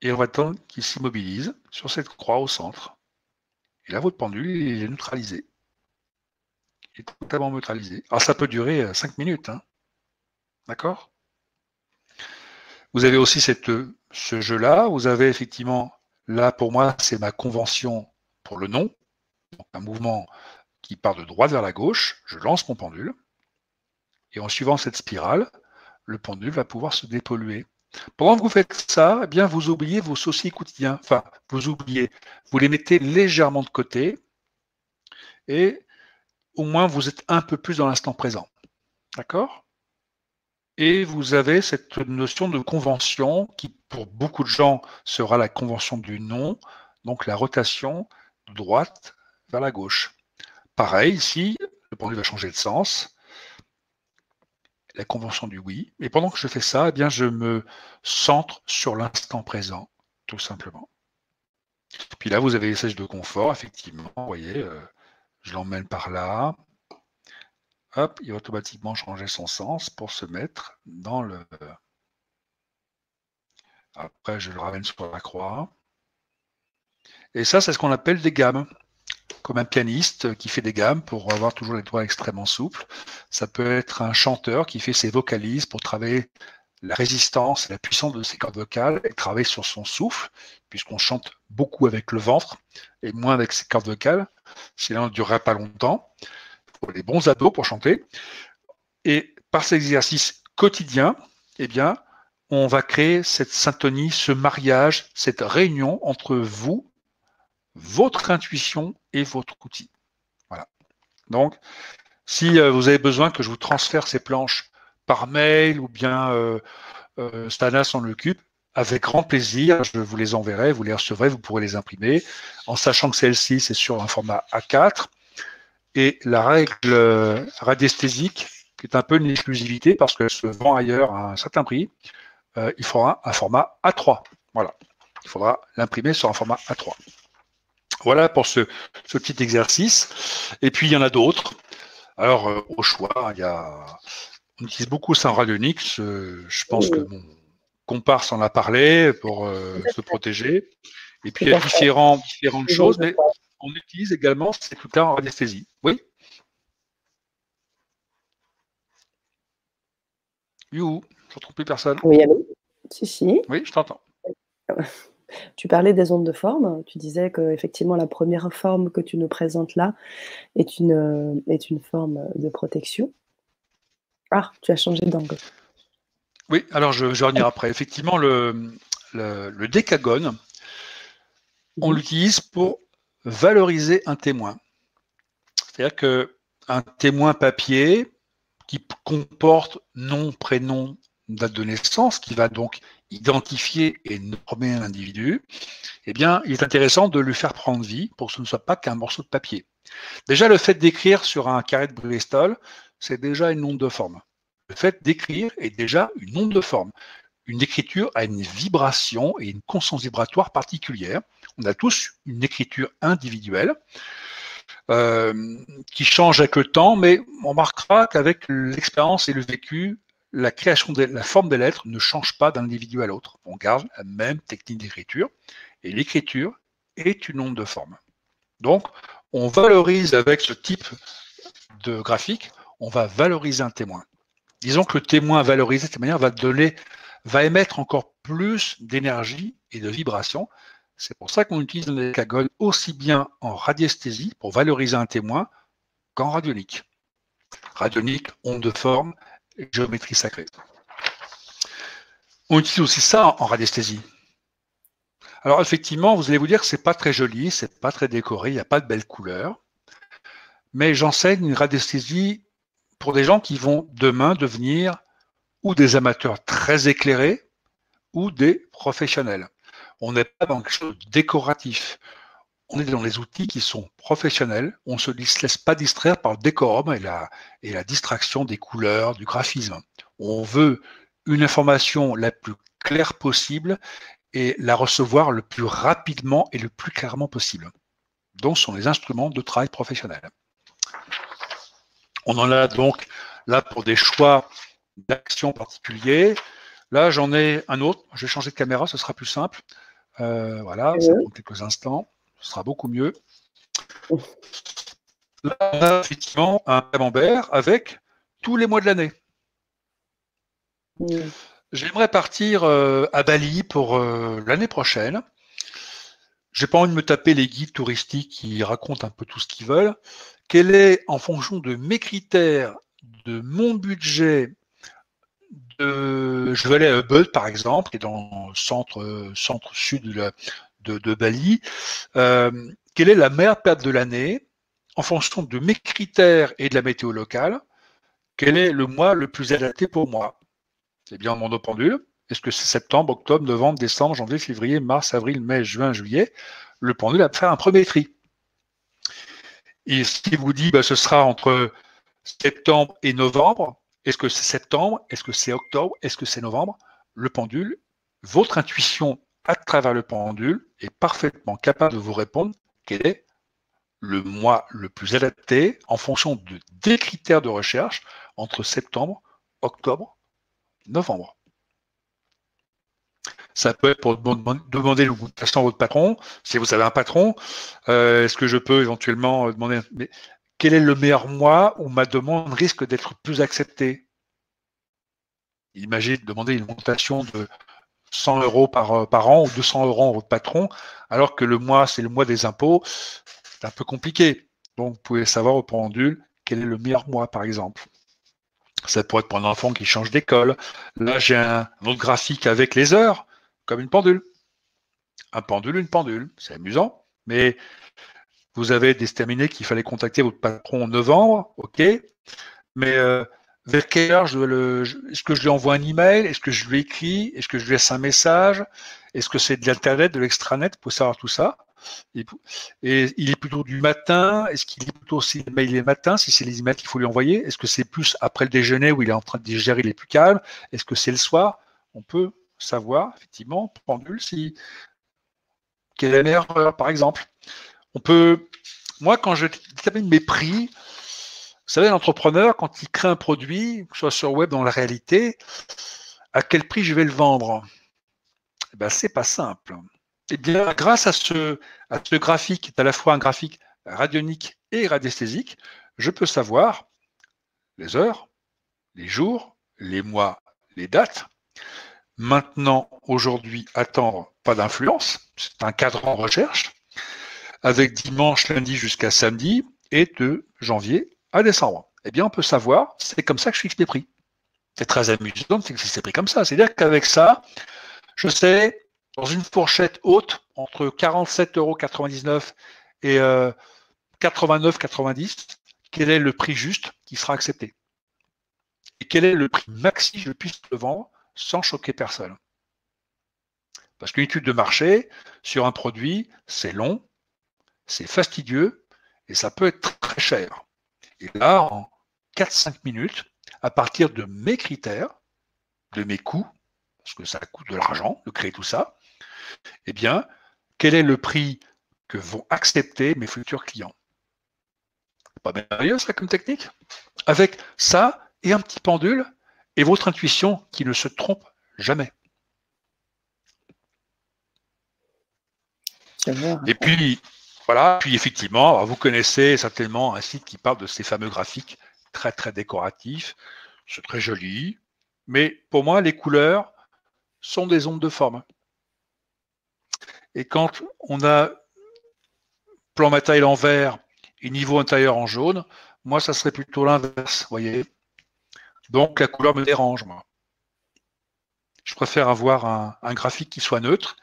[0.02, 2.96] et on va attendre qu'il s'immobilise sur cette croix au centre.
[3.86, 5.46] Et là, votre pendule est neutralisé.
[6.94, 8.04] Il est totalement neutralisé.
[8.10, 9.48] Alors, ça peut durer 5 minutes.
[9.48, 9.62] Hein.
[10.66, 11.10] D'accord?
[12.92, 13.70] Vous avez aussi cette,
[14.10, 14.88] ce jeu-là.
[14.88, 15.94] Vous avez effectivement,
[16.26, 18.94] là pour moi, c'est ma convention pour le nom.
[19.56, 20.26] Donc un mouvement
[20.82, 22.22] qui part de droite vers la gauche.
[22.26, 23.14] Je lance mon pendule.
[24.32, 25.50] Et en suivant cette spirale,
[26.04, 27.66] le pendule va pouvoir se dépolluer.
[28.16, 30.98] Pendant que vous faites ça, eh bien, vous oubliez vos soucis quotidiens.
[31.02, 32.10] Enfin, vous oubliez.
[32.50, 34.18] Vous les mettez légèrement de côté.
[35.48, 35.84] Et
[36.54, 38.48] au moins, vous êtes un peu plus dans l'instant présent.
[39.16, 39.64] D'accord?
[40.78, 45.98] Et vous avez cette notion de convention qui, pour beaucoup de gens, sera la convention
[45.98, 46.58] du non,
[47.04, 48.08] donc la rotation
[48.48, 49.14] de droite
[49.50, 50.14] vers la gauche.
[50.74, 51.58] Pareil, ici,
[51.90, 53.11] le pendule va changer de sens.
[54.94, 55.92] La convention du oui.
[56.00, 57.64] Et pendant que je fais ça, eh bien, je me
[58.02, 59.90] centre sur l'instant présent,
[60.26, 60.88] tout simplement.
[62.18, 64.10] Puis là, vous avez les sièges de confort, effectivement.
[64.16, 64.80] Vous voyez, euh,
[65.42, 66.54] je l'emmène par là
[67.96, 71.46] hop, il va automatiquement changer son sens pour se mettre dans le...
[73.94, 75.70] Après, je le ramène sur la croix.
[77.34, 78.66] Et ça, c'est ce qu'on appelle des gammes.
[79.42, 82.86] Comme un pianiste qui fait des gammes pour avoir toujours les doigts extrêmement souples.
[83.30, 86.30] Ça peut être un chanteur qui fait ses vocalises pour travailler
[86.82, 90.30] la résistance la puissance de ses cordes vocales et travailler sur son souffle,
[90.68, 92.56] puisqu'on chante beaucoup avec le ventre
[93.02, 94.26] et moins avec ses cordes vocales.
[94.76, 96.10] Sinon, on ne durerait pas longtemps.
[96.20, 98.04] Il faut les bons ados pour chanter.
[99.04, 101.16] Et par ces exercices quotidiens,
[101.58, 101.96] eh bien,
[102.50, 106.91] on va créer cette syntonie, ce mariage, cette réunion entre vous,
[107.74, 109.90] votre intuition et votre outil.
[110.48, 110.68] Voilà.
[111.28, 111.56] Donc,
[112.26, 114.70] si euh, vous avez besoin que je vous transfère ces planches
[115.06, 116.60] par mail ou bien euh,
[117.18, 118.40] euh, Stana s'en occupe,
[118.74, 122.22] avec grand plaisir, je vous les enverrai, vous les recevrez, vous pourrez les imprimer,
[122.66, 125.06] en sachant que celle-ci, c'est sur un format A4.
[125.94, 128.46] Et la règle radiesthésique,
[128.78, 131.90] qui est un peu une exclusivité parce qu'elle se vend ailleurs à un certain prix,
[132.56, 134.22] il faudra un format A3.
[134.54, 134.74] Voilà.
[135.22, 136.94] Il faudra l'imprimer sur un format A3.
[138.04, 138.66] Voilà pour ce,
[139.12, 140.54] petit exercice.
[140.62, 141.54] Et puis, il y en a d'autres.
[142.16, 143.86] Alors, au choix, il y a
[144.60, 145.96] on utilise beaucoup ça en Radionix.
[145.96, 147.22] je pense que mon
[147.86, 150.70] comparse en a parlé pour euh, se protéger.
[151.24, 153.14] Et puis, il y a différents, différentes choses, mais
[153.60, 155.66] on utilise également ces trucs-là en radiesthésie.
[155.82, 156.00] Oui
[160.72, 161.98] You, je ne retrouve plus personne.
[162.02, 162.46] Oui, allô?
[162.90, 163.42] Si, si.
[163.48, 164.00] Oui, je t'entends.
[165.56, 166.82] Tu parlais des ondes de forme.
[166.86, 169.94] Tu disais que effectivement la première forme que tu nous présentes là
[170.56, 173.12] est une, est une forme de protection.
[174.30, 175.36] Ah, tu as changé d'angle.
[176.48, 177.70] Oui, alors je, vais revenir après.
[177.70, 178.72] Effectivement, le,
[179.12, 180.36] le, décagone,
[181.80, 181.96] on mhm.
[181.96, 182.80] l'utilise pour
[183.24, 184.56] valoriser un témoin.
[185.56, 188.12] C'est-à-dire qu'un témoin papier
[188.66, 190.96] qui comporte nom, prénom,
[191.28, 192.80] date de naissance, qui va donc
[193.12, 195.42] identifier et normer un individu,
[196.06, 198.64] eh bien, il est intéressant de lui faire prendre vie pour que ce ne soit
[198.64, 199.66] pas qu'un morceau de papier.
[200.28, 202.56] Déjà, le fait d'écrire sur un carré de Bristol,
[202.98, 204.20] c'est déjà une onde de forme.
[204.68, 206.90] Le fait d'écrire est déjà une onde de forme.
[207.46, 211.20] Une écriture a une vibration et une conscience vibratoire particulière.
[211.58, 213.74] On a tous une écriture individuelle
[214.90, 215.58] euh,
[215.92, 219.98] qui change avec le temps, mais on remarquera qu'avec l'expérience et le vécu,
[220.32, 223.38] la création de la forme des lettres ne change pas d'un individu à l'autre.
[223.44, 225.28] On garde la même technique d'écriture
[225.82, 226.58] et l'écriture
[226.96, 227.96] est une onde de forme.
[228.60, 228.86] Donc,
[229.32, 230.84] on valorise avec ce type
[231.84, 234.04] de graphique, on va valoriser un témoin.
[234.60, 239.88] Disons que le témoin valorisé de cette manière va émettre encore plus d'énergie et de
[239.88, 240.48] vibration.
[240.96, 245.48] C'est pour ça qu'on utilise le décagone aussi bien en radiesthésie pour valoriser un témoin
[246.14, 246.84] qu'en radionique.
[247.74, 249.14] Radionique, onde de forme,
[249.72, 250.46] géométrie sacrée.
[252.50, 254.00] On utilise aussi ça en radiesthésie.
[255.42, 258.50] Alors effectivement, vous allez vous dire que c'est pas très joli, c'est pas très décoré,
[258.50, 259.60] il n'y a pas de belles couleurs.
[260.72, 262.44] Mais j'enseigne une radiesthésie
[262.98, 264.96] pour des gens qui vont demain devenir
[265.62, 267.42] ou des amateurs très éclairés
[268.12, 269.48] ou des professionnels.
[270.00, 271.98] On n'est pas dans quelque chose de décoratif.
[272.74, 274.76] On est dans les outils qui sont professionnels.
[274.86, 277.28] On ne se laisse pas distraire par le décorum et la,
[277.62, 279.78] et la distraction des couleurs, du graphisme.
[280.18, 280.82] On veut
[281.26, 283.78] une information la plus claire possible
[284.32, 287.70] et la recevoir le plus rapidement et le plus clairement possible.
[288.36, 290.22] Donc, ce sont les instruments de travail professionnel.
[292.24, 293.06] On en a donc
[293.46, 294.48] là pour des choix
[294.96, 296.34] d'action particuliers.
[296.90, 298.04] Là, j'en ai un autre.
[298.14, 299.60] Je vais changer de caméra, ce sera plus simple.
[300.20, 302.10] Euh, voilà, ça prend quelques instants.
[302.42, 303.14] Ce sera beaucoup mieux.
[305.44, 307.98] Là, on a effectivement un camembert avec
[308.42, 309.12] tous les mois de l'année.
[311.72, 315.22] J'aimerais partir euh, à Bali pour euh, l'année prochaine.
[316.52, 319.46] J'ai pas envie de me taper les guides touristiques qui racontent un peu tout ce
[319.46, 319.96] qu'ils veulent
[320.52, 322.76] quel est, en fonction de mes critères,
[323.24, 324.54] de mon budget,
[325.78, 330.02] de, je vais aller à Ubud, par exemple, qui est dans le centre, centre sud
[330.02, 330.30] de,
[331.14, 331.60] Bali,
[332.16, 334.48] euh, quelle est la meilleure perte de l'année
[334.96, 337.60] en fonction de mes critères et de la météo locale,
[338.36, 340.40] quel est le mois le plus adapté pour moi?
[341.08, 342.04] C'est bien mon pendule.
[342.30, 346.32] Est-ce que c'est septembre, octobre, novembre, décembre, janvier, février, mars, avril, mai, juin, juillet?
[346.80, 348.14] Le pendule va faire un premier tri.
[349.86, 351.72] Et qui vous dit, bah, ce sera entre
[352.24, 353.80] septembre et novembre.
[354.04, 355.04] Est-ce que c'est septembre?
[355.10, 355.94] Est-ce que c'est octobre?
[356.02, 356.78] Est-ce que c'est novembre?
[357.14, 357.78] Le pendule,
[358.22, 362.54] votre intuition à travers le pendule est parfaitement capable de vous répondre
[362.86, 363.26] quel est
[364.00, 368.02] le mois le plus adapté en fonction de des critères de recherche
[368.36, 369.22] entre septembre,
[369.62, 370.18] octobre,
[370.86, 371.36] novembre.
[373.54, 376.16] Ça peut être pour demander l'augmentation à votre patron.
[376.42, 377.34] Si vous avez un patron,
[377.88, 380.10] euh, est-ce que je peux éventuellement euh, demander mais
[380.58, 384.08] quel est le meilleur mois où ma demande risque d'être plus acceptée?
[385.74, 387.48] Imaginez demander une augmentation de
[388.12, 390.68] 100 euros par, par an ou 200 euros à votre patron,
[391.10, 392.82] alors que le mois, c'est le mois des impôts.
[392.84, 394.48] C'est un peu compliqué.
[394.76, 397.86] Donc, vous pouvez savoir au pendule quel est le meilleur mois, par exemple.
[398.86, 400.56] Ça pourrait être pour un enfant qui change d'école.
[400.96, 403.26] Là, j'ai un, autre graphique avec les heures,
[403.64, 404.22] comme une pendule.
[405.32, 406.30] Un pendule, une pendule.
[406.36, 407.04] C'est amusant.
[407.26, 407.56] Mais
[408.54, 411.80] vous avez déterminé qu'il fallait contacter votre patron en novembre, ok.
[412.74, 413.24] Mais euh,
[413.66, 416.26] vers quelle heure je le, est-ce que je lui envoie un email?
[416.26, 417.32] Est-ce que je lui écris?
[417.34, 418.64] Est-ce que je lui laisse un message?
[419.14, 421.56] Est-ce que c'est de l'internet, de l'extranet pour savoir tout ça?
[422.14, 422.24] Et,
[422.82, 424.46] il est plutôt du matin?
[424.46, 427.06] Est-ce qu'il est plutôt si les mails matin, si c'est les emails qu'il faut lui
[427.06, 427.44] envoyer?
[427.44, 429.88] Est-ce que c'est plus après le déjeuner où il est en train de digérer, il
[429.88, 430.40] est plus calme
[430.72, 431.58] Est-ce que c'est le soir?
[431.94, 434.54] On peut savoir, effectivement, pendule, si
[435.96, 437.26] quelle est la meilleure heure, par exemple.
[437.94, 438.48] On peut,
[439.00, 440.70] moi, quand je détermine mes prix,
[441.72, 445.38] savez, l'entrepreneur, quand il crée un produit, que ce soit sur web, dans la réalité,
[446.32, 447.64] à quel prix je vais le vendre?
[448.74, 449.76] Eh ben, c'est pas simple.
[450.30, 451.58] Eh bien, grâce à ce,
[452.12, 455.56] graphique, qui est à la fois un graphique radionique et radiesthésique,
[455.98, 456.88] je peux savoir
[457.78, 458.28] les heures,
[458.94, 460.42] les jours, les mois,
[460.76, 461.26] les dates.
[462.18, 465.32] Maintenant, aujourd'hui, attendre, pas d'influence.
[465.36, 466.72] C'est un cadre en recherche
[467.62, 471.90] avec dimanche, lundi jusqu'à samedi et de janvier à décembre.
[472.04, 474.08] Eh bien, on peut savoir, c'est comme ça que je fixe mes prix.
[474.76, 476.44] C'est très amusant de fixer ses prix comme ça.
[476.44, 477.42] C'est-à-dire qu'avec ça,
[478.16, 478.86] je sais
[479.16, 481.76] dans une fourchette haute entre 47,99 euros
[483.02, 483.18] et
[484.20, 485.54] 89,90, euh,
[485.90, 487.74] quel est le prix juste qui sera accepté?
[489.00, 492.36] Et quel est le prix maxi que je puisse le vendre sans choquer personne?
[493.98, 495.10] Parce qu'une étude de marché
[495.42, 497.06] sur un produit, c'est long,
[497.86, 498.86] c'est fastidieux
[499.28, 500.64] et ça peut être très cher.
[501.22, 501.88] Et là, en
[502.36, 503.24] 4-5 minutes,
[503.62, 505.14] à partir de mes critères,
[505.92, 506.46] de mes coûts,
[506.98, 508.98] parce que ça coûte de l'argent de créer tout ça,
[509.86, 510.26] eh bien,
[510.78, 511.60] quel est le prix
[512.08, 513.94] que vont accepter mes futurs clients?
[515.44, 516.68] Pas merveilleux ça comme technique?
[517.26, 519.24] Avec ça et un petit pendule
[519.76, 521.44] et votre intuition qui ne se trompe
[521.78, 522.12] jamais.
[526.66, 527.20] Et puis,
[527.66, 531.78] voilà, puis effectivement, vous connaissez certainement un site qui parle de ces fameux graphiques
[532.12, 533.36] très très décoratifs.
[533.86, 534.78] C'est très joli,
[535.26, 536.72] mais pour moi, les couleurs
[537.40, 538.42] sont des ondes de forme.
[540.34, 541.50] Et quand on a
[542.94, 543.98] plan matériel en vert
[544.40, 545.64] et niveau intérieur en jaune,
[546.04, 547.84] moi, ça serait plutôt l'inverse, voyez.
[548.90, 550.24] Donc, la couleur me dérange, moi.
[551.84, 552.64] Je préfère avoir
[553.02, 554.16] un, graphique qui soit neutre,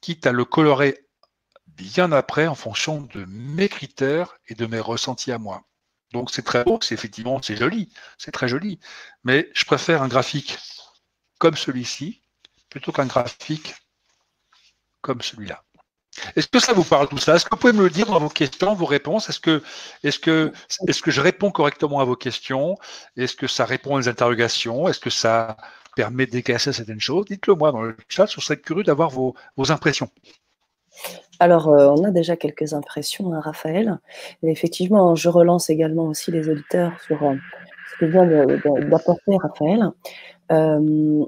[0.00, 1.07] quitte à le colorer
[1.78, 5.64] bien après en fonction de mes critères et de mes ressentis à moi.
[6.12, 8.80] Donc, c'est très beau, c'est effectivement, c'est joli, c'est très joli.
[9.24, 10.58] Mais je préfère un graphique
[11.38, 12.22] comme celui-ci
[12.68, 13.74] plutôt qu'un graphique
[15.00, 15.62] comme celui-là.
[16.34, 17.36] Est-ce que ça vous parle tout ça?
[17.36, 19.28] Est-ce que vous pouvez me le dire dans vos questions, vos réponses?
[19.28, 19.62] Est-ce que,
[20.02, 20.52] est que,
[20.88, 22.76] est que je réponds correctement à vos questions?
[23.16, 24.88] Est-ce que ça répond aux interrogations?
[24.88, 25.56] Est-ce que ça
[25.94, 27.26] permet d'éclaircir certaines choses?
[27.26, 29.34] Dites-le moi dans le chat, je serais curieux d'avoir vos,
[29.68, 30.10] impressions.
[31.40, 33.98] Alors, euh, on a déjà quelques impressions, hein, Raphaël.
[34.42, 37.34] Effectivement, je relance également aussi les auditeurs sur euh,
[37.92, 38.26] ce que vient
[38.88, 39.90] d'apporter Raphaël.
[40.50, 41.24] Euh,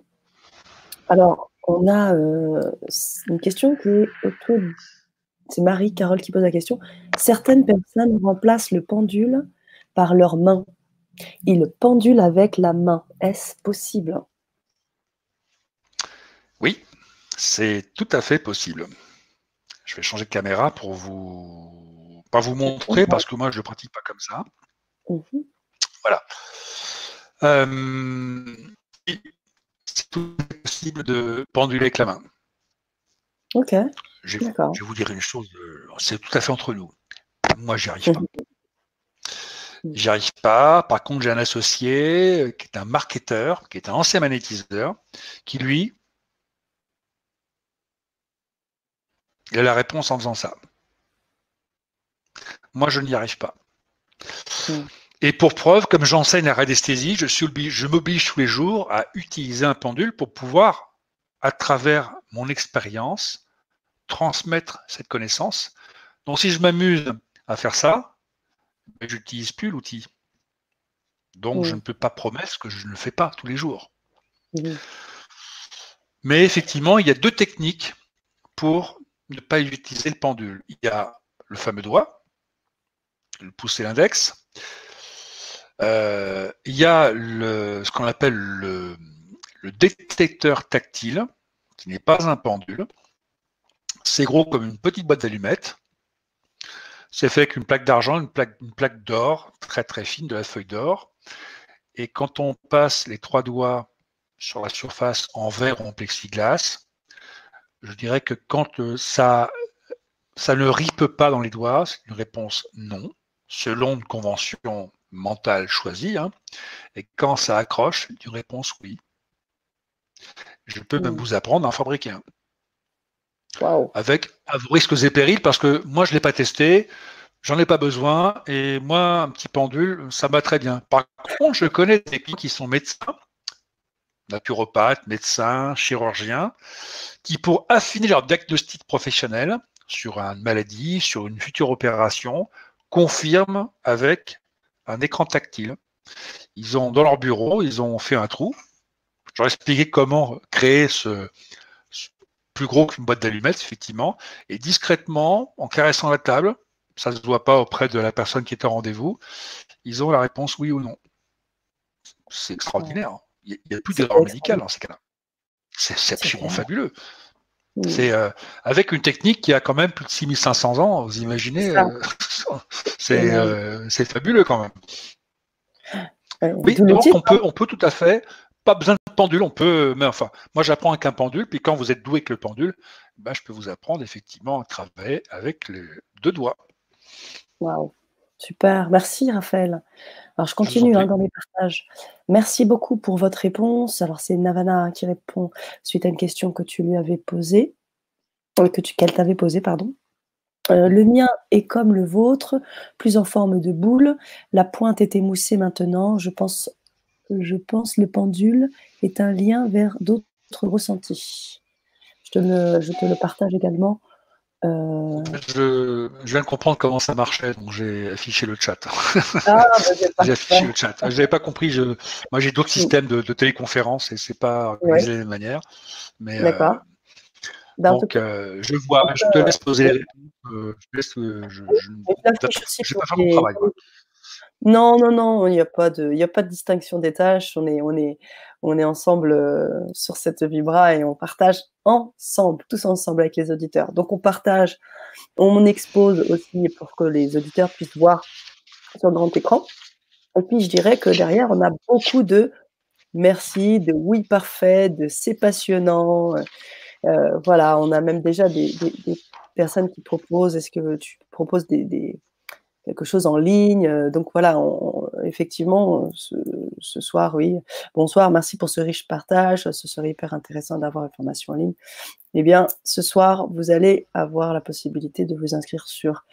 [1.08, 4.58] alors, on a une question qui est autour.
[5.48, 6.78] C'est Marie-Carole qui pose la question.
[7.16, 9.48] Certaines personnes remplacent le pendule
[9.94, 10.64] par leurs mains.
[11.44, 13.04] Ils pendulent avec la main.
[13.20, 14.20] Est-ce possible?
[16.60, 16.80] Oui,
[17.36, 18.86] c'est tout à fait possible.
[19.90, 23.62] Je vais changer de caméra pour vous pas vous montrer parce que moi je ne
[23.62, 24.44] pratique pas comme ça.
[25.08, 25.44] Mhm.
[26.04, 26.22] Voilà.
[27.42, 28.56] Euh,
[29.84, 32.22] c'est tout possible de penduler avec la main.
[33.56, 33.74] Ok.
[34.22, 36.92] Je vais, vous dire une chose, euh, c'est tout à fait entre nous.
[37.56, 38.20] Moi, j'y arrive pas.
[38.20, 39.96] Mhm.
[39.96, 40.84] J'y arrive pas.
[40.84, 44.94] Par contre, j'ai un associé euh, qui est un marketeur, qui est un ancien magnétiseur,
[45.44, 45.96] qui lui,
[49.52, 50.54] il a la réponse en faisant ça.
[52.72, 53.54] Moi, je n'y arrive pas.
[54.68, 54.88] Mhm.
[55.22, 59.66] Et pour preuve, comme j'enseigne la radiesthésie, je, je m'oblige tous les jours à utiliser
[59.66, 60.94] un pendule pour pouvoir,
[61.42, 63.46] à travers mon expérience,
[64.06, 65.74] transmettre cette connaissance.
[66.24, 67.12] Donc si je m'amuse
[67.46, 68.16] à faire ça,
[68.98, 70.06] ben, je n'utilise plus l'outil.
[71.36, 73.92] Donc je ne peux pas promettre que je ne le fais pas tous les jours.
[76.22, 77.94] Mais effectivement, il y a deux techniques
[78.56, 78.99] pour
[79.36, 80.62] ne pas utiliser le pendule.
[80.68, 81.16] Il y a
[81.46, 82.24] le fameux doigt,
[83.40, 84.46] le pouce et l'index.
[85.82, 88.96] Euh, il y a ce qu'on appelle le,
[89.62, 91.26] détecteur tactile,
[91.76, 92.86] qui n'est pas un pendule.
[94.04, 95.76] C'est gros comme une petite boîte d'allumettes.
[97.10, 100.36] C'est fait avec une plaque d'argent, une plaque, une plaque d'or, très très fine, de
[100.36, 101.12] la feuille d'or.
[101.94, 103.92] Et quand on passe les trois doigts
[104.38, 106.89] sur la surface en verre ou en plexiglas,
[107.82, 109.50] je dirais que quand euh, ça,
[110.36, 113.10] ça ne ripe pas dans les doigts, c'est une réponse non,
[113.48, 116.18] selon une convention mentale choisie.
[116.18, 116.30] Hein.
[116.94, 118.98] Et quand ça accroche, c'est une réponse oui.
[120.66, 121.18] Je peux même hmm.
[121.18, 122.22] vous apprendre à en fabriquer un.
[123.94, 126.88] Avec à vos risques et périls, parce que moi, je ne l'ai pas testé,
[127.42, 130.82] j'en ai pas besoin, et moi, un petit pendule, ça va très bien.
[130.88, 131.06] Par
[131.38, 133.16] contre, je connais des qui sont médecins,
[134.30, 136.52] naturopathes, médecins, chirurgiens,
[137.22, 142.48] qui, pour affiner leur diagnostic professionnel sur une maladie, sur une future opération,
[142.88, 144.40] confirment avec
[144.86, 145.76] un écran tactile.
[146.56, 148.54] Ils ont dans leur bureau, ils ont fait un trou.
[149.34, 151.28] Je leur ai expliqué comment créer ce,
[152.54, 156.56] plus gros qu'une boîte d'allumettes, effectivement, et discrètement, en caressant la table,
[156.96, 159.18] ça ne se voit pas auprès de la personne qui est en rendez-vous,
[159.84, 160.98] ils ont la réponse oui ou non.
[162.28, 163.18] C'est extraordinaire.
[163.44, 164.98] Il n'y a plus d'erreur médicale dans ces cas-là.
[165.76, 166.92] C'est absolument fabuleux.
[167.88, 168.30] C'est euh,
[168.64, 171.84] avec une technique qui a quand même plus de 6500 ans, vous imaginez, euh,
[173.10, 176.56] euh, c'est fabuleux quand même.
[176.56, 178.26] oui, donc on peut, on peut tout à fait,
[178.64, 181.74] pas besoin de pendule, on peut, mais enfin, moi j'apprends avec un pendule, puis quand
[181.74, 182.74] vous êtes doué avec le pendule,
[183.18, 185.84] ben, je peux vous apprendre effectivement à travailler avec les
[186.22, 186.56] deux doigts.
[187.60, 187.94] Waouh,
[188.40, 189.82] super, merci Raphaël.
[190.36, 191.86] Alors je continue hein, dans mes partages.
[192.28, 194.00] Merci beaucoup pour votre réponse.
[194.02, 195.50] Alors c'est Navana qui répond
[195.82, 197.74] suite à une question que tu lui avais posée,
[198.58, 199.94] euh, que tu, qu'elle t'avait posée, pardon.
[200.70, 202.60] Euh, le mien est comme le vôtre,
[202.96, 204.16] plus en forme de boule.
[204.52, 206.18] La pointe est émoussée maintenant.
[206.18, 206.70] Je pense,
[207.30, 208.70] je pense le pendule
[209.02, 210.24] est un lien vers d'autres
[210.62, 211.60] ressentis.
[212.24, 214.00] Je te je te le partage également.
[214.62, 215.22] Euh,
[215.54, 218.76] je, viens de comprendre comment ça marchait, donc j'ai affiché le chat.
[219.46, 220.94] Ah, bah, j'ai affiché le chat.
[221.02, 221.70] Je n'avais pas compris.
[221.70, 221.96] Je...
[222.30, 222.80] Moi, j'ai d'autres mm.
[222.80, 225.60] systèmes de, téléconférence et c'est pas organisé de la même manière.
[226.20, 226.76] Mais, euh, D'accord.
[227.78, 229.04] Bah, donc, euh, je vois.
[229.14, 230.74] Je te laisse poser les réponses.
[230.92, 231.02] je
[231.48, 231.62] je,
[232.82, 233.54] je, pas faire mon travail.
[234.62, 237.14] Non, non, non, il n'y a pas de, il y a pas de distinction des
[237.14, 237.56] tâches.
[237.56, 238.18] On est, on est,
[238.62, 243.50] on est ensemble euh, sur cette vibra et on partage ensemble, tous ensemble avec les
[243.50, 243.92] auditeurs.
[243.92, 244.78] Donc on partage,
[245.38, 248.22] on expose aussi pour que les auditeurs puissent voir
[248.98, 249.64] sur grand écran.
[250.38, 252.52] Et puis je dirais que derrière, on a beaucoup de
[253.14, 256.34] merci, de oui parfait, de c'est passionnant.
[257.06, 258.74] Euh, voilà, on a même déjà des,
[259.54, 262.20] personnes qui proposent, est-ce que tu proposes des
[262.84, 263.86] quelque chose en ligne.
[263.86, 264.60] Euh, donc voilà,
[265.24, 267.56] effectivement, ce, soir, oui.
[267.94, 269.70] Bonsoir, merci pour ce riche partage.
[269.70, 271.74] Ce serait hyper intéressant d'avoir l'information en ligne.
[272.34, 276.24] Eh bien, ce soir, vous allez avoir la possibilité de vous inscrire sur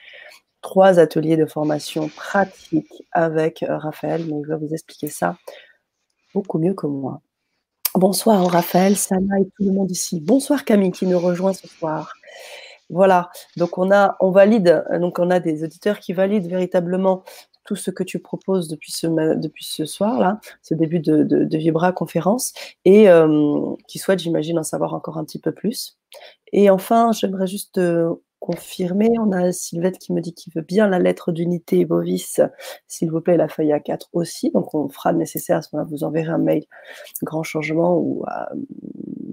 [0.61, 5.38] trois ateliers de formation pratique avec euh, Raphaël, mais je vais vous expliquer ça
[6.34, 7.22] beaucoup mieux que moi.
[7.95, 10.19] Bonsoir Raphaël, Sana et tout le monde ici.
[10.19, 12.14] Bonsoir Camille qui nous rejoint ce soir.
[12.89, 17.23] Voilà, donc on a, on valide, donc on a des auditeurs qui valident véritablement
[17.68, 21.91] tout ce que tu proposes depuis ce, depuis ce soir-là, ce début de, de, Vibra
[21.91, 22.53] conférence,
[22.85, 25.97] et euh, qui souhaitent, j'imagine, en savoir encore un petit peu plus.
[26.53, 30.88] Et enfin, j'aimerais juste euh, confirmer, on a Sylvette qui me dit qu'il veut bien
[30.88, 32.39] la lettre d'unité Bovis,
[32.88, 35.89] s'il vous plaît, la feuille A4 aussi, donc on fera le nécessaire, à ce moment-là,
[35.91, 36.64] vous enverrez un mail,
[37.23, 38.23] grand changement, ou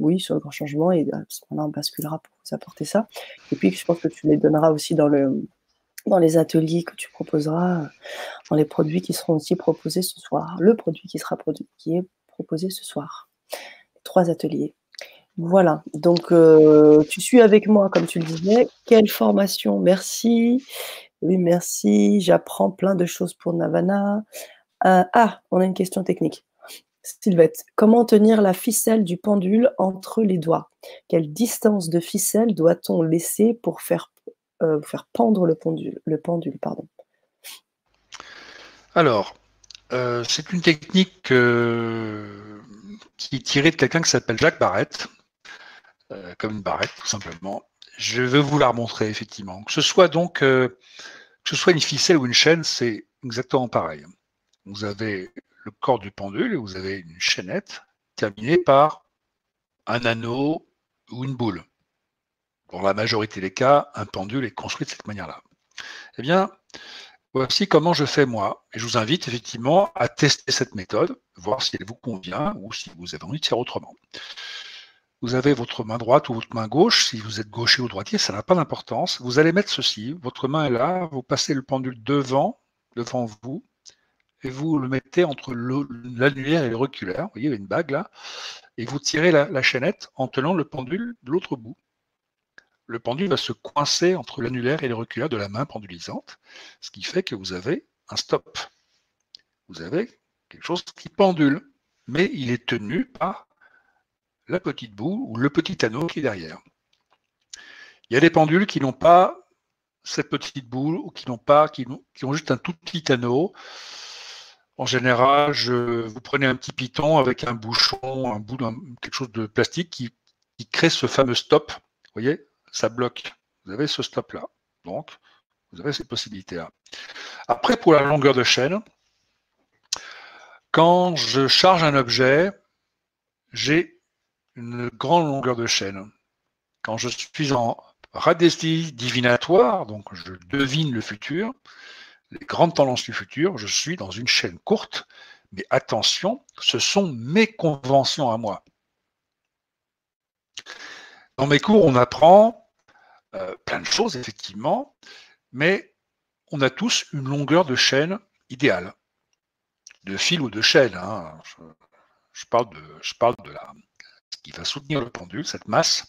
[0.04, 3.08] oui, sur le grand changement, et à ce moment-là, on basculera pour vous apporter ça.
[3.52, 5.42] Et puis, je pense que tu les donneras aussi dans le
[6.06, 7.88] dans les ateliers que tu proposeras,
[8.50, 10.56] dans les produits qui seront aussi proposés ce soir.
[10.60, 13.28] Le produit qui sera produit, qui est proposé ce soir.
[14.02, 14.74] Trois ateliers.
[15.36, 18.68] Voilà, donc euh, tu suis avec moi, comme tu le disais.
[18.84, 20.64] Quelle formation Merci.
[21.22, 22.20] Oui, merci.
[22.20, 24.22] J'apprends plein de choses pour Navana.
[24.84, 26.44] Euh, ah, on a une question technique.
[27.04, 30.70] Sylvette, comment tenir la ficelle du pendule entre les doigts?
[31.08, 34.10] Quelle distance de ficelle doit-on laisser pour faire,
[34.62, 34.80] euh,
[35.12, 36.88] pendre le pendule, le pendule pardon?
[38.94, 39.36] Alors,
[39.90, 41.22] c'est une technique
[43.16, 45.06] qui est tirée de quelqu'un qui s'appelle Jacques Barrette,
[46.12, 47.62] euh, comme une barrette, tout simplement.
[47.96, 49.62] Je vais vous la remontrer, effectivement.
[49.64, 50.68] Que ce soit donc, euh,
[51.44, 54.04] que ce soit une ficelle ou une chaîne, c'est exactement pareil.
[54.66, 55.30] Vous avez
[55.64, 57.82] le corps du pendule et vous avez une chaînette
[58.16, 59.04] terminée par
[59.86, 60.66] un anneau
[61.10, 61.64] ou une boule.
[62.70, 65.42] Dans la majorité des cas, un pendule est construit de cette manière-là.
[66.18, 66.50] Eh bien,
[67.32, 68.66] voici comment je fais moi.
[68.72, 72.72] Et je vous invite effectivement à tester cette méthode, voir si elle vous convient ou
[72.72, 73.94] si vous avez envie de faire autrement.
[75.22, 77.06] Vous avez votre main droite ou votre main gauche.
[77.06, 79.20] Si vous êtes gaucher ou droitier, ça n'a pas d'importance.
[79.22, 80.12] Vous allez mettre ceci.
[80.20, 81.08] Votre main est là.
[81.10, 82.60] Vous passez le pendule devant,
[82.94, 83.64] devant vous,
[84.44, 87.24] et vous le mettez entre l'annulaire et l'auriculaire.
[87.24, 88.10] Vous voyez, une bague là.
[88.76, 91.76] Et vous tirez la, chaînette en tenant le pendule de l'autre bout.
[92.86, 96.38] Le pendule va se coincer entre l'annulaire et l'auriculaire de la main pendulisante,
[96.80, 98.58] ce qui fait que vous avez un stop.
[99.68, 101.72] Vous avez quelque chose qui pendule,
[102.06, 103.48] mais il est tenu par
[104.48, 106.60] la petite boule ou le petit anneau qui est derrière.
[108.10, 109.44] Il y a des pendules qui n'ont pas
[110.04, 113.54] cette petite boule ou qui n'ont pas, qui ont, juste un tout petit anneau.
[114.76, 118.56] En général, vous prenez un petit piton avec un bouchon, un bout
[119.00, 120.12] quelque chose de plastique qui,
[120.72, 121.72] crée ce fameux stop.
[121.72, 123.34] Vous voyez, ça bloque.
[123.64, 124.42] Vous avez ce stop-là.
[124.84, 125.10] Donc,
[125.72, 126.70] vous avez cette possibilité-là.
[127.46, 128.80] Après, pour la longueur de chaîne,
[130.72, 132.50] quand je charge un objet,
[133.52, 134.00] j'ai
[134.56, 136.10] une grande longueur de chaîne.
[136.82, 137.76] Quand je suis en
[138.12, 141.52] radiesthèse divinatoire, donc je devine le futur,
[142.30, 145.06] les grandes tendances du futur, je suis dans une chaîne courte,
[145.52, 148.64] mais attention, ce sont mes conventions à moi.
[151.36, 152.68] Dans mes cours, on apprend
[153.34, 154.96] euh, plein de choses, effectivement,
[155.52, 155.94] mais
[156.52, 158.18] on a tous une longueur de chaîne
[158.50, 158.94] idéale,
[160.04, 160.94] de fil ou de chaîne.
[160.94, 161.40] Hein.
[162.32, 163.14] Je, parle de, je
[163.52, 163.72] la,
[164.30, 166.04] ce qui va soutenir le pendule, cette masse.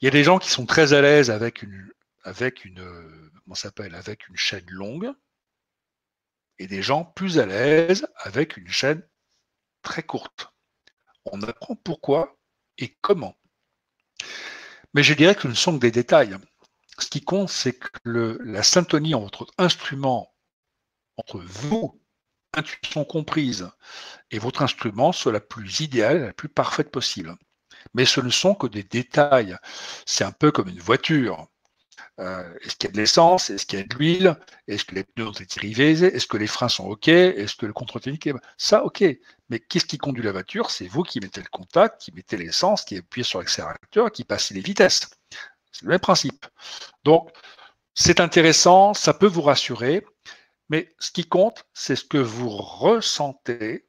[0.00, 1.92] Il y a des gens qui sont très à l'aise avec une,
[2.28, 5.10] avec une, comment s'appelle, avec une chaîne longue,
[6.58, 9.02] et des gens plus à l'aise avec une chaîne
[9.82, 10.52] très courte.
[11.24, 12.36] On apprend pourquoi
[12.78, 13.36] et comment.
[14.94, 16.36] Mais je dirais que ce ne sont que des détails.
[16.98, 20.34] Ce qui compte, c'est que la syntonie entre votre instrument,
[21.16, 22.00] entre vous,
[22.54, 23.70] intuition comprise,
[24.30, 27.36] et votre instrument soit la plus idéale, la plus parfaite possible.
[27.94, 29.56] Mais ce ne sont que des détails.
[30.06, 31.48] C'est un peu comme une voiture.
[32.20, 33.50] Euh, est-ce qu'il y a de l'essence?
[33.50, 34.36] Est-ce qu'il y a de l'huile?
[34.66, 35.92] Est-ce que les pneus ont été rivés?
[35.92, 37.08] Est-ce que les freins sont OK?
[37.08, 38.34] Est-ce que le contrôle technique est...
[38.56, 39.04] Ça, OK.
[39.50, 40.70] Mais qu'est-ce qui conduit la voiture?
[40.70, 44.54] C'est vous qui mettez le contact, qui mettez l'essence, qui appuyez sur l'accélérateur, qui passez
[44.54, 45.10] les vitesses.
[45.72, 46.46] C'est le même principe.
[47.04, 47.30] Donc,
[47.94, 50.04] c'est intéressant, ça peut vous rassurer,
[50.68, 53.88] mais ce qui compte, c'est ce que vous ressentez,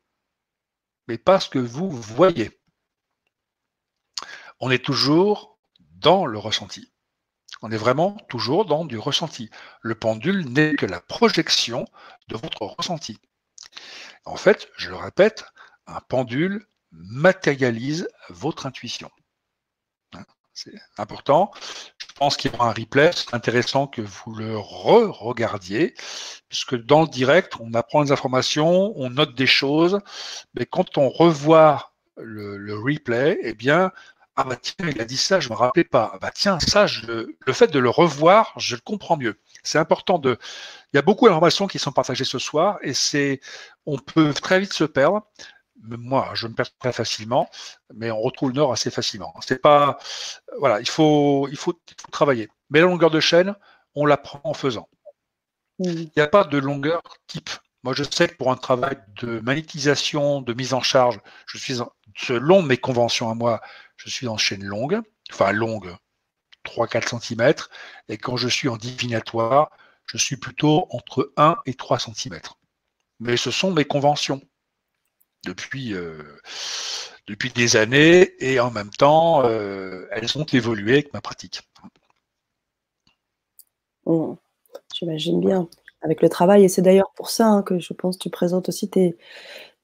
[1.07, 2.59] mais pas ce que vous voyez.
[4.59, 6.91] On est toujours dans le ressenti.
[7.61, 9.49] On est vraiment toujours dans du ressenti.
[9.81, 11.85] Le pendule n'est que la projection
[12.27, 13.19] de votre ressenti.
[14.25, 15.45] En fait, je le répète,
[15.87, 19.11] un pendule matérialise votre intuition.
[20.13, 20.23] Hein,
[20.53, 21.51] c'est important.
[21.97, 23.11] Je pense qu'il y aura un replay.
[23.13, 25.93] C'est intéressant que vous le re-regardiez,
[26.47, 29.99] puisque dans le direct, on apprend des informations, on note des choses,
[30.53, 33.91] mais quand on revoit le replay, eh bien,
[34.39, 36.11] ah bah tiens, il a dit ça, je me rappelais pas.
[36.13, 39.37] Ah bah tiens, ça, le fait de le revoir, je le comprends mieux.
[39.63, 40.37] C'est important de.
[40.93, 43.41] Il y a beaucoup d'informations qui sont partagées ce soir et c'est,
[43.85, 45.27] on peut très vite se perdre.
[45.81, 47.49] Moi, je me perds très facilement,
[47.93, 49.33] mais on retrouve le nord assez facilement.
[49.45, 49.99] C'est pas,
[50.57, 51.73] voilà, il faut, il faut,
[52.11, 52.47] travailler.
[52.69, 53.55] Mais la longueur de chaîne,
[53.93, 54.87] on l'apprend en faisant.
[55.79, 57.49] Il n'y a pas de longueur type.
[57.83, 61.81] Moi, je sais que pour un travail de magnétisation, de mise en charge, je suis
[62.15, 63.61] selon mes conventions à moi,
[63.97, 64.99] je suis en chaîne longue,
[65.31, 65.95] enfin longue,
[66.65, 67.53] 3-4 cm,
[68.07, 69.71] et quand je suis en divinatoire,
[70.05, 72.39] je suis plutôt entre 1 et 3 cm.
[73.19, 74.41] Mais ce sont mes conventions
[75.45, 76.23] depuis, euh,
[77.27, 81.61] depuis des années, et en même temps, euh, elles ont évolué avec ma pratique.
[84.93, 85.69] J'imagine bien.
[86.01, 88.69] Avec le travail, et c'est d'ailleurs pour ça hein, que je pense que tu présentes
[88.69, 89.17] aussi tes,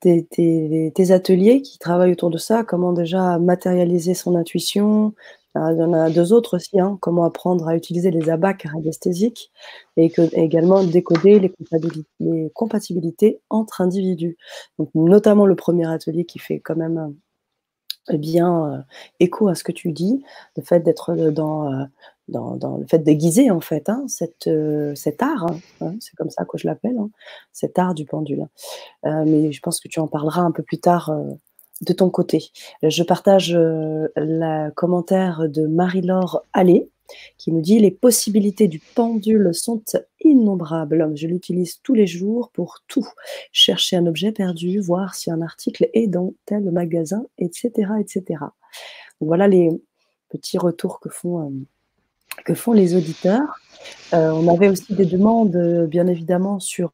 [0.06, 5.14] tes, ateliers qui travaillent autour de ça, comment déjà matérialiser son intuition.
[5.58, 8.64] Euh, il y en a deux autres aussi, hein, comment apprendre à utiliser les abacs
[8.64, 9.52] radiesthésiques
[9.98, 14.38] et que, également décoder les compatibilités, entre individus.
[14.80, 17.16] Donc, notamment le premier atelier qui fait quand même
[18.12, 18.82] eh bien, euh,
[19.20, 20.24] écho à ce que tu dis,
[20.58, 21.86] le fait d'être dans, euh,
[22.28, 24.06] dans, le fait d'aiguiser en fait hein,
[24.48, 26.98] euh, cet art, hein, hein, c'est comme ça que je l'appelle,
[27.52, 28.48] cet art du pendule.
[29.06, 31.24] Euh, mais je pense que tu en parleras un peu plus tard euh,
[31.82, 32.52] de ton côté.
[32.82, 36.90] Je partage le commentaire de Marie-Laure Allais
[37.38, 39.84] qui nous dit les possibilités du pendule sont
[40.22, 41.12] innombrables.
[41.16, 43.08] Je l'utilise tous les jours pour tout.
[43.52, 48.46] Chercher un objet perdu, voir si un article est dans tel magasin, etc., etc.
[49.20, 49.70] voilà les
[50.30, 51.52] petits retours que font,
[52.44, 53.60] que font les auditeurs.
[54.12, 56.92] on avait aussi des demandes, bien évidemment, sur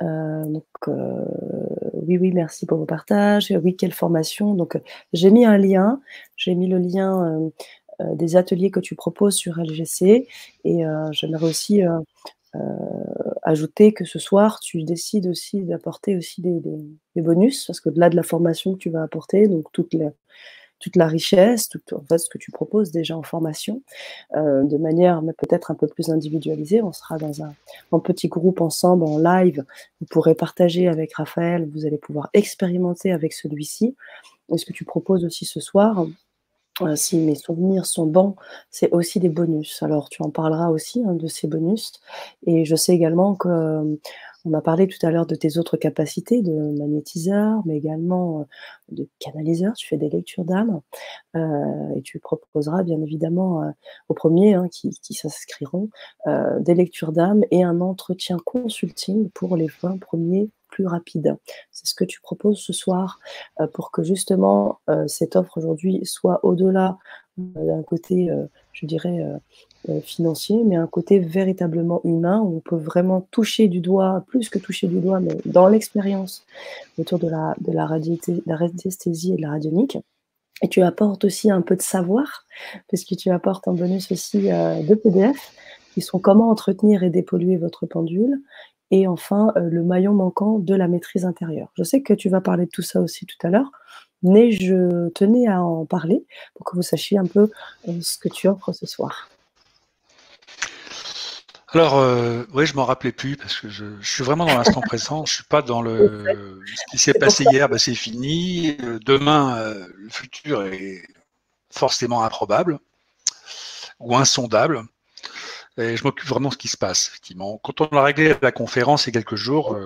[0.00, 3.52] donc, oui, oui, merci pour vos partages.
[3.62, 4.78] Oui, quelle formation Donc,
[5.12, 6.00] j'ai mis un lien.
[6.36, 7.50] J'ai mis le lien
[8.00, 10.26] des ateliers que tu proposes sur LGC.
[10.64, 11.82] Et j'aimerais aussi
[13.42, 16.60] ajouter que ce soir, tu décides aussi d'apporter aussi des,
[17.22, 20.10] bonus, parce que delà de la formation que tu vas apporter, donc toute la,
[20.80, 23.82] toute la richesse, tout ce que tu proposes déjà en formation,
[24.36, 26.82] euh, de manière peut-être un peu plus individualisée.
[26.82, 27.54] On sera dans un,
[28.00, 29.64] petit groupe ensemble, en live.
[30.00, 33.96] Vous pourrez partager avec Raphaël, vous allez pouvoir expérimenter avec celui-ci.
[34.54, 36.06] Ce que tu proposes aussi ce soir,
[36.82, 38.34] euh, si mes souvenirs sont bons,
[38.70, 39.82] c'est aussi des bonus.
[39.82, 41.92] Alors, tu en parleras aussi hein, de ces bonus.
[42.46, 43.98] Et je sais également que
[44.44, 48.44] on a parlé tout à l'heure de tes autres capacités de magnétiseur, mais également euh,
[48.90, 49.72] de canaliseur.
[49.74, 50.80] Tu fais des lectures d'âme
[51.34, 53.70] euh, et tu proposeras bien évidemment euh,
[54.08, 55.88] aux premiers hein, qui, s'inscriront
[56.60, 61.36] des lectures d'âme et un entretien consulting pour les 20 premiers plus rapides.
[61.70, 63.20] C'est ce que tu proposes ce soir
[63.72, 66.98] pour que justement cette offre aujourd'hui soit au-delà
[67.36, 68.28] d'un côté,
[68.74, 69.18] je dirais,
[69.90, 74.48] euh, financier, mais un côté véritablement humain où on peut vraiment toucher du doigt, plus
[74.48, 76.46] que toucher du doigt, mais dans l'expérience
[76.96, 79.98] autour de la, de la, radiesthésie et de la radionique.
[80.62, 82.46] Et tu apportes aussi un peu de savoir,
[82.90, 85.52] parce que tu apportes un bonus aussi euh, de PDF,
[85.92, 88.40] qui sont comment entretenir et dépolluer votre pendule,
[88.90, 91.68] et enfin euh, le maillon manquant de la maîtrise intérieure.
[91.76, 93.70] Je sais que tu vas parler de tout ça aussi tout à l'heure,
[94.24, 96.24] mais je tenais à en parler
[96.54, 97.50] pour que vous sachiez un peu
[97.86, 99.28] ce que tu offres ce soir.
[101.74, 105.24] Alors, euh, oui, je m'en rappelais plus parce que je, suis vraiment dans l'instant présent.
[105.24, 106.24] Je suis pas dans le
[106.64, 108.76] ce qui s'est passé hier, bah, c'est fini.
[108.80, 111.02] Euh, demain, euh, le futur est
[111.70, 112.78] forcément improbable
[113.98, 114.82] ou insondable.
[115.76, 117.58] Et je m'occupe vraiment de ce qui se passe, effectivement.
[117.62, 119.76] Quand on a réglé la conférence il y a quelques jours,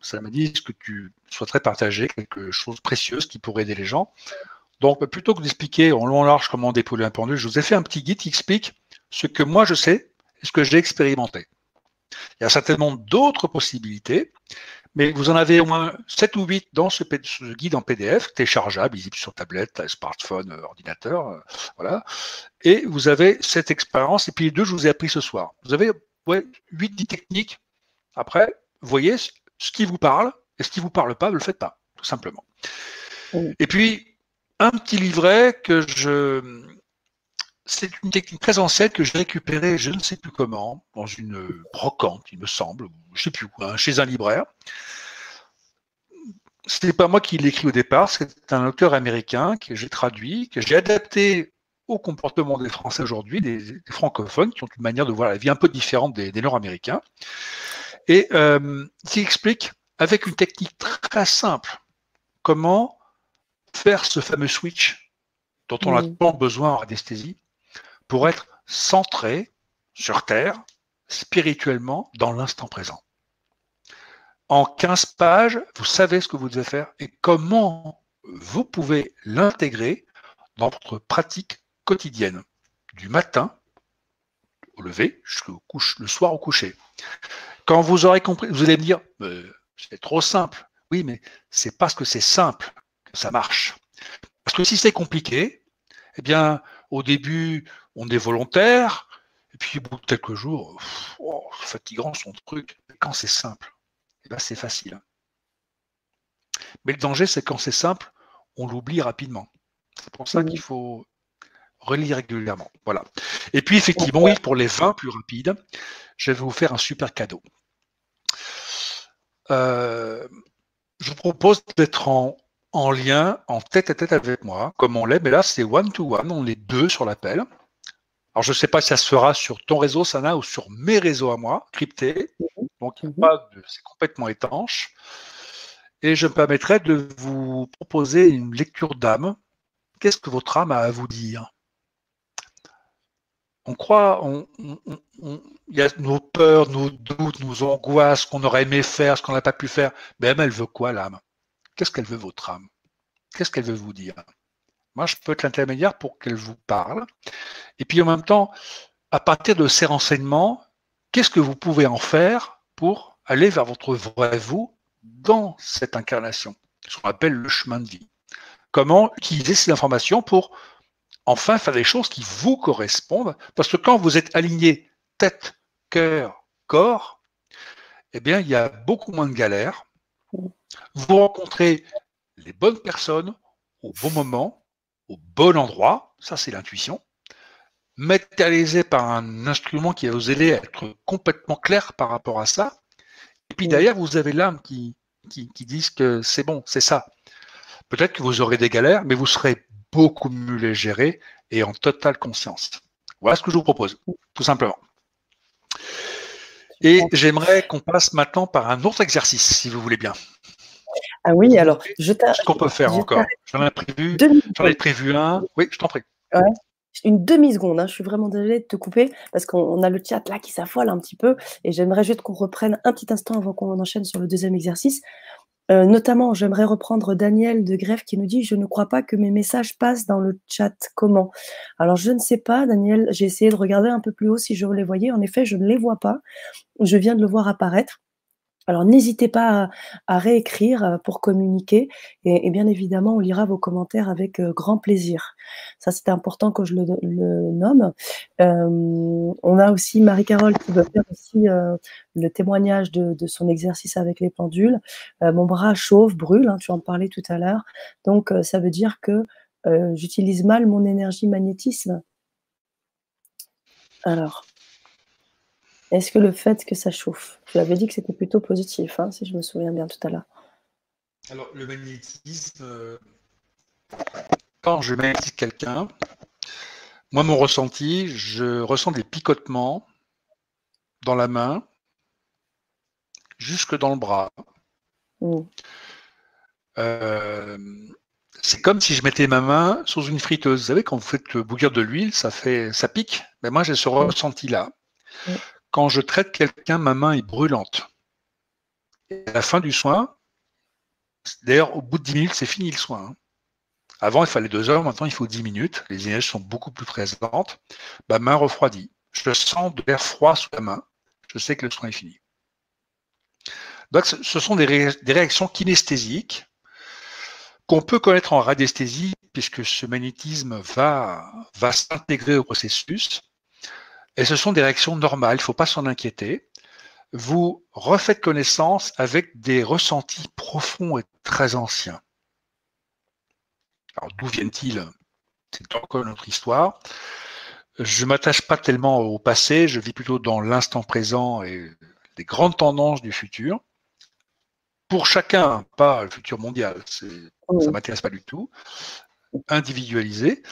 [0.00, 3.84] ça m'a dit que tu souhaiterais partager quelque chose de précieux qui pourrait aider les
[3.84, 4.12] gens?
[4.80, 7.62] Donc, plutôt que d'expliquer en long en large comment dépolluer un pendule, je vous ai
[7.62, 8.74] fait un petit guide qui explique
[9.10, 10.10] ce que moi je sais
[10.42, 11.46] ce que j'ai expérimenté.
[12.40, 14.32] Il y a certainement d'autres possibilités,
[14.94, 17.04] mais vous en avez au moins 7 ou 8 dans ce,
[17.54, 21.40] guide en PDF, téléchargeable, visible sur tablette, smartphone, euh, ordinateur, euh,
[21.76, 22.04] voilà.
[22.66, 25.52] Et vous avez cette expérience, et puis les deux, je vous ai appris ce soir.
[25.62, 25.92] Vous avez
[26.26, 27.60] ouais, 8-10 techniques.
[28.16, 31.40] Après, voyez ce qui vous parle, et ce qui ne vous parle pas, ne le
[31.40, 32.42] faites pas, tout simplement.
[33.60, 34.18] Et puis,
[34.58, 36.66] un petit livret que je,
[37.66, 41.62] c'est une technique très ancienne que j'ai récupérée, je ne sais plus comment, dans une
[41.72, 44.44] brocante, il me semble, je ne sais plus où, chez un libraire.
[46.66, 49.88] Ce n'est pas moi qui l'ai écrit au départ, c'est un auteur américain que j'ai
[49.88, 51.52] traduit, que j'ai adapté
[51.88, 55.50] au comportement des Français aujourd'hui, des, francophones, qui ont une manière de voir la vie
[55.50, 57.00] un peu différente des, Nord-Américains,
[58.08, 61.78] et euh, qui explique avec une technique très simple
[62.42, 62.98] comment
[63.74, 65.12] faire ce fameux switch
[65.68, 67.38] dont on a tant besoin en anesthésie
[68.08, 69.52] pour être centré
[69.94, 70.62] sur Terre,
[71.08, 73.02] spirituellement, dans l'instant présent.
[74.48, 80.06] En 15 pages, vous savez ce que vous devez faire et comment vous pouvez l'intégrer
[80.56, 82.42] dans votre pratique quotidienne,
[82.94, 83.58] du matin
[84.76, 86.74] au lever jusqu'au couche, le soir au coucher.
[87.64, 89.00] Quand vous aurez compris, vous allez me dire,
[89.76, 90.68] c'est trop simple.
[90.90, 92.72] Oui, mais c'est parce que c'est simple
[93.04, 93.74] que ça marche.
[94.44, 95.64] Parce que si c'est compliqué,
[96.16, 99.08] eh bien, au début, on est volontaire,
[99.54, 100.80] et puis au bout de quelques jours,
[101.18, 102.78] oh, fatigant son truc.
[103.00, 103.74] Quand c'est simple,
[104.24, 105.00] eh ben, c'est facile.
[106.84, 108.12] Mais le danger, c'est quand c'est simple,
[108.56, 109.48] on l'oublie rapidement.
[110.02, 111.04] C'est pour ça qu'il faut
[111.86, 112.70] relire régulièrement.
[112.84, 113.04] Voilà.
[113.52, 115.54] Et puis, effectivement, oui, pour les 20 plus rapides,
[116.16, 117.42] je vais vous faire un super cadeau.
[119.50, 120.26] Euh,
[121.00, 122.36] je vous propose d'être en,
[122.72, 126.30] en lien, en tête à tête avec moi, comme on l'est, mais là, c'est one-to-one,
[126.32, 127.44] on est deux sur l'appel.
[128.34, 130.68] Alors, je ne sais pas si ça se fera sur ton réseau, Sana, ou sur
[130.70, 132.30] mes réseaux à moi, cryptés.
[132.82, 133.14] Donc, mhm.
[133.66, 134.94] c'est complètement étanche.
[136.02, 139.36] Et je me permettrai de vous proposer une lecture d'âme.
[140.00, 141.54] Qu'est-ce que votre âme a à vous dire?
[143.66, 144.22] On croit,
[144.58, 149.32] il y a nos peurs, nos doutes, nos angoisses, qu'on aurait aimé faire, ce qu'on
[149.32, 149.90] n'a pas pu faire.
[150.20, 151.18] Mais elle veut quoi, l'âme?
[151.74, 152.68] Qu'est-ce qu'elle veut, votre âme?
[153.34, 154.14] Qu'est-ce qu'elle veut vous dire?
[154.94, 157.04] Moi, je peux être l'intermédiaire pour qu'elle vous parle.
[157.78, 158.50] Et puis en même temps,
[159.10, 160.64] à partir de ces renseignements,
[161.12, 166.54] qu'est-ce que vous pouvez en faire pour aller vers votre vrai vous dans cette incarnation,
[166.88, 168.08] ce qu'on appelle le chemin de vie.
[168.76, 170.50] comment utiliser ces informations pour
[171.26, 173.36] enfin faire des choses qui vous correspondent.
[173.54, 175.54] Parce que quand vous êtes aligné tête,
[175.90, 177.22] cœur, corps,
[178.12, 179.84] eh bien, il y a beaucoup moins de galères.
[180.94, 181.84] Vous rencontrez
[182.36, 183.34] les bonnes personnes
[183.82, 184.64] au bon moment,
[185.08, 187.00] au bon endroit, ça c'est l'intuition,
[187.96, 192.46] matérialisé par un instrument qui va vous aider à être complètement clair par rapport à
[192.46, 192.82] ça.
[193.50, 194.96] Et puis derrière, vous avez l'âme qui,
[195.30, 197.06] qui, qui que c'est bon, c'est ça.
[197.88, 199.65] Peut-être que vous aurez des galères, mais vous serez
[199.96, 201.20] beaucoup mieux les gérer
[201.50, 202.70] et en totale conscience.
[203.22, 203.98] Voilà ce que je vous propose,
[204.34, 204.76] tout simplement.
[206.82, 210.12] Et j'aimerais qu'on passe maintenant par un autre exercice, si vous voulez bien.
[211.24, 213.24] Ah oui, alors je Ce qu'on peut faire encore?
[213.46, 214.18] J'en ai prévu,
[214.56, 215.42] j'en ai prévu un.
[215.56, 216.02] Oui, je t'en prie.
[217.04, 217.86] Une demi-seconde, hein.
[217.86, 220.88] je suis vraiment désolée de te couper parce qu'on a le chat là qui s'affole
[220.88, 224.18] un petit peu et j'aimerais juste qu'on reprenne un petit instant avant qu'on enchaîne sur
[224.18, 225.02] le deuxième exercice.
[225.70, 229.16] Euh, notamment, j'aimerais reprendre Daniel de Grève qui nous dit Je ne crois pas que
[229.16, 230.74] mes messages passent dans le chat.
[230.94, 231.30] Comment?
[231.78, 233.06] Alors, je ne sais pas, Daniel.
[233.10, 235.10] J'ai essayé de regarder un peu plus haut si je les voyais.
[235.10, 236.20] En effet, je ne les vois pas.
[236.80, 238.00] Je viens de le voir apparaître.
[238.66, 239.70] Alors n'hésitez pas
[240.06, 241.88] à, réécrire euh, pour communiquer
[242.24, 245.36] et, bien évidemment on lira vos commentaires avec euh, grand plaisir.
[245.78, 247.92] Ça c'était important que je le, nomme.
[248.40, 251.46] Euh, on a aussi Marie-Carole qui veut faire aussi
[252.14, 254.80] le témoignage de, son exercice avec les pendules.
[255.20, 257.64] mon bras chauffe, brûle, hein, tu en parlais tout à l'heure.
[258.04, 259.22] Donc ça veut dire que
[259.94, 262.02] j'utilise mal mon énergie magnétisme.
[264.04, 264.44] Alors,
[265.90, 269.10] est-ce que le fait que ça chauffe Tu avais dit que c'était plutôt positif, hein,
[269.12, 270.26] si je me souviens bien tout à l'heure.
[271.30, 272.98] Alors, le magnétisme, euh,
[274.62, 275.88] quand je magnétise quelqu'un,
[277.12, 279.86] moi, mon ressenti, je ressens des picotements
[281.04, 281.66] dans la main,
[283.38, 284.30] jusque dans le bras.
[285.20, 285.40] Mmh.
[286.78, 287.58] Euh,
[288.42, 290.60] c'est comme si je mettais ma main sous une friteuse.
[290.60, 293.22] Vous savez, quand vous faites bouillir de l'huile, ça fait, ça pique.
[293.42, 294.70] Mais moi, j'ai ce ressenti-là.
[295.26, 295.32] Mmh.
[295.76, 297.86] Quand je traite quelqu'un, ma main est brûlante.
[299.10, 300.16] à la fin du soin,
[301.42, 303.08] d'ailleurs, au bout de 10 minutes, c'est fini le soin.
[303.10, 303.16] Hein.
[304.00, 305.84] Avant, il fallait deux heures, maintenant, il faut 10 minutes.
[305.90, 307.60] Les énergies sont beaucoup plus présentes.
[308.08, 308.90] Ma main refroidit.
[309.12, 310.82] Je sens de l'air froid sous la main.
[311.30, 312.20] Je sais que le soin est fini.
[313.90, 316.46] Donc, ce sont des, réactions kinesthésiques
[317.66, 323.20] qu'on peut connaître en radiesthésie, puisque ce magnétisme va s'intégrer au processus.
[324.16, 326.48] Et ce sont des réactions normales, il ne faut pas s'en inquiéter.
[327.12, 332.00] Vous refaites connaissance avec des ressentis profonds et très anciens.
[333.96, 334.84] Alors d'où viennent-ils?
[335.52, 336.80] C'est encore notre histoire.
[337.78, 341.70] Je ne m'attache pas tellement au passé, je vis plutôt dans l'instant présent et
[342.16, 343.60] les grandes tendances du futur.
[344.88, 348.50] Pour chacun, pas le futur mondial, ça ne m'intéresse pas du tout
[349.48, 350.42] individualisé,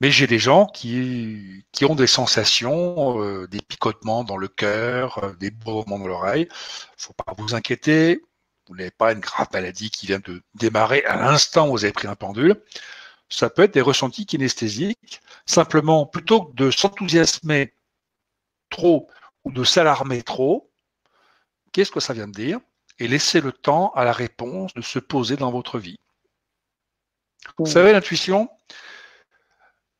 [0.00, 5.32] mais j'ai des gens qui, ont des sensations, euh, des picotements dans le cœur, euh,
[5.34, 6.48] des mouvements dans l'oreille.
[6.50, 8.22] Il ne faut pas vous inquiéter,
[8.68, 11.92] vous n'avez pas une grave maladie qui vient de démarrer à l'instant où vous avez
[11.92, 12.60] pris un pendule.
[13.28, 15.20] Ça peut être des ressentis kinesthésiques.
[15.46, 17.74] Simplement, plutôt que de s'enthousiasmer
[18.70, 19.08] trop
[19.44, 20.70] ou de s'alarmer trop,
[21.72, 22.60] qu'est-ce que ça vient de dire?
[22.98, 25.98] Et laisser le temps à la réponse de se poser dans votre vie.
[27.58, 28.50] Vous savez, l'intuition,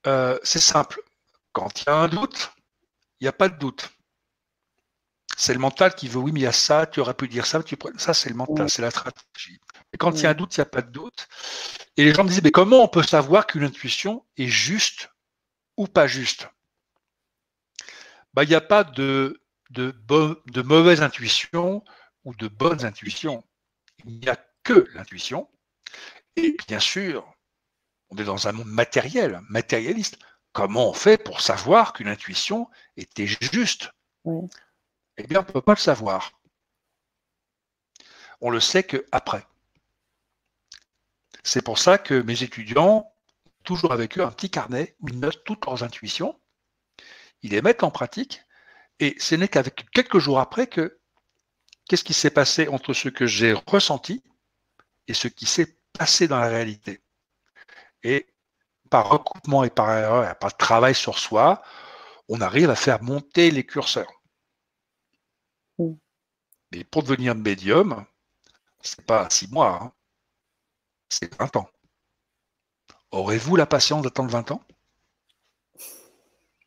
[0.06, 1.00] euh, c'est simple.
[1.52, 2.52] Quand il y a un doute,
[3.20, 3.90] il n'y a pas de doute.
[5.36, 7.46] C'est le mental qui veut, oui, mais il y a ça, tu aurais pu dire
[7.46, 7.76] ça, tu...
[7.98, 9.60] ça c'est le mental, c'est la stratégie.
[9.92, 11.28] Et quand il y a un doute, il n'y a pas de doute.
[11.96, 15.10] Et les gens me disent, mais comment on peut savoir qu'une intuition est juste
[15.76, 16.48] ou pas juste?
[18.34, 19.94] Bah, Il n'y a pas de, de,
[20.46, 21.84] de mauvaise intuition
[22.24, 23.44] ou de bonnes intuitions.
[24.04, 25.48] Il n'y a que l'intuition.
[26.36, 27.35] Et bien sûr,
[28.10, 30.18] on est dans un monde matériel, matérialiste.
[30.52, 33.90] Comment on fait pour savoir qu'une intuition était juste?
[35.18, 36.32] Eh bien, on ne peut pas le savoir.
[38.40, 39.46] On le sait qu'après.
[41.42, 43.12] C'est pour ça que mes étudiants
[43.66, 46.40] toujours avec eux un petit carnet où ils notent toutes leurs intuitions,
[47.42, 48.42] ils les mettent en pratique,
[49.00, 50.98] et ce n'est qu'avec quelques jours après que
[51.86, 54.22] qu'est-ce qui s'est passé entre ce que j'ai ressenti
[55.08, 57.02] et ce qui s'est passé dans la réalité?
[58.06, 58.28] Et
[58.88, 61.60] par recoupement et par erreur, par travail sur soi,
[62.28, 64.22] on arrive à faire monter les curseurs.
[66.72, 68.04] Mais pour devenir médium,
[68.80, 69.92] c'est pas six mois, hein.
[71.08, 71.68] c'est 20 ans.
[73.10, 74.62] Aurez-vous la patience d'attendre 20 ans?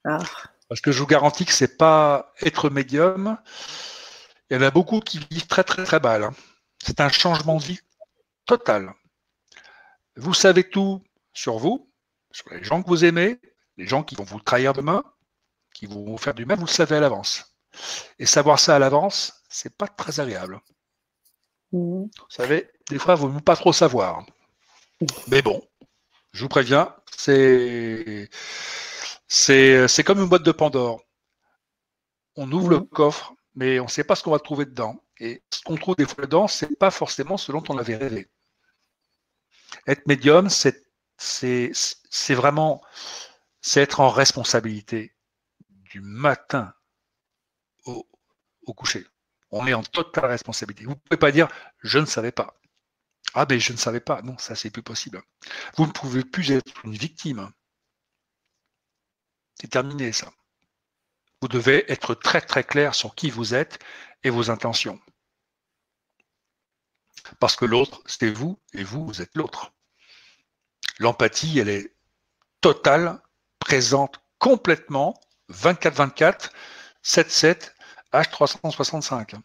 [0.04, 0.20] Ah.
[0.68, 3.38] Parce que je vous garantis que c'est pas être médium.
[4.50, 6.24] Il y en a beaucoup qui vivent très très très mal.
[6.24, 6.34] Hein.
[6.84, 7.80] C'est un changement de vie
[8.46, 8.94] total
[10.18, 11.02] Vous savez tout
[11.40, 11.90] sur vous,
[12.32, 13.40] sur les gens que vous aimez,
[13.78, 15.04] les gens qui vont vous trahir demain,
[15.74, 17.56] qui vont vous faire du mal, vous le savez à l'avance.
[18.18, 20.60] Et savoir ça à l'avance, c'est pas très agréable.
[21.72, 22.04] Mmh.
[22.04, 24.26] Vous savez, des fois, vous ne pas trop savoir.
[25.30, 25.66] Mais bon,
[26.34, 28.30] je vous préviens, c'est
[29.28, 31.02] c'est comme une boîte de Pandore.
[32.36, 32.90] On ouvre le mmh.
[32.90, 35.02] coffre, mais on ne sait pas ce qu'on va trouver dedans.
[35.20, 37.96] Et ce qu'on trouve des fois dedans, ce n'est pas forcément ce dont on avait
[37.96, 38.28] rêvé.
[39.88, 40.89] Être médium, c'est
[42.30, 42.82] vraiment
[43.62, 45.16] c'est être en responsabilité
[45.70, 46.74] du matin
[47.86, 48.08] au,
[48.66, 49.06] au, coucher.
[49.52, 50.86] On est en totale responsabilité.
[50.86, 51.48] Vous ne pouvez pas dire
[51.82, 52.56] je ne savais pas.
[53.34, 54.22] Ah ben je ne savais pas.
[54.22, 55.22] Non, ça c'est plus possible.
[55.78, 57.52] Vous ne pouvez plus être une victime.
[59.60, 60.32] C'est terminé ça.
[61.42, 63.80] Vous devez être très très clair sur qui vous êtes
[64.24, 65.00] et vos intentions.
[67.40, 69.74] Parce que l'autre, c'est vous et vous, vous êtes l'autre.
[71.00, 71.92] L'empathie, elle est
[72.62, 73.20] totale,
[73.60, 75.16] présente complètement,
[75.52, 76.52] 24-24,
[77.04, 77.72] 7-7,
[78.14, 79.36] H365.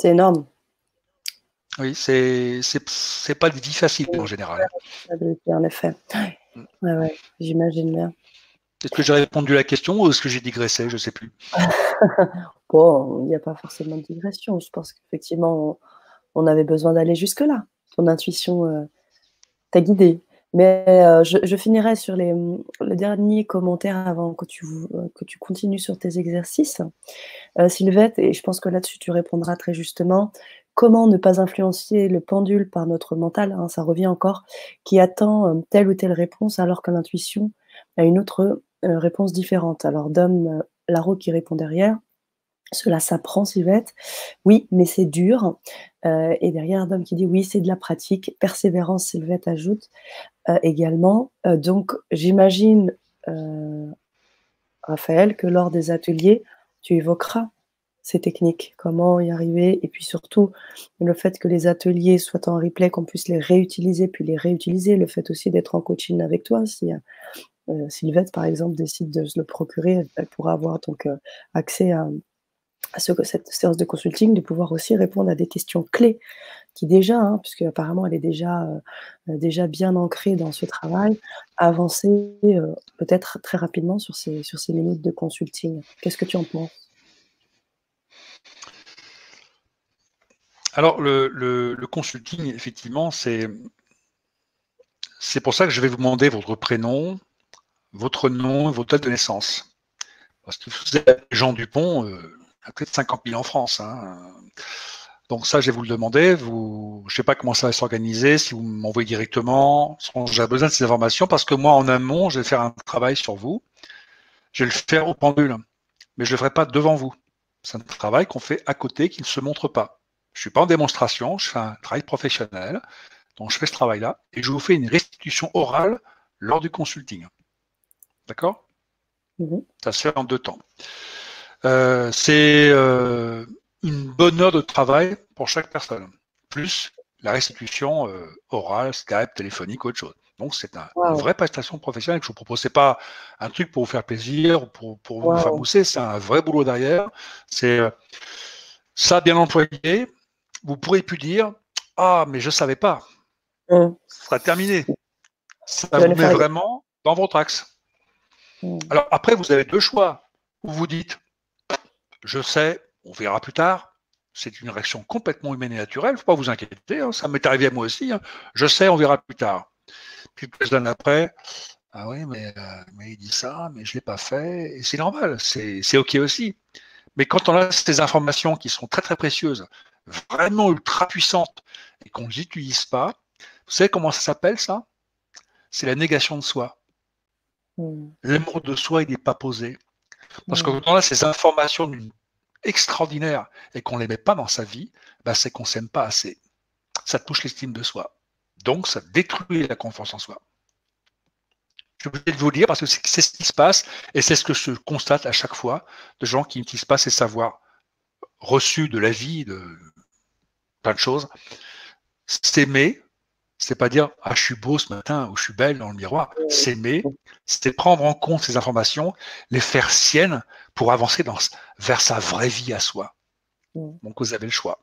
[0.00, 0.46] C'est énorme.
[1.78, 4.66] Oui, c'est c'est pas une vie facile en général.
[5.46, 5.94] En effet.
[6.82, 8.12] Ouais, j'imagine bien.
[8.84, 10.88] Est-ce que j'ai répondu à la question ou est-ce que j'ai digressé?
[10.88, 11.32] Je ne sais plus.
[12.70, 14.60] bon, il n'y a pas forcément de digression.
[14.60, 15.78] Je pense qu'effectivement,
[16.34, 17.64] on, avait besoin d'aller jusque-là.
[17.98, 18.84] Ton intuition euh,
[19.72, 20.22] t'a guidé.
[20.54, 24.64] Mais euh, je, finirai sur les, le dernier commentaire avant que tu,
[24.94, 25.08] euh,
[25.40, 26.80] continues sur tes exercices.
[27.68, 30.32] Sylvette, et je pense que là-dessus tu répondras très justement,
[30.74, 34.44] comment ne pas influencer le pendule par notre mental, hein, ça revient encore,
[34.84, 37.50] qui attend telle ou telle réponse alors que l'intuition
[37.98, 39.84] a une autre réponse différente.
[39.84, 41.98] Alors Dom euh, Laro qui répond derrière,
[42.72, 43.94] cela s'apprend, Sylvette.
[44.44, 45.58] Oui, mais c'est dur.
[46.04, 48.36] et derrière, Dom qui dit oui, c'est de la pratique.
[48.40, 49.90] Persévérance, Sylvette ajoute
[50.62, 51.30] également.
[51.44, 52.96] donc, j'imagine,
[54.82, 56.42] Raphaël, que lors des ateliers,
[56.82, 57.48] tu évoqueras
[58.08, 60.52] ces techniques, comment y arriver, et puis surtout
[60.98, 64.96] le fait que les ateliers soient en replay, qu'on puisse les réutiliser, puis les réutiliser,
[64.96, 66.90] le fait aussi d'être en coaching avec toi, si
[67.68, 71.16] euh, Sylvette par exemple décide de se le procurer, elle pourra avoir donc euh,
[71.52, 72.08] accès à,
[72.96, 76.18] ce, cette séance de consulting, de pouvoir aussi répondre à des questions clés
[76.74, 81.18] qui déjà, hein, puisque apparemment elle est déjà, euh, déjà bien ancrée dans ce travail,
[81.56, 82.08] avancer
[82.98, 85.82] peut-être très rapidement sur ces, sur ces de consulting.
[86.00, 86.70] Qu'est-ce que tu en penses?
[90.74, 93.48] Alors, le, consulting, effectivement, c'est
[95.18, 97.18] c'est pour ça que je vais vous demander votre prénom,
[97.92, 99.76] votre nom, votre date de naissance.
[100.44, 102.37] Parce que vous êtes Jean Dupont, euh,
[102.68, 103.80] y a peut-être 50 000 en France.
[103.80, 104.18] Hein.
[105.28, 106.34] Donc ça, je vais vous le demander.
[106.34, 109.98] Vous, je ne sais pas comment ça va s'organiser, si vous m'envoyez directement.
[110.30, 113.16] J'ai besoin de ces informations parce que moi, en amont, je vais faire un travail
[113.16, 113.62] sur vous.
[114.52, 115.56] Je vais le faire au pendule,
[116.16, 117.14] mais je ne le ferai pas devant vous.
[117.62, 120.00] C'est un travail qu'on fait à côté, qui ne se montre pas.
[120.32, 122.80] Je ne suis pas en démonstration, je fais un travail professionnel.
[123.36, 126.00] Donc, je fais ce travail-là et je vous fais une restitution orale
[126.38, 127.26] lors du consulting.
[128.26, 128.66] D'accord?
[129.38, 129.64] Mhm.
[129.82, 130.58] Ça se fait en deux temps.
[131.64, 133.44] Euh, c'est euh,
[133.82, 136.10] une bonne heure de travail pour chaque personne,
[136.50, 140.14] plus la restitution euh, orale, Skype, téléphonique, autre chose.
[140.38, 142.62] Donc, c'est une vraie prestation professionnelle que je vous propose.
[142.72, 142.98] pas
[143.40, 146.62] un truc pour vous faire plaisir ou pour, vous faire mousser, c'est un vrai boulot
[146.62, 147.10] derrière.
[147.48, 147.80] C'est
[148.94, 150.06] ça bien employé,
[150.62, 151.52] vous pourrez plus dire
[151.96, 153.02] Ah, mais je ne savais pas.
[153.68, 153.88] Mmh.
[154.06, 154.86] Ce sera terminé.
[155.66, 157.76] Ça vous met vraiment dans votre axe.
[158.62, 158.78] Mmh.
[158.90, 160.30] Alors après, vous avez deux choix.
[160.62, 161.18] Vous vous dites
[162.24, 163.94] Je sais, on verra plus tard.
[164.32, 167.12] C'est une réaction complètement humaine et naturelle, il ne faut pas vous inquiéter, hein.
[167.12, 168.12] ça m'est arrivé à moi aussi.
[168.12, 168.20] Hein.
[168.54, 169.72] Je sais, on verra plus tard.
[170.36, 171.34] Puis quelques années après,
[171.92, 174.76] ah oui, mais, euh, mais il dit ça, mais je ne l'ai pas fait.
[174.76, 176.56] Et c'est normal, c'est OK aussi.
[177.16, 179.66] Mais quand on a ces informations qui sont très très précieuses,
[180.30, 181.64] vraiment ultra puissante
[182.04, 183.14] et qu'on n'utilise pas,
[183.66, 184.86] vous savez comment ça s'appelle ça?
[185.70, 186.78] C'est la négation de soi.
[187.78, 188.10] Hmm.
[188.22, 189.78] L'amour de soi, il n'est pas posé.
[190.46, 191.90] Parce que quand on a ces informations
[192.62, 194.92] extraordinaires et qu'on ne les met pas dans sa vie,
[195.24, 196.38] bah, c'est qu'on ne s'aime pas assez.
[197.04, 198.18] Ça touche l'estime de soi.
[198.64, 200.42] Donc, ça détruit la confiance en soi.
[201.98, 203.84] Je suis obligé de vous le dire parce que c'est ce qui se passe
[204.14, 205.84] et c'est ce que je constate à chaque fois
[206.20, 207.60] de gens qui n'utilisent pas ces savoirs
[208.38, 209.60] reçus de la vie, de,
[210.82, 211.28] plein de choses.
[212.26, 213.02] S'aimer,
[213.58, 215.96] c'est pas dire ah je suis beau ce matin ou je suis belle dans le
[215.96, 216.32] miroir.
[216.48, 217.02] S'aimer,
[217.44, 219.12] c'est prendre en compte ces informations,
[219.50, 220.42] les faire siennes
[220.74, 221.36] pour avancer dans,
[221.78, 223.14] vers sa vraie vie à soi.
[223.74, 224.80] Donc vous avez le choix.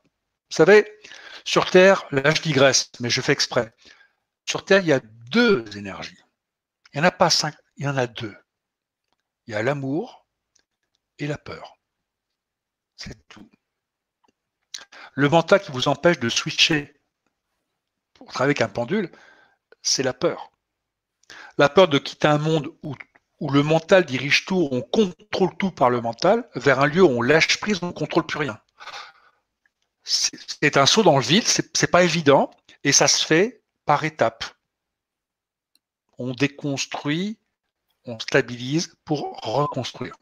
[0.50, 0.92] Vous savez,
[1.46, 3.74] Sur Terre, là je digresse, mais je fais exprès.
[4.46, 6.18] Sur Terre, il y a deux énergies.
[6.94, 8.36] Il n'y en a pas cinq, il y en a deux.
[9.48, 10.26] Il y a l'amour
[11.20, 11.78] et la peur.
[12.96, 13.50] C'est tout.
[15.14, 16.96] Le mental qui vous empêche de switcher
[18.16, 19.12] pour travailler avec un pendule,
[19.82, 20.52] c'est la peur.
[21.58, 22.96] La peur de quitter un monde où,
[23.48, 27.22] le mental dirige tout, on contrôle tout par le mental, vers un lieu où on
[27.22, 28.60] lâche prise, on ne contrôle plus rien.
[30.04, 32.52] C'est un saut dans le vide, c'est pas évident,
[32.84, 34.46] et ça se fait par étapes.
[36.18, 37.38] On déconstruit,
[38.06, 40.16] on stabilise pour reconstruire.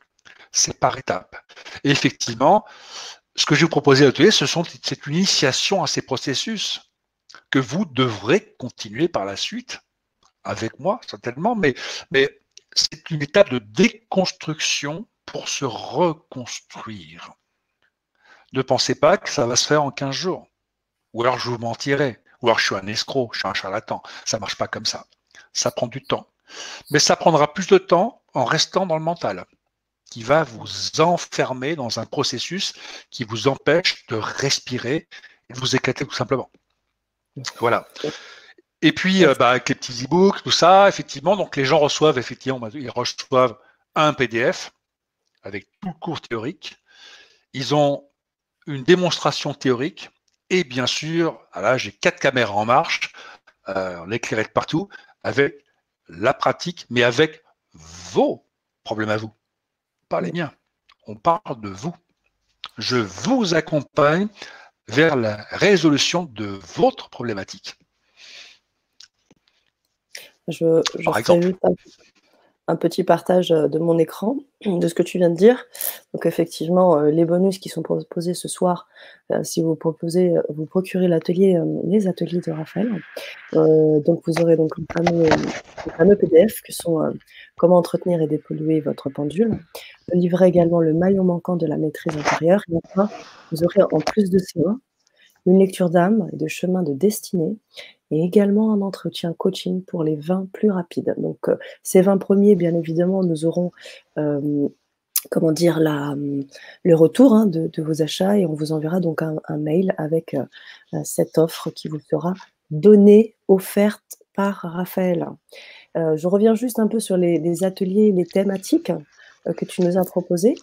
[0.52, 1.36] C'est par étapes.
[1.84, 2.66] Et effectivement,
[3.36, 6.93] ce que je vais vous proposer à l'atelier, c'est une initiation à ces processus
[7.50, 9.80] que vous devrez continuer par la suite
[10.44, 11.76] avec moi, certainement, mais,
[12.76, 17.34] c'est une étape de déconstruction pour se reconstruire.
[18.54, 20.48] Ne pensez pas que ça va se faire en 15 jours.
[21.14, 22.20] Ou alors je vous mentirai.
[22.42, 24.02] Ou alors je suis un escroc, je suis un charlatan.
[24.26, 25.06] Ça ne marche pas comme ça.
[25.54, 26.28] Ça prend du temps.
[26.90, 29.46] Mais ça prendra plus de temps en restant dans le mental,
[30.10, 32.74] qui va vous enfermer dans un processus
[33.12, 35.08] qui vous empêche de respirer
[35.50, 36.50] et de vous éclater tout simplement.
[37.60, 37.88] Voilà.
[38.82, 42.18] Et puis, euh, bah, avec les petits e-books, tout ça, effectivement, donc les gens reçoivent,
[42.18, 43.58] effectivement, ils reçoivent
[43.96, 44.72] un PDF
[45.44, 46.78] avec tout le cours théorique.
[47.54, 48.08] Ils ont
[48.68, 50.10] une démonstration théorique
[50.50, 53.14] et bien sûr, là, j'ai quatre caméras en marche,
[53.70, 54.90] euh, on éclairé de partout,
[55.24, 55.64] avec
[56.10, 57.44] la pratique, mais avec
[57.74, 58.46] vos
[58.84, 59.34] problèmes à vous,
[60.10, 60.54] pas les miens.
[61.08, 61.96] On parle de vous.
[62.78, 64.28] Je vous accompagne
[64.88, 66.46] vers la résolution de
[66.76, 67.76] votre problématique.
[70.48, 71.56] Je, je Par exemple
[72.68, 75.66] un petit partage euh, de mon écran, de ce que tu viens de dire.
[76.14, 78.88] Donc effectivement, euh, les bonus qui sont proposés ce soir,
[79.32, 82.90] euh, si vous proposez, vous procurez l'atelier, les ateliers de Raphaël.
[83.54, 84.86] donc vous aurez donc le
[85.98, 87.00] fameux, PDF que sont
[87.58, 89.60] comment entretenir et dépolluer votre pendule.
[90.12, 92.64] Le livret également le maillon manquant de la maîtrise intérieure.
[92.72, 93.10] Et enfin,
[93.52, 94.76] vous aurez en plus de cela
[95.46, 97.58] une lecture d'âme et de chemin de destinée
[98.14, 101.16] et également un entretien coaching pour les 20 plus rapides.
[101.18, 103.72] Donc, euh, ces 20 premiers, bien évidemment, nous aurons,
[104.18, 104.68] euh,
[105.32, 106.16] comment dire, la,
[106.84, 111.00] le retour hein, de, vos achats et on vous enverra donc un, mail avec euh,
[111.04, 112.34] cette offre qui vous sera
[112.70, 115.28] donnée, offerte par Raphaël.
[115.96, 118.92] je reviens juste un peu sur les, les ateliers, les thématiques
[119.46, 120.56] que tu nous as proposées.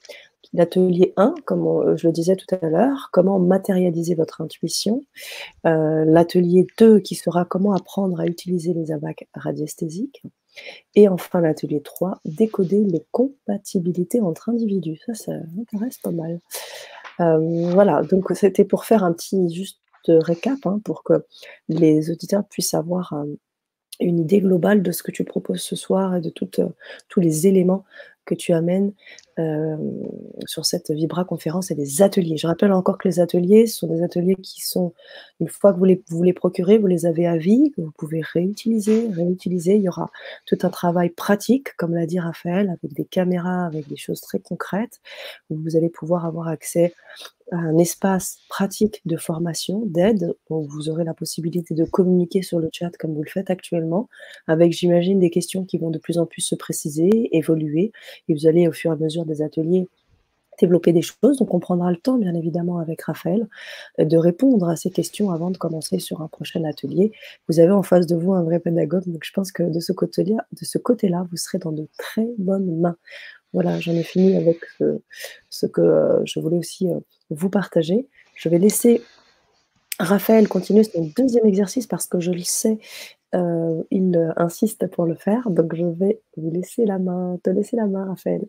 [0.53, 5.03] L'atelier 1, comme euh, je le disais tout à l'heure, comment matérialiser votre intuition.
[5.67, 10.23] Euh, l'atelier 2, qui sera comment apprendre à utiliser les abacs radiesthésiques.
[10.97, 15.01] Et enfin, l'atelier 3, décoder les compatibilités entre individus.
[15.07, 16.41] Ça, ça m'intéresse pas mal.
[17.21, 21.25] Euh, voilà, donc c'était pour faire un petit juste récap, hein, pour que
[21.69, 23.15] les auditeurs puissent avoir
[24.01, 27.85] une idée globale de ce que tu proposes ce soir et de tous les éléments
[28.31, 28.93] que tu amènes
[29.39, 29.77] euh,
[30.47, 32.37] sur cette Vibra conférence et les ateliers.
[32.37, 34.93] Je rappelle encore que les ateliers sont des ateliers qui sont,
[35.41, 38.21] une fois que vous les, vous les procurez, vous les avez à vie, vous pouvez
[38.23, 39.77] réutiliser, réutiliser.
[39.77, 40.11] Il y aura
[40.47, 44.39] tout un travail pratique, comme l'a dit Raphaël, avec des caméras, avec des choses très
[44.39, 45.01] concrètes,
[45.49, 46.95] où vous allez pouvoir avoir accès
[47.53, 52.69] un espace pratique de formation, d'aide, où vous aurez la possibilité de communiquer sur le
[52.73, 54.09] chat comme vous le faites actuellement,
[54.47, 57.93] avec, j'imagine, des questions qui vont de plus en plus se préciser, évoluer,
[58.29, 59.89] et vous allez, au fur et à mesure des ateliers,
[60.61, 61.39] développer des choses.
[61.39, 63.49] Donc, on prendra le temps, bien évidemment, avec Raphaël,
[63.99, 67.13] de répondre à ces questions avant de commencer sur un prochain atelier.
[67.49, 69.93] Vous avez en face de vous un vrai pédagogue, donc je pense que de ce
[69.93, 72.97] côté-là, de ce côté-là vous serez dans de très bonnes mains.
[73.53, 74.99] Voilà, j'en ai fini avec euh,
[75.49, 77.01] ce que euh, je voulais aussi euh,
[77.31, 78.07] vous partager.
[78.37, 79.03] Je vais laisser
[79.99, 82.79] Raphaël continuer son deuxième exercice parce que je le sais,
[83.33, 85.51] il insiste pour le faire.
[85.51, 88.41] Donc je vais vous laisser la main, te laisser la main, Raphaël.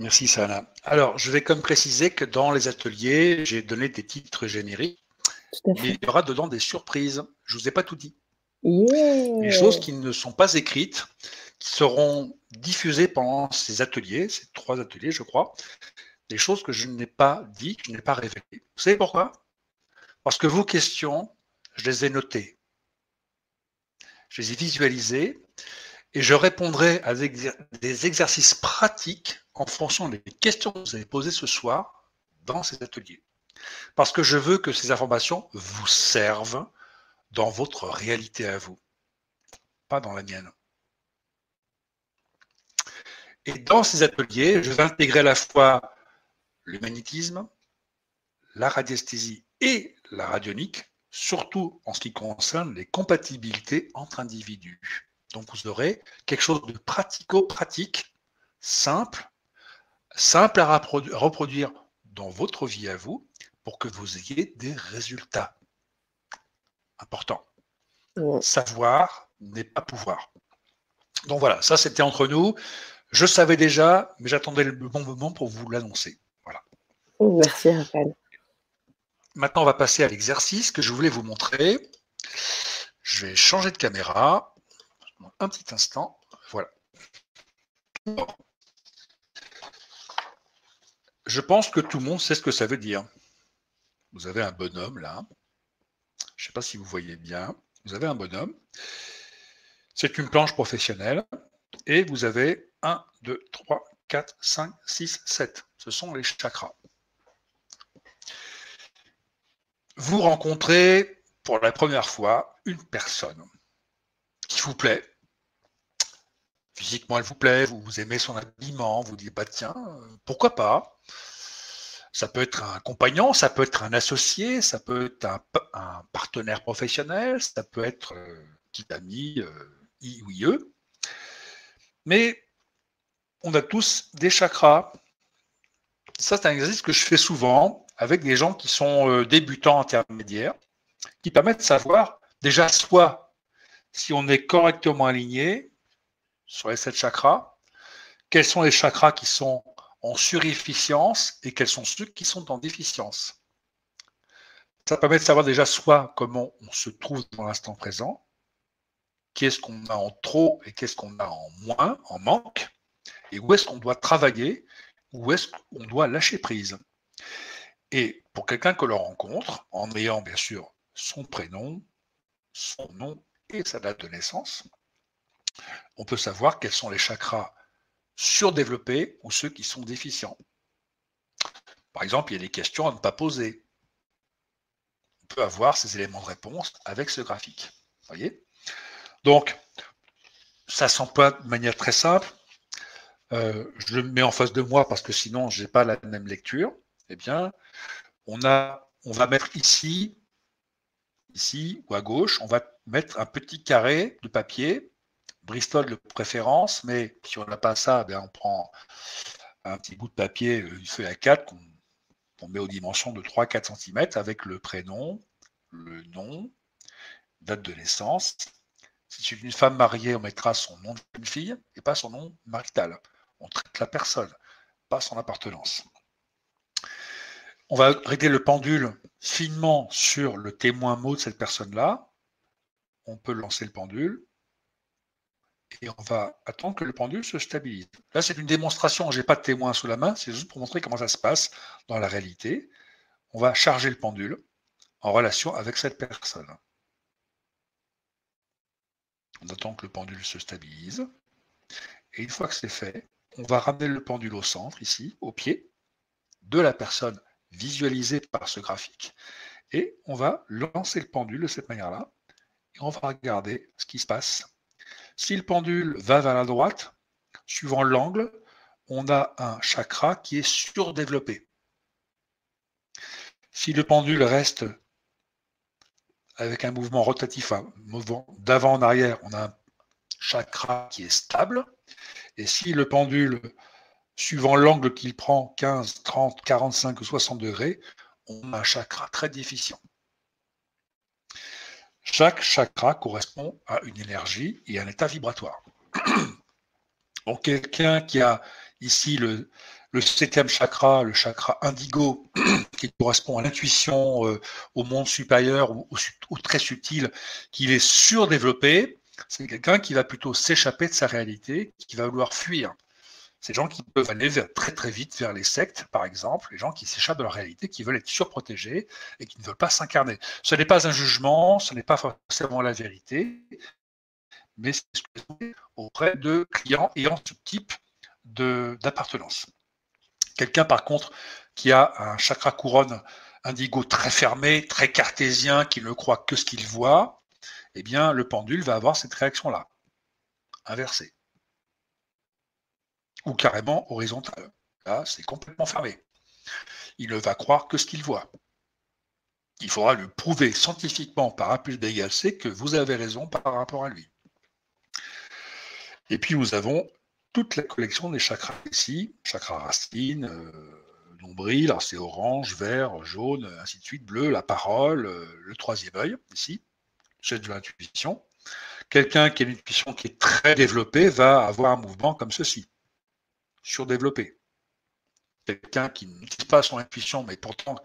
[0.00, 0.70] Merci, Sana.
[0.82, 4.98] Alors, je vais comme préciser que dans les ateliers, j'ai donné des titres génériques,
[5.66, 7.22] mais il y aura dedans des surprises.
[7.44, 8.14] Je ne vous ai pas tout dit.
[8.66, 11.06] Des choses qui ne sont pas écrites,
[11.60, 15.54] qui seront diffusées pendant ces ateliers, ces trois ateliers, je crois,
[16.28, 18.42] des choses que je n'ai pas dit, que je n'ai pas révélées.
[18.52, 19.30] Vous savez pourquoi?
[20.24, 21.30] Parce que vos questions,
[21.76, 22.58] je les ai notées.
[24.30, 25.40] Je les ai visualisées
[26.14, 31.30] et je répondrai à des exercices pratiques en fonction des questions que vous avez posées
[31.30, 32.10] ce soir
[32.42, 33.22] dans ces ateliers.
[33.94, 36.66] Parce que je veux que ces informations vous servent
[37.30, 38.78] dans votre réalité à vous,
[39.88, 40.50] pas dans la mienne.
[43.44, 45.94] Et dans ces ateliers, je vais intégrer à la fois
[46.64, 47.48] le magnétisme,
[48.54, 54.80] la radiesthésie et la radionique, surtout en ce qui concerne les compatibilités entre individus.
[55.32, 58.14] Donc vous aurez quelque chose de pratico-pratique,
[58.60, 59.30] simple,
[60.14, 61.72] simple à reproduire
[62.04, 63.28] dans votre vie à vous
[63.62, 65.58] pour que vous ayez des résultats.
[66.98, 67.44] Important.
[68.40, 70.32] Savoir n'est pas pouvoir.
[71.26, 72.54] Donc voilà, ça c'était entre nous.
[73.10, 76.18] Je savais déjà, mais j'attendais le bon moment pour vous l'annoncer.
[76.44, 76.62] Voilà.
[77.20, 78.14] Merci Raphaël.
[79.34, 81.90] Maintenant, on va passer à l'exercice que je voulais vous montrer.
[83.02, 84.54] Je vais changer de caméra.
[85.40, 86.18] Un petit instant.
[86.50, 86.68] Voilà.
[91.26, 93.04] Je pense que tout le monde sait ce que ça veut dire.
[94.12, 95.22] Vous avez un bonhomme là.
[96.36, 97.54] Je ne sais pas si vous voyez bien.
[97.84, 98.54] Vous avez un bonhomme.
[99.94, 101.24] C'est une planche professionnelle.
[101.86, 105.64] Et vous avez 1, 2, 3, 4, 5, 6, 7.
[105.78, 106.74] Ce sont les chakras.
[109.96, 113.42] Vous rencontrez pour la première fois une personne
[114.48, 115.02] qui vous plaît.
[116.74, 119.74] Physiquement, elle vous plaît, vous, aimez son habillement, vous dites, bah tiens,
[120.26, 120.95] pourquoi pas?
[122.16, 125.26] Ça peut être un compagnon, ça peut être un associé, ça peut être
[125.74, 129.50] un, partenaire professionnel, ça peut être euh, qui ami, euh,
[130.00, 130.58] I ou IE.
[132.06, 132.42] Mais
[133.42, 134.94] on a tous des chakras.
[136.18, 139.78] Ça, c'est un exercice que je fais souvent avec des gens qui sont euh, débutants
[139.78, 140.54] intermédiaires,
[141.20, 143.36] qui permettent de savoir déjà soit
[143.92, 145.70] si on est correctement aligné
[146.46, 147.58] sur les sept chakras,
[148.30, 149.62] quels sont les chakras qui sont
[150.02, 153.42] en surefficience et quels sont ceux qui sont en déficience.
[154.88, 158.24] Ça permet de savoir déjà soit comment on se trouve dans l'instant présent,
[159.34, 162.68] qu'est-ce qu'on a en trop et qu'est-ce qu'on a en moins, en manque,
[163.32, 164.64] et où est-ce qu'on doit travailler,
[165.12, 166.78] où est-ce qu'on doit lâcher prise.
[167.90, 171.82] Et pour quelqu'un que l'on rencontre, en ayant bien sûr son prénom,
[172.52, 174.68] son nom et sa date de naissance,
[175.96, 177.54] on peut savoir quels sont les chakras
[178.16, 180.36] surdéveloppés ou ceux qui sont déficients.
[181.92, 183.64] Par exemple, il y a des questions à ne pas poser.
[185.22, 187.70] On peut avoir ces éléments de réponse avec ce graphique.
[188.08, 188.42] Voyez?
[189.24, 189.56] Donc,
[190.68, 192.28] ça s'emploie de manière très simple.
[193.32, 195.98] Euh, je le mets en face de moi parce que sinon, je n'ai pas la
[196.04, 196.72] même lecture.
[197.08, 197.52] Eh bien,
[198.26, 200.18] on, va mettre ici,
[201.34, 204.92] ici ou à gauche, on va mettre un petit carré de papier
[205.46, 208.70] Bristol de préférence, mais si on n'a pas ça, ben, on prend
[209.64, 211.54] un petit bout de papier, euh, une feuille à 4
[212.38, 215.20] qu'on met aux dimensions de 3-4 cm avec le prénom,
[215.70, 216.50] le nom,
[217.40, 218.36] date de naissance.
[219.08, 222.36] Si c'est une femme mariée, on mettra son nom de fille et pas son nom
[222.44, 222.98] marital.
[223.38, 224.32] On traite la personne,
[224.88, 225.84] pas son appartenance.
[227.68, 232.10] On va régler le pendule finement sur le témoin mot de cette personne-là.
[233.06, 234.26] On peut lancer le pendule
[235.82, 237.88] et on va attendre que le pendule se stabilise.
[238.14, 240.58] Là, c'est une démonstration, je n'ai pas de témoin sous la main, c'est juste pour
[240.58, 241.50] montrer comment ça se passe
[241.88, 242.70] dans la réalité.
[243.32, 244.42] On va charger le pendule
[245.00, 246.48] en relation avec cette personne.
[249.42, 251.06] On attend que le pendule se stabilise.
[252.14, 255.32] Et une fois que c'est fait, on va ramener le pendule au centre, ici, au
[255.32, 255.70] pied
[256.42, 257.20] de la personne
[257.50, 259.14] visualisée par ce graphique.
[259.72, 262.10] Et on va lancer le pendule de cette manière-là.
[262.74, 264.55] Et on va regarder ce qui se passe
[265.16, 266.94] si le pendule va vers la droite,
[267.46, 268.30] suivant l'angle,
[268.88, 271.48] on a un chakra qui est surdéveloppé.
[273.50, 274.64] Si le pendule reste
[276.36, 277.52] avec un mouvement rotatif,
[278.38, 279.56] d'avant en arrière, on a un
[280.20, 281.64] chakra qui est stable.
[282.36, 283.40] Et si le pendule,
[284.16, 287.80] suivant l'angle qu'il prend, 15, 30, 45 ou 60 degrés,
[288.26, 289.80] on a un chakra très déficient.
[292.12, 295.60] Chaque chakra correspond à une énergie et un état vibratoire.
[297.26, 298.40] Donc quelqu'un qui a
[298.80, 299.50] ici le,
[300.00, 302.30] septième chakra, le chakra indigo,
[302.78, 304.40] qui correspond à l'intuition, euh,
[304.74, 305.88] au monde supérieur ou,
[306.30, 307.10] ou très subtil,
[307.50, 312.32] qu'il est surdéveloppé, c'est quelqu'un qui va plutôt s'échapper de sa réalité, qui va vouloir
[312.32, 312.72] fuir.
[313.46, 316.72] Ces gens qui peuvent aller très très vite vers les sectes, par exemple, les gens
[316.72, 318.88] qui s'échappent de leur réalité, qui veulent être surprotégés
[319.20, 320.18] et qui ne veulent pas s'incarner.
[320.42, 323.40] Ce n'est pas un jugement, ce n'est pas forcément la vérité,
[324.58, 327.72] mais c'est auprès de clients ayant ce type
[328.24, 329.46] d'appartenance.
[330.36, 331.12] Quelqu'un, par contre,
[331.54, 333.00] qui a un chakra couronne
[333.44, 337.22] indigo très fermé, très cartésien, qui ne croit que ce qu'il voit,
[337.76, 339.68] eh bien, le pendule va avoir cette réaction-là,
[340.64, 341.15] inversée
[343.26, 344.50] ou carrément horizontal.
[344.86, 346.02] Là, c'est complètement fermé.
[346.98, 348.30] Il ne va croire que ce qu'il voit.
[349.60, 353.54] il faudra lui prouver scientifiquement par A plus B C que vous avez raison par
[353.54, 354.08] rapport à lui.
[356.10, 356.88] Et puis nous avons
[357.32, 360.82] toute la collection des chakras ici, chakras racines, euh,
[361.64, 366.16] alors c'est orange, vert, jaune, ainsi de suite, bleu, la parole, euh, le troisième œil,
[366.32, 366.62] ici,
[367.20, 368.22] c'est de l'intuition.
[368.90, 372.68] Quelqu'un qui a une intuition qui est très développée va avoir un mouvement comme ceci,
[373.66, 374.38] surdéveloppé.
[375.44, 377.76] Quelqu'un qui n'utilise pas son intuition, mais pourtant.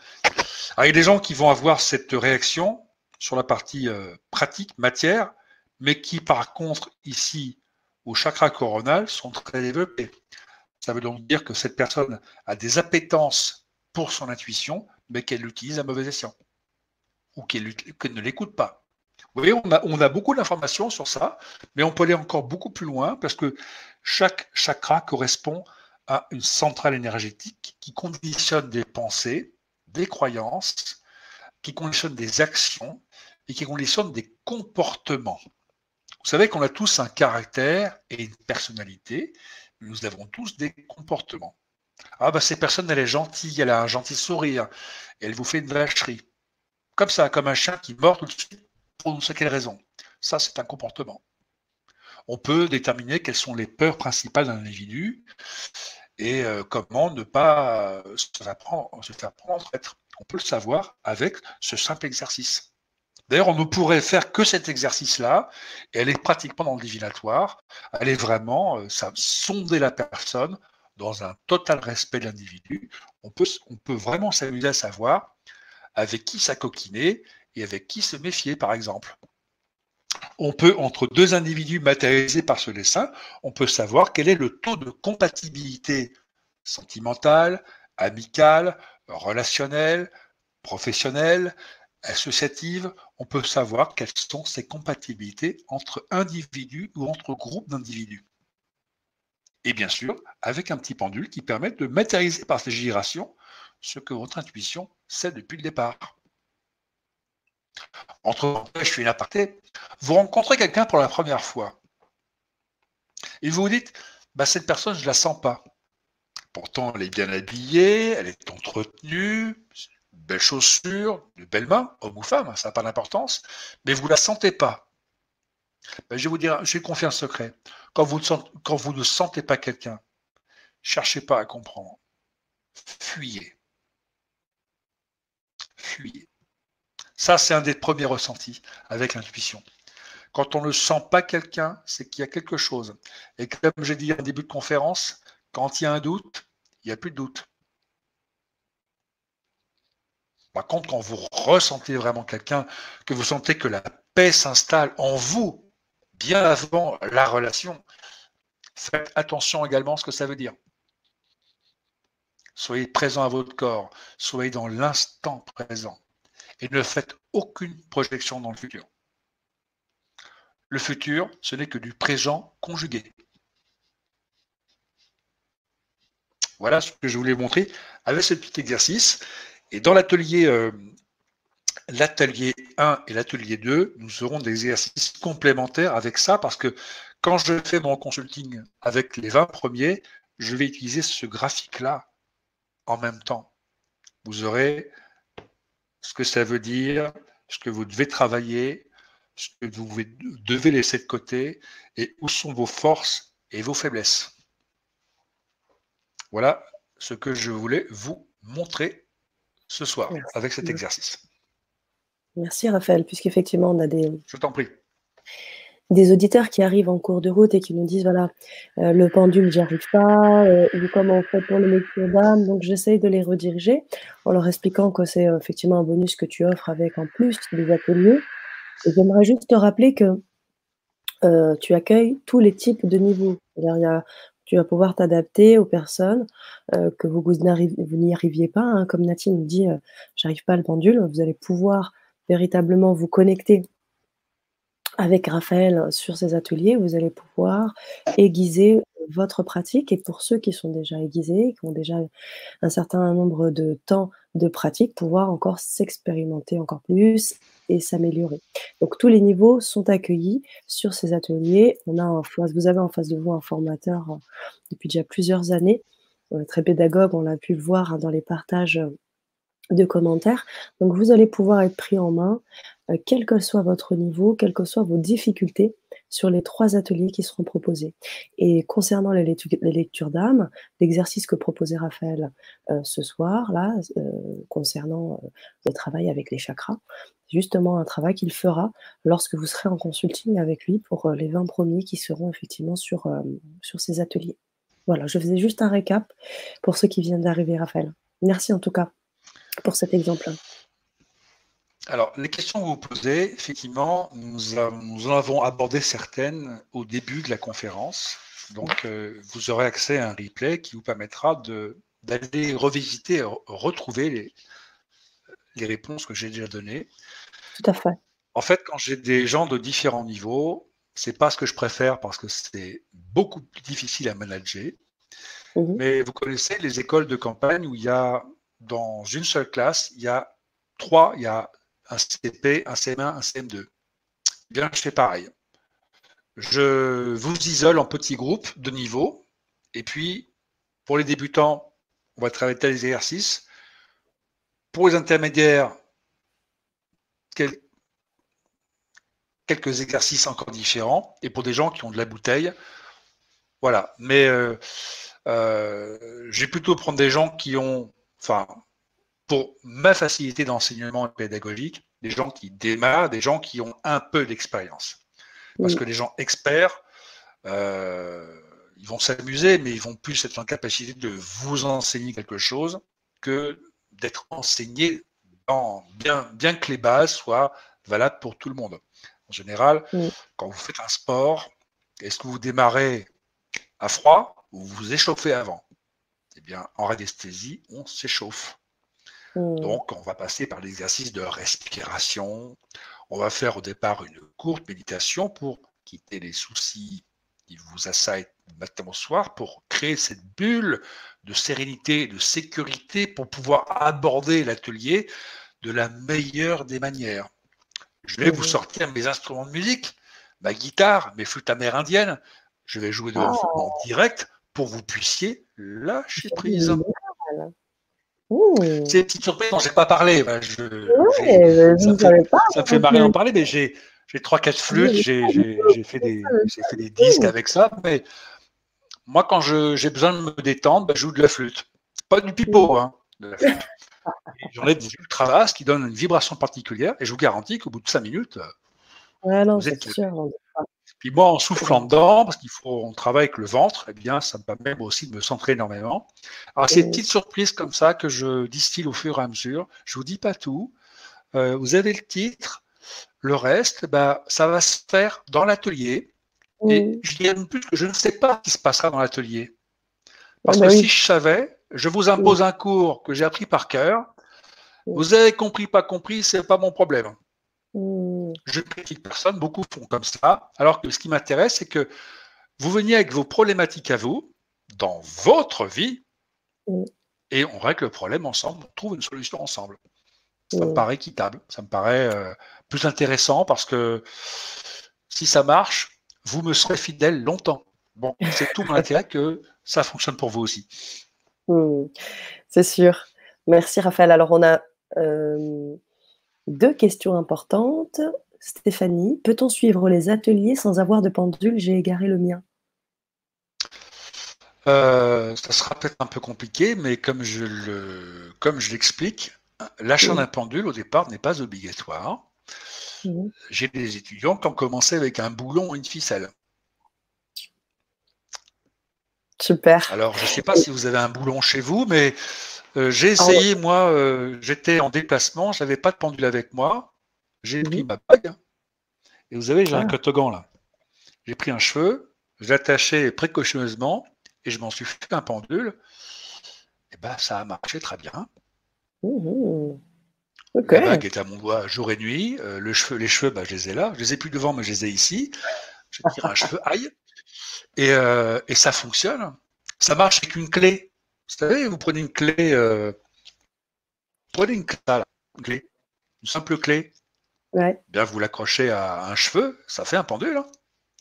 [0.77, 2.81] il y a des gens qui vont avoir cette réaction
[3.19, 5.33] sur la partie euh, pratique, matière,
[5.79, 7.59] mais qui par contre, ici,
[8.05, 10.11] au chakra coronal, sont très développés.
[10.79, 15.41] Ça veut donc dire que cette personne a des appétences pour son intuition, mais qu'elle
[15.41, 16.35] l'utilise à mauvais escient,
[17.35, 18.80] ou qu'elle ne l'écoute pas.
[19.33, 21.39] Vous voyez, on a, beaucoup d'informations sur ça,
[21.75, 23.55] mais on peut aller encore beaucoup plus loin, parce que
[24.03, 25.63] chaque chakra correspond
[26.07, 29.55] à une centrale énergétique qui conditionne des pensées,
[29.87, 31.01] des croyances,
[31.61, 33.01] qui conditionne des actions
[33.47, 35.39] et qui conditionne des comportements.
[35.45, 39.31] Vous savez qu'on a tous un caractère et une personnalité,
[39.79, 41.55] nous avons tous des comportements.
[42.19, 44.67] Ah bah cette personne, elle est gentille, elle a un gentil sourire,
[45.21, 46.21] elle vous fait une vacherie.
[46.95, 48.70] Comme ça, comme un chien qui mord tout de suite
[49.03, 49.79] pour ne sait quelle raison.
[50.19, 51.21] Ça, c'est un comportement.
[52.27, 55.25] On peut déterminer quelles sont les peurs principales d'un individu
[56.17, 59.97] et euh, comment ne pas se faire prendre, se faire prendre être.
[60.19, 62.71] On peut le savoir avec ce simple exercice.
[63.31, 65.49] D'ailleurs, on ne pourrait faire que cet exercice-là,
[65.93, 67.63] et elle est pratiquement dans le divinatoire.
[67.93, 70.57] Elle est vraiment euh, ça, sonder la personne
[70.97, 72.89] dans un total respect de l'individu.
[73.23, 73.45] On peut,
[73.87, 75.37] vraiment s'amuser à savoir
[75.95, 77.23] avec qui s'acoquiner
[77.55, 79.17] et avec qui se méfier, par exemple.
[80.37, 83.11] On peut, entre deux individus matérialisés par ce dessin,
[83.43, 86.13] on peut savoir quel est le taux de compatibilité
[86.63, 87.63] sentimentale,
[87.97, 90.11] amicale, relationnelle,
[90.63, 91.55] professionnelle,
[92.03, 98.25] associative, on peut savoir quelles sont ces compatibilités entre individus ou entre groupes d'individus.
[99.63, 103.35] Et bien sûr, avec un petit pendule qui permet de matérialiser par ces gyrations
[103.79, 105.99] ce que votre intuition sait depuis le départ.
[108.23, 109.59] Entre je suis une aparté,
[110.01, 111.79] vous rencontrez quelqu'un pour la première fois.
[113.41, 113.93] Et vous vous dites,
[114.35, 115.63] bah, cette personne, je ne la sens pas.
[116.53, 119.55] Pourtant, elle est bien habillée, elle est entretenue,
[120.13, 123.41] belles chaussures, de belles mains, homme ou femme, ça n'a pas d'importance,
[123.85, 124.91] mais vous ne la sentez pas.
[126.09, 127.53] Ben, je vais vous dire, j'ai confié un secret.
[127.93, 128.19] Quand vous,
[128.63, 129.99] quand vous ne sentez pas quelqu'un,
[130.81, 131.99] cherchez pas à comprendre.
[132.99, 133.57] Fuyez.
[135.75, 136.30] Fuyez.
[137.21, 139.61] Ça, c'est un des premiers ressentis avec l'intuition.
[140.33, 142.97] Quand on ne sent pas quelqu'un, c'est qu'il y a quelque chose.
[143.37, 145.21] Et comme j'ai dit en début de conférence,
[145.51, 146.47] quand il y a un doute,
[146.83, 147.47] il n'y a plus de doute.
[150.51, 152.65] Par contre, quand vous ressentez vraiment quelqu'un,
[153.05, 153.83] que vous sentez que la
[154.15, 155.71] paix s'installe en vous,
[156.15, 157.85] bien avant la relation,
[158.73, 160.53] faites attention également à ce que ça veut dire.
[162.55, 166.01] Soyez présent à votre corps, soyez dans l'instant présent
[166.61, 168.87] et ne faites aucune projection dans le futur.
[170.69, 173.13] Le futur, ce n'est que du présent conjugué.
[176.59, 177.69] Voilà ce que je voulais montrer
[178.05, 179.19] avec ce petit exercice.
[179.71, 180.71] Et dans l'atelier euh,
[181.89, 186.75] l'atelier 1 et l'atelier 2, nous aurons des exercices complémentaires avec ça parce que
[187.21, 190.03] quand je fais mon consulting avec les 20 premiers,
[190.37, 192.09] je vais utiliser ce graphique-là
[192.85, 193.53] en même temps.
[194.25, 194.91] Vous aurez
[196.01, 197.13] ce que ça veut dire,
[197.47, 198.89] ce que vous devez travailler,
[199.35, 200.03] ce que vous
[200.45, 201.59] devez laisser de côté
[201.97, 204.37] et où sont vos forces et vos faiblesses.
[206.31, 206.65] Voilà
[206.97, 209.07] ce que je voulais vous montrer
[209.67, 211.17] ce soir avec cet exercice.
[212.35, 214.11] Merci Raphaël, puisqu'effectivement on a des.
[214.25, 214.67] Je t'en prie.
[215.91, 218.29] Des auditeurs qui arrivent en cours de route et qui nous disent voilà,
[218.77, 222.47] euh, le pendule, j'y arrive pas, euh, ou comment on fait pour le métier d'âme.
[222.47, 223.83] Donc j'essaye de les rediriger
[224.23, 227.37] en leur expliquant que c'est euh, effectivement un bonus que tu offres avec en plus
[227.51, 228.19] des ateliers.
[228.85, 230.21] Et j'aimerais juste te rappeler que
[231.59, 233.37] tu accueilles tous les types de niveaux.
[233.57, 234.03] Il y a
[234.45, 236.25] tu vas pouvoir t'adapter aux personnes,
[236.71, 238.63] que vous, n'y arriviez pas.
[238.63, 238.85] Hein.
[238.85, 239.67] Comme Nathalie nous dit,
[240.15, 241.93] j'arrive pas à le pendule, vous allez pouvoir
[242.27, 243.63] véritablement vous connecter
[244.97, 247.73] avec Raphaël sur ces ateliers, vous allez pouvoir
[248.17, 249.91] aiguiser votre pratique.
[249.91, 251.95] Et pour ceux qui sont déjà aiguisés, qui ont déjà
[252.61, 257.35] un certain nombre de temps de pratique, pouvoir encore s'expérimenter encore plus
[257.69, 258.41] et s'améliorer.
[258.79, 261.77] Donc tous les niveaux sont accueillis sur ces ateliers.
[261.87, 262.21] On a
[262.55, 264.15] vous avez en face de vous un formateur euh,
[264.71, 265.83] depuis déjà plusieurs années,
[266.33, 268.79] euh, très pédagogue, on l'a pu le voir hein, dans les partages
[269.69, 270.45] de commentaires.
[270.79, 272.41] Donc vous allez pouvoir être pris en main,
[272.89, 275.75] euh, quel que soit votre niveau, quelles que soient vos difficultés
[276.09, 277.93] sur les trois ateliers qui seront proposés.
[278.37, 279.23] Et concernant les,
[279.61, 282.31] lectures d'âme, l'exercice que proposait Raphaël
[282.69, 284.01] euh, ce soir, là, euh,
[284.49, 285.21] concernant
[285.65, 286.79] le travail avec les chakras,
[287.29, 288.71] justement un travail qu'il fera
[289.05, 293.07] lorsque vous serez en consulting avec lui pour les 20 premiers qui seront effectivement sur,
[293.61, 294.37] sur ces ateliers.
[294.85, 296.11] Voilà, je faisais juste un récap
[296.61, 297.93] pour ceux qui viennent d'arriver, Raphaël.
[298.21, 298.91] Merci en tout cas
[299.63, 300.29] pour cet exemple.
[301.87, 307.29] Alors, les questions que vous posez, effectivement, nous, en avons abordé certaines au début de
[307.29, 308.17] la conférence.
[308.51, 311.41] Donc, euh, vous aurez accès à un replay qui vous permettra
[312.03, 314.33] d'aller revisiter, retrouver les,
[315.55, 316.87] les réponses que j'ai déjà données.
[317.57, 317.97] Tout à fait.
[318.33, 321.99] En fait, quand j'ai des gens de différents niveaux, c'est pas ce que je préfère
[321.99, 324.71] parce que c'est beaucoup plus difficile à manager.
[325.55, 325.75] Mhm.
[325.77, 328.23] Mais vous connaissez les écoles de campagne où il y a
[328.61, 330.35] dans une seule classe, il y a
[330.77, 331.51] trois, il y a
[331.89, 333.67] un CP, un CM1, un CM2.
[334.49, 335.29] Bien, je fais pareil.
[336.37, 339.27] Je vous isole en petits groupes de niveau.
[339.73, 340.33] Et puis,
[340.85, 341.73] pour les débutants,
[342.17, 343.45] on va travailler tel exercices.
[344.71, 345.75] Pour les intermédiaires,
[349.47, 351.15] quelques exercices encore différents.
[351.21, 352.53] Et pour des gens qui ont de la bouteille,
[353.61, 353.93] voilà.
[353.99, 354.57] Mais euh,
[355.27, 358.47] euh, j'ai plutôt prendre des gens qui ont enfin,
[359.27, 364.25] pour ma facilité d'enseignement pédagogique, des gens qui démarrent, des gens qui ont un peu
[364.25, 365.07] d'expérience.
[365.59, 366.81] Parce que les gens experts,
[367.45, 368.41] euh,
[368.77, 372.79] ils vont s'amuser, mais ils vont plus être en capacité de vous enseigner quelque chose
[373.21, 373.61] que
[373.91, 375.03] d'être enseigné
[375.95, 377.51] bien, bien que les bases soient
[377.87, 378.79] valables pour tout le monde.
[379.27, 379.83] En général,
[380.35, 381.49] quand vous faites un sport,
[382.01, 383.07] est-ce que vous démarrez
[383.79, 385.63] à froid ou vous vous échauffez avant?
[386.41, 388.57] Eh bien, en radiesthésie, on s'échauffe.
[389.35, 389.55] Hmm.
[389.59, 392.57] Donc, on va passer par l'exercice de respiration.
[393.09, 397.05] On va faire au départ une courte méditation pour quitter les soucis
[397.47, 398.27] qui vous assaillent
[398.59, 400.81] matin au soir, pour créer cette bulle
[401.23, 405.09] de sérénité, de sécurité, pour pouvoir aborder l'atelier
[405.61, 407.29] de la meilleure des manières.
[408.05, 408.47] Je vais vous hmm.
[408.47, 409.95] sortir mes instruments de musique,
[410.41, 412.19] ma guitare, mes flûtes amérindiennes.
[412.65, 413.81] Je vais jouer devant vous en oh.
[413.85, 416.73] direct pour que vous puissiez lâcher prise.
[418.87, 420.23] C'est une petite surprise dont je n'ai pas parlé.
[420.41, 420.55] je,
[422.53, 423.73] ça, me fait, marrer d'en parler, mais j'ai
[424.23, 426.23] trois, quatre flûtes, j'ai fait, des,
[426.69, 427.71] fait des disques avec ça.
[427.83, 428.03] Mais
[429.05, 431.65] moi, quand j'ai besoin de me détendre, ben, je joue de la flûte.
[432.07, 432.93] Pas du pipeau, hein,
[434.53, 437.69] J'en ai des ultra basses qui donnent une vibration particulière et je vous garantis qu'au
[437.69, 438.39] bout de cinq minutes,
[439.23, 440.29] vous êtes sûr.
[441.01, 444.21] Puis moi, en soufflant dedans, parce qu'il faut, on travaille avec le ventre, eh bien,
[444.21, 446.07] ça me permet aussi de me centrer énormément.
[446.55, 449.67] Alors, c'est une petite surprise comme ça que je distille au fur et à mesure.
[449.83, 450.71] Je vous dis pas tout.
[451.33, 452.61] Euh, vous avez le titre.
[453.19, 456.13] Le reste, bah, ça va se faire dans l'atelier.
[456.69, 459.55] Et je dirais plus que je ne sais pas ce qui se passera dans l'atelier.
[460.43, 463.67] Parce bah que si je savais, je vous impose un cours que j'ai appris par
[463.67, 464.05] cœur.
[464.85, 467.15] Vous avez compris, pas compris, c'est pas mon problème.
[468.45, 470.51] Je ne critique personne, beaucoup font comme ça.
[470.57, 471.89] Alors que ce qui m'intéresse, c'est que
[472.59, 474.33] vous veniez avec vos problématiques à vous,
[474.77, 476.03] dans votre vie,
[477.31, 479.77] et on règle le problème ensemble, on trouve une solution ensemble.
[480.51, 482.33] Ça me paraît équitable, ça me paraît euh,
[482.67, 484.03] plus intéressant parce que
[485.07, 487.63] si ça marche, vous me serez fidèle longtemps.
[487.95, 490.67] Bon, c'est tout mon intérêt que ça fonctionne pour vous aussi.
[492.47, 493.05] C'est sûr.
[493.47, 494.11] Merci Raphaël.
[494.11, 494.61] Alors on a
[494.97, 495.75] euh,
[496.47, 498.01] deux questions importantes.
[498.39, 502.41] Stéphanie, peut-on suivre les ateliers sans avoir de pendule J'ai égaré le mien?
[504.67, 509.31] Euh, ça sera peut-être un peu compliqué, mais comme je le, comme je l'explique,
[509.79, 512.31] l'achat d'un pendule au départ n'est pas obligatoire.
[513.49, 516.29] J'ai des étudiants qui ont commencé avec un boulon et une ficelle.
[519.41, 519.91] Super.
[519.91, 522.13] Alors, je ne sais pas si vous avez un boulon chez vous, mais
[522.77, 526.93] euh, j'ai ah essayé, moi, euh, j'étais en déplacement, j'avais pas de pendule avec moi.
[527.43, 528.33] J'ai pris ma bague.
[529.31, 529.85] Et vous savez, j'ai un ah.
[529.85, 530.49] cotogan là.
[531.25, 534.05] J'ai pris un cheveu, je l'ai attaché précautionneusement
[534.45, 535.77] et je m'en suis fait un pendule.
[536.91, 538.27] Et ben, ça a marché très bien.
[539.03, 539.77] Mmh.
[540.53, 542.37] La bague est à mon doigt jour et nuit.
[542.41, 543.91] Euh, le cheveu, les cheveux, bah, je les ai là.
[543.95, 545.31] Je les ai plus devant, mais je les ai ici.
[545.89, 546.89] Je tire un cheveu, aïe.
[547.77, 547.91] Et,
[548.47, 549.33] et ça fonctionne.
[549.79, 550.90] Ça marche avec une clé.
[551.31, 552.91] Vous savez, vous prenez une clé, euh,
[554.33, 555.69] prenez une clé,
[556.21, 556.93] une simple clé.
[557.53, 560.37] Bien, vous l'accrochez à un cheveu, ça fait un pendule.
[560.37, 560.47] Hein.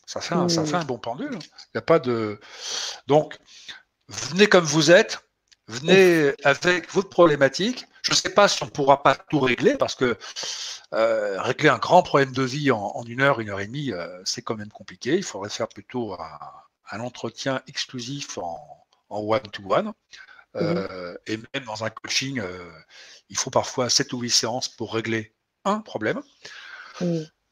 [0.05, 1.33] Ça, fait un, ça fait un bon pendule.
[1.33, 2.39] Il n'y a pas de.
[3.07, 3.37] Donc,
[4.07, 5.21] venez comme vous êtes,
[5.71, 7.85] Venez avec votre problématique.
[8.01, 10.17] Je ne sais pas si on ne pourra pas tout régler parce que
[10.93, 14.21] euh, régler un grand problème de vie en, une heure, une heure et demie, euh,
[14.25, 15.15] c'est quand même compliqué.
[15.15, 18.80] Il faudrait faire plutôt un, entretien exclusif en
[19.19, 19.93] one-to-one.
[20.57, 22.41] Euh, et même dans un coaching,
[23.29, 25.33] il faut parfois 7 ou 8 séances pour régler
[25.65, 26.21] un problème.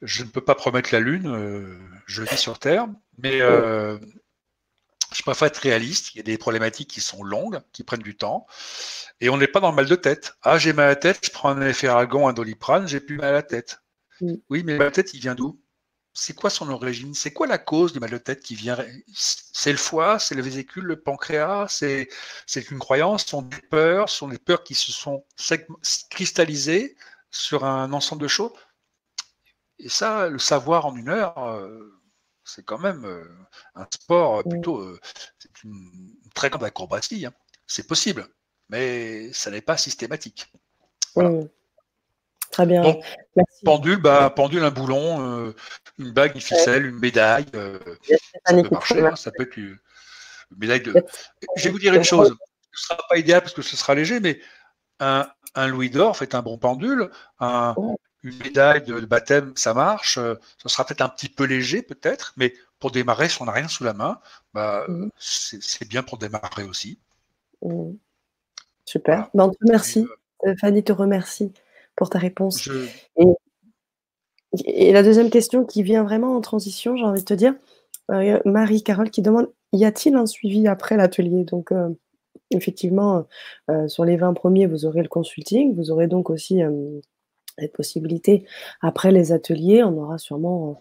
[0.01, 2.87] Je ne peux pas promettre la Lune, je vis sur Terre,
[3.17, 6.13] mais je préfère être réaliste.
[6.13, 8.45] Il y a des problématiques qui sont longues, qui prennent du temps.
[9.21, 10.35] Et on n'est pas dans le mal de tête.
[10.43, 13.29] Ah, j'ai mal à la tête, je prends un efferalgan, un doliprane, j'ai plus mal
[13.29, 13.81] à la tête.
[14.49, 15.59] Oui, mais de tête, il vient d'où?
[16.21, 17.13] C'est quoi son origine?
[17.13, 18.77] C'est quoi la cause du mal de tête qui vient?
[19.13, 22.09] C'est le foie, c'est le vésicule, le pancréas, c'est
[22.71, 25.23] une croyance, ce sont des peurs, ce sont des peurs qui se sont
[26.09, 26.97] cristallisées
[27.31, 28.51] sur un ensemble de choses.
[29.77, 31.97] Et ça, le savoir en une heure, euh,
[32.43, 33.23] c'est quand même euh,
[33.75, 34.49] un sport mmh.
[34.49, 34.99] plutôt, euh,
[35.37, 37.25] c'est une, très grande acrobatie.
[37.27, 37.33] Hein.
[37.65, 38.27] C'est possible,
[38.67, 40.51] mais ça n'est pas systématique.
[41.15, 41.43] Mmh.
[42.59, 42.99] Très bien.
[43.63, 45.55] pendule, bah, pendule, un boulon, euh,
[45.97, 47.45] une bague, une ficelle, une médaille.
[48.45, 49.77] ça peut marcher, hein, ça peut être une
[50.57, 50.93] médaille de.
[51.55, 52.35] Je vais vous dire une chose.
[52.73, 54.41] Ce ne sera pas idéal parce que ce sera léger, mais
[54.99, 57.09] un, un louis d'or fait un bon pendule,
[57.39, 57.75] un,
[58.23, 60.15] une médaille de, baptême, ça marche.
[60.15, 63.53] Ce euh, sera peut-être un petit peu léger, peut-être, mais pour démarrer, si on n'a
[63.53, 64.19] rien sous la main,
[64.53, 65.09] bah, mmh.
[65.17, 66.99] c'est bien pour démarrer aussi.
[67.61, 67.91] Mmh.
[68.83, 69.29] Super.
[69.33, 70.05] Bah, merci.
[70.45, 71.53] Euh, Fanny te remercie
[71.99, 72.67] pour ta réponse.
[74.55, 77.53] Et, la deuxième question qui vient vraiment en transition, j'ai envie de te dire,
[78.09, 81.43] euh, Marie-Carole qui demande y a-t-il un suivi après l'atelier?
[81.43, 81.71] Donc,
[82.49, 83.27] effectivement,
[83.87, 86.63] sur les 20 premiers, vous aurez le consulting, vous aurez donc aussi
[87.59, 88.45] cette possibilité.
[88.81, 90.79] Après les ateliers, on aura sûrement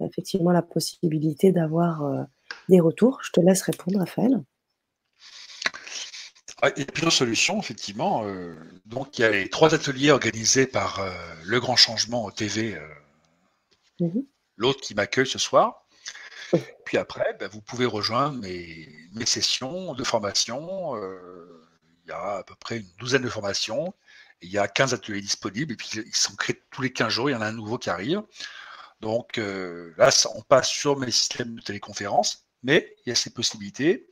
[0.00, 2.22] euh, effectivement la possibilité d'avoir euh,
[2.68, 3.20] des retours.
[3.22, 4.42] Je te laisse répondre, Raphaël.
[6.62, 8.24] Il y a plusieurs solutions, effectivement.
[8.24, 8.54] Euh,
[8.86, 11.04] donc, il y a les trois ateliers organisés par
[11.44, 12.78] Le Grand Changement au TV,
[14.00, 14.20] mmh
[14.56, 15.84] l'autre qui m'accueille ce soir.
[16.84, 20.94] Puis après, ben, vous pouvez rejoindre mes, mes, sessions de formation.
[20.96, 23.92] il y a à peu près une douzaine de formations
[24.44, 27.30] il y a 15 ateliers disponibles et puis ils sont créés tous les 15 jours,
[27.30, 28.22] il y en a un nouveau qui arrive.
[29.00, 33.30] Donc euh, là, on passe sur mes systèmes de téléconférence, mais il y a ces
[33.30, 34.08] possibilités.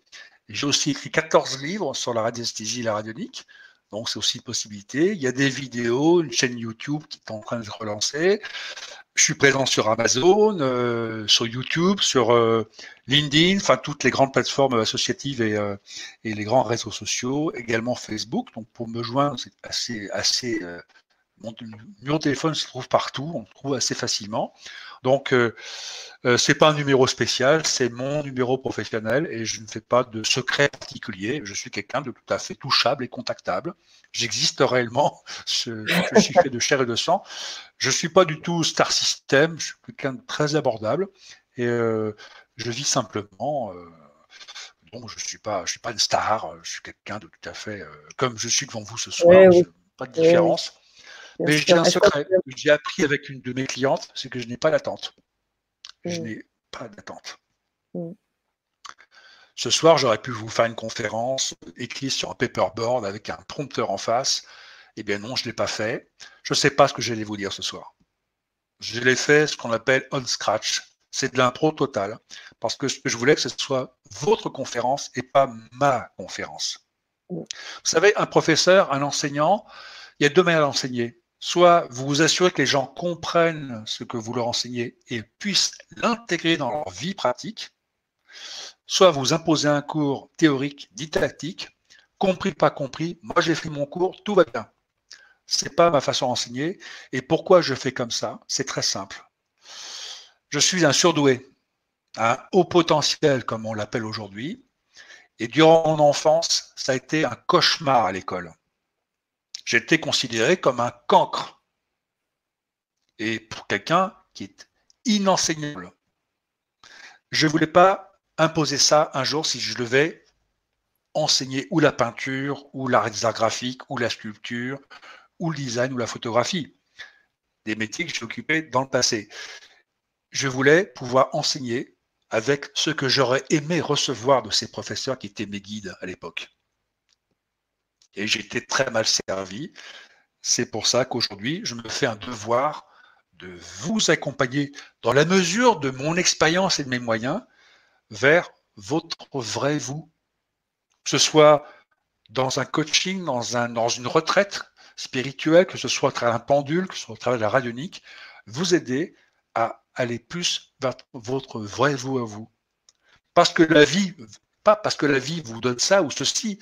[0.49, 3.47] J'ai aussi écrit 14 livres sur la radiesthésie et la radionique.
[3.91, 5.13] Donc, c'est aussi une possibilité.
[5.13, 8.41] Il y a des vidéos, une chaîne YouTube qui est en train de se relancer.
[9.15, 12.67] Je suis présent sur Amazon, euh, sur YouTube, sur euh,
[13.07, 15.77] LinkedIn, enfin toutes les grandes plateformes associatives et, euh,
[16.25, 18.49] et, les grands réseaux sociaux, également Facebook.
[18.55, 20.61] Donc pour me joindre, c'est assez, assez
[21.43, 21.55] mon
[22.01, 24.55] numéro de téléphone se trouve partout, on le trouve assez facilement.
[25.03, 25.55] Donc, euh,
[26.25, 30.05] euh, c'est pas un numéro spécial, c'est mon numéro professionnel et je ne fais pas
[30.05, 31.41] de secret particulier.
[31.45, 33.75] Je suis quelqu'un de tout à fait touchable et contactable.
[34.13, 35.23] J'existe réellement.
[35.47, 35.85] Je,
[36.21, 37.25] suis fait de chair et de sang.
[37.79, 39.59] Je suis pas du tout star system.
[39.59, 41.09] Je suis quelqu'un de très abordable
[41.57, 42.15] et euh,
[42.57, 43.73] je vis simplement.
[44.93, 46.55] donc, je suis pas, je suis pas une star.
[46.63, 47.83] Je suis quelqu'un de tout à fait
[48.17, 49.51] comme je suis devant vous ce soir.
[49.97, 50.81] Pas de différence.
[51.47, 54.47] Mais j'ai un secret que j'ai appris avec une de mes clientes, c'est que je
[54.47, 55.15] n'ai pas d'attente.
[56.05, 56.25] Je mm.
[56.25, 57.39] n'ai pas d'attente.
[57.95, 58.13] Mm.
[59.55, 63.91] Ce soir, j'aurais pu vous faire une conférence écrite sur un paperboard avec un prompteur
[63.91, 64.45] en face.
[64.97, 66.11] Eh bien non, je ne l'ai pas fait.
[66.43, 67.95] Je ne sais pas ce que j'allais vous dire ce soir.
[68.81, 70.83] Je l'ai fait ce qu'on appelle on scratch.
[71.11, 72.19] C'est de l'impro total.
[72.61, 76.89] Parce que je voulais que ce soit votre conférence et pas ma conférence.
[77.29, 77.41] Mm.
[77.41, 77.47] Vous
[77.85, 79.67] savez, un professeur, un enseignant,
[80.19, 84.05] il y a deux manières d'enseigner soit vous vous assurez que les gens comprennent ce
[84.05, 87.71] que vous leur enseignez et puissent l'intégrer dans leur vie pratique,
[88.87, 91.69] soit vous imposez un cours théorique, didactique,
[92.19, 94.71] compris, pas compris, moi j'ai fait mon cours, tout va bien.
[95.47, 96.79] Ce n'est pas ma façon d'enseigner.
[97.11, 98.39] Et pourquoi je fais comme ça?
[98.47, 99.29] C'est très simple.
[100.49, 101.53] Je suis un surdoué,
[102.19, 104.65] un haut potentiel, comme on l'appelle aujourd'hui.
[105.41, 108.55] Et durant mon enfance, ça a été un cauchemar à l'école
[109.65, 111.63] j'étais considéré comme un cancre.
[113.19, 114.69] Et pour quelqu'un qui est
[115.05, 115.93] inenseignable.
[117.31, 120.25] Je ne voulais pas imposer ça un jour si je devais
[121.15, 124.81] enseigner ou la peinture, ou l'art graphiques, ou la sculpture,
[125.39, 126.77] ou le design, ou la photographie.
[127.65, 129.29] Des métiers que j'ai occupés dans le passé.
[130.31, 131.97] Je voulais pouvoir enseigner
[132.31, 136.51] avec ce que j'aurais aimé recevoir de ces professeurs qui étaient mes guides à l'époque
[138.15, 139.73] et été très mal servi.
[140.43, 142.87] C'est pour ça qu'aujourd'hui, je me fais un devoir
[143.35, 144.73] de vous accompagner
[145.03, 147.43] dans la mesure de mon expérience et de mes moyens
[148.11, 150.11] vers votre vrai vous.
[151.05, 151.67] Que ce soit
[152.31, 154.63] dans un coaching, dans, dans une retraite
[154.97, 158.03] spirituelle, que ce soit à travers un pendule, que ce soit à travers la radionique,
[158.47, 159.15] vous aider
[159.55, 162.51] à aller plus vers votre vrai vous à vous.
[163.35, 164.15] Parce que la vie,
[164.65, 166.59] pas parce que la vie vous donne ça ou ceci,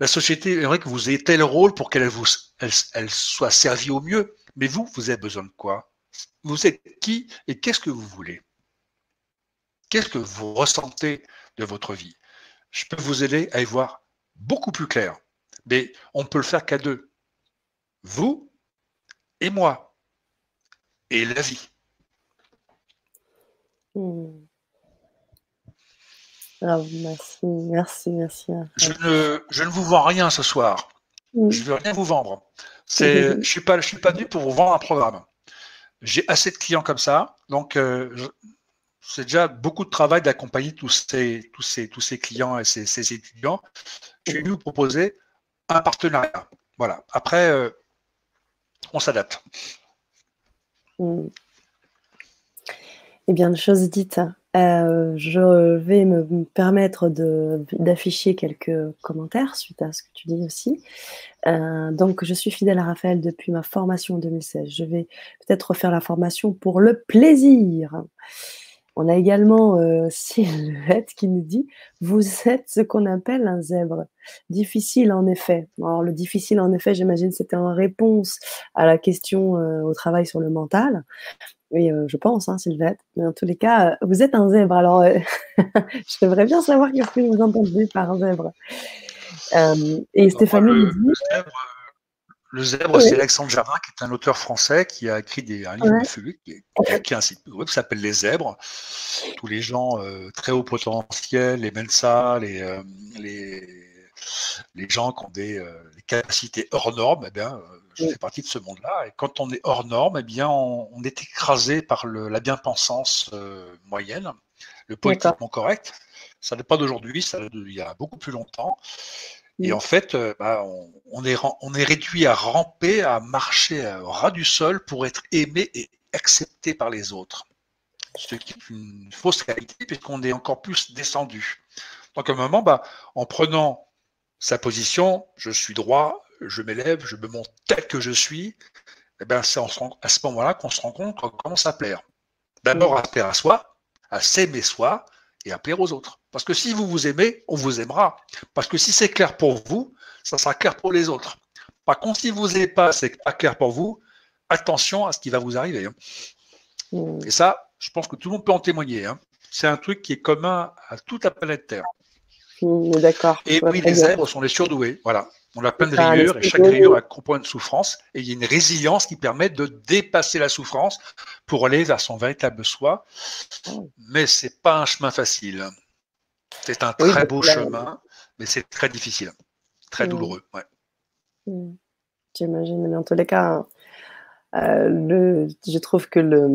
[0.00, 4.34] la société aimerait que vous ayez tel rôle pour qu'elle vous, soit servie au mieux.
[4.56, 5.92] Mais vous, vous avez besoin de quoi?
[6.42, 8.40] Vous êtes qui et qu'est-ce que vous voulez?
[9.88, 11.24] Qu'est-ce que vous ressentez
[11.56, 12.16] de votre vie?
[12.70, 14.02] Je peux vous aider à y voir
[14.34, 15.16] beaucoup plus clair.
[15.66, 17.10] Mais on peut le faire qu'à deux.
[18.02, 18.52] Vous
[19.40, 19.96] et moi.
[21.10, 21.68] Et la vie.
[23.94, 24.44] Hmm.
[26.64, 28.52] Merci, merci, merci.
[28.76, 30.88] Je ne, je ne vous vends rien ce soir.
[31.34, 31.50] Hmm.
[31.50, 32.42] Je ne veux rien vous vendre.
[32.86, 35.22] C'est, je ne suis, pas, je suis pas venu pour vous vendre un programme.
[36.00, 37.36] J'ai assez de clients comme ça.
[37.48, 38.14] Donc, euh,
[39.00, 43.12] c'est déjà beaucoup de travail d'accompagner tous ces, tous, ces, tous ces clients et ces,
[43.12, 43.60] étudiants.
[44.26, 45.18] Je vais vous proposer
[45.68, 46.48] un partenariat.
[46.78, 47.04] Voilà.
[47.12, 47.70] Après, euh,
[48.92, 49.42] on s'adapte.
[50.98, 51.26] Hmm.
[53.26, 54.20] Eh bien, de choses dites.
[54.56, 58.70] Euh, je vais me permettre d'afficher quelques
[59.02, 60.82] commentaires suite à ce que tu dis aussi.
[61.46, 64.68] Euh, donc, je suis fidèle à Raphaël depuis ma formation en 2016.
[64.68, 65.08] Je vais
[65.46, 68.04] peut-être refaire la formation pour le plaisir.
[68.96, 70.08] On a également euh,
[71.16, 71.66] qui nous dit
[72.00, 74.04] Vous êtes ce qu'on appelle un zèbre.
[74.50, 75.68] Difficile en effet.
[75.78, 78.38] Alors, le difficile en effet, j'imagine, c'était en réponse
[78.74, 81.02] à la question euh, au travail sur le mental.
[81.74, 83.00] Oui, euh, je pense, hein, Sylvette.
[83.16, 84.76] Mais en tous les cas, euh, vous êtes un zèbre.
[84.76, 85.18] Alors, euh,
[85.58, 88.52] je devrais bien savoir qu'est-ce que vous entendez par zèbre.
[90.14, 91.10] et Stéphanie le, dit...
[92.52, 95.74] Le zèbre, c'est Alexandre Jardin, qui est un auteur français qui a écrit des, un
[95.74, 96.00] livre
[96.44, 96.62] qui,
[97.02, 98.56] qui, a un site web qui s'appelle Les Zèbres.
[99.36, 99.98] Tous les gens
[100.32, 102.64] très haut potentiel, les Mensa, les,
[103.18, 103.83] les,
[104.74, 105.64] les gens qui ont des,
[106.06, 107.60] capacités hors normes, eh bien,
[107.94, 109.06] je fais partie de ce monde-là.
[109.06, 113.74] Et quand on est hors norme, eh bien, on, est écrasé par la bien-pensance euh,
[113.86, 114.32] moyenne,
[114.86, 115.92] le politiquement correct.
[116.40, 118.78] Ça n'est pas d'aujourd'hui, ça il y a beaucoup plus longtemps.
[119.60, 120.64] Et en fait, euh, bah,
[121.12, 125.22] on, est, on est réduit à ramper, à marcher au ras du sol pour être
[125.30, 127.46] aimé et accepté par les autres.
[128.16, 131.62] Ce qui est une fausse réalité, puisqu'on est encore plus descendu.
[132.14, 132.82] Donc à un moment, bah,
[133.14, 133.86] en prenant
[134.44, 138.54] sa position, je suis droit, je m'élève, je me montre tel que je suis,
[139.22, 142.02] eh ben, c'est à ce moment-là qu'on se rend compte qu'on commence à plaire.
[142.62, 143.74] D'abord à plaire à soi,
[144.10, 145.06] à s'aimer soi
[145.46, 146.20] et à plaire aux autres.
[146.30, 148.18] Parce que si vous vous aimez, on vous aimera.
[148.52, 151.38] Parce que si c'est clair pour vous, ça sera clair pour les autres.
[151.86, 153.98] Par contre, si vous n'êtes pas, c'est pas clair pour vous,
[154.50, 155.86] attention à ce qui va vous arriver.
[155.86, 155.94] Hein.
[156.92, 157.20] Mm.
[157.24, 159.06] Et ça, je pense que tout le monde peut en témoigner.
[159.06, 159.18] Hein.
[159.50, 161.84] C'est un truc qui est commun à toute la planète Terre.
[163.00, 163.42] D'accord.
[163.46, 165.00] Et oui, les zèbres sont les surdoués.
[165.04, 165.28] Voilà.
[165.56, 168.26] On a plein de rayures et chaque rayure a un point de souffrance et il
[168.26, 170.98] y a une résilience qui permet de dépasser la souffrance
[171.46, 173.04] pour aller vers son véritable soi.
[174.10, 175.64] Mais c'est pas un chemin facile.
[176.62, 178.00] C'est un très beau chemin,
[178.38, 179.32] mais c'est très difficile,
[179.90, 180.08] très mm.
[180.08, 180.42] douloureux.
[180.52, 180.64] Ouais.
[181.46, 181.74] Mm.
[182.36, 183.64] J'imagine, mais en tous les cas,
[184.54, 186.46] euh, je trouve que le,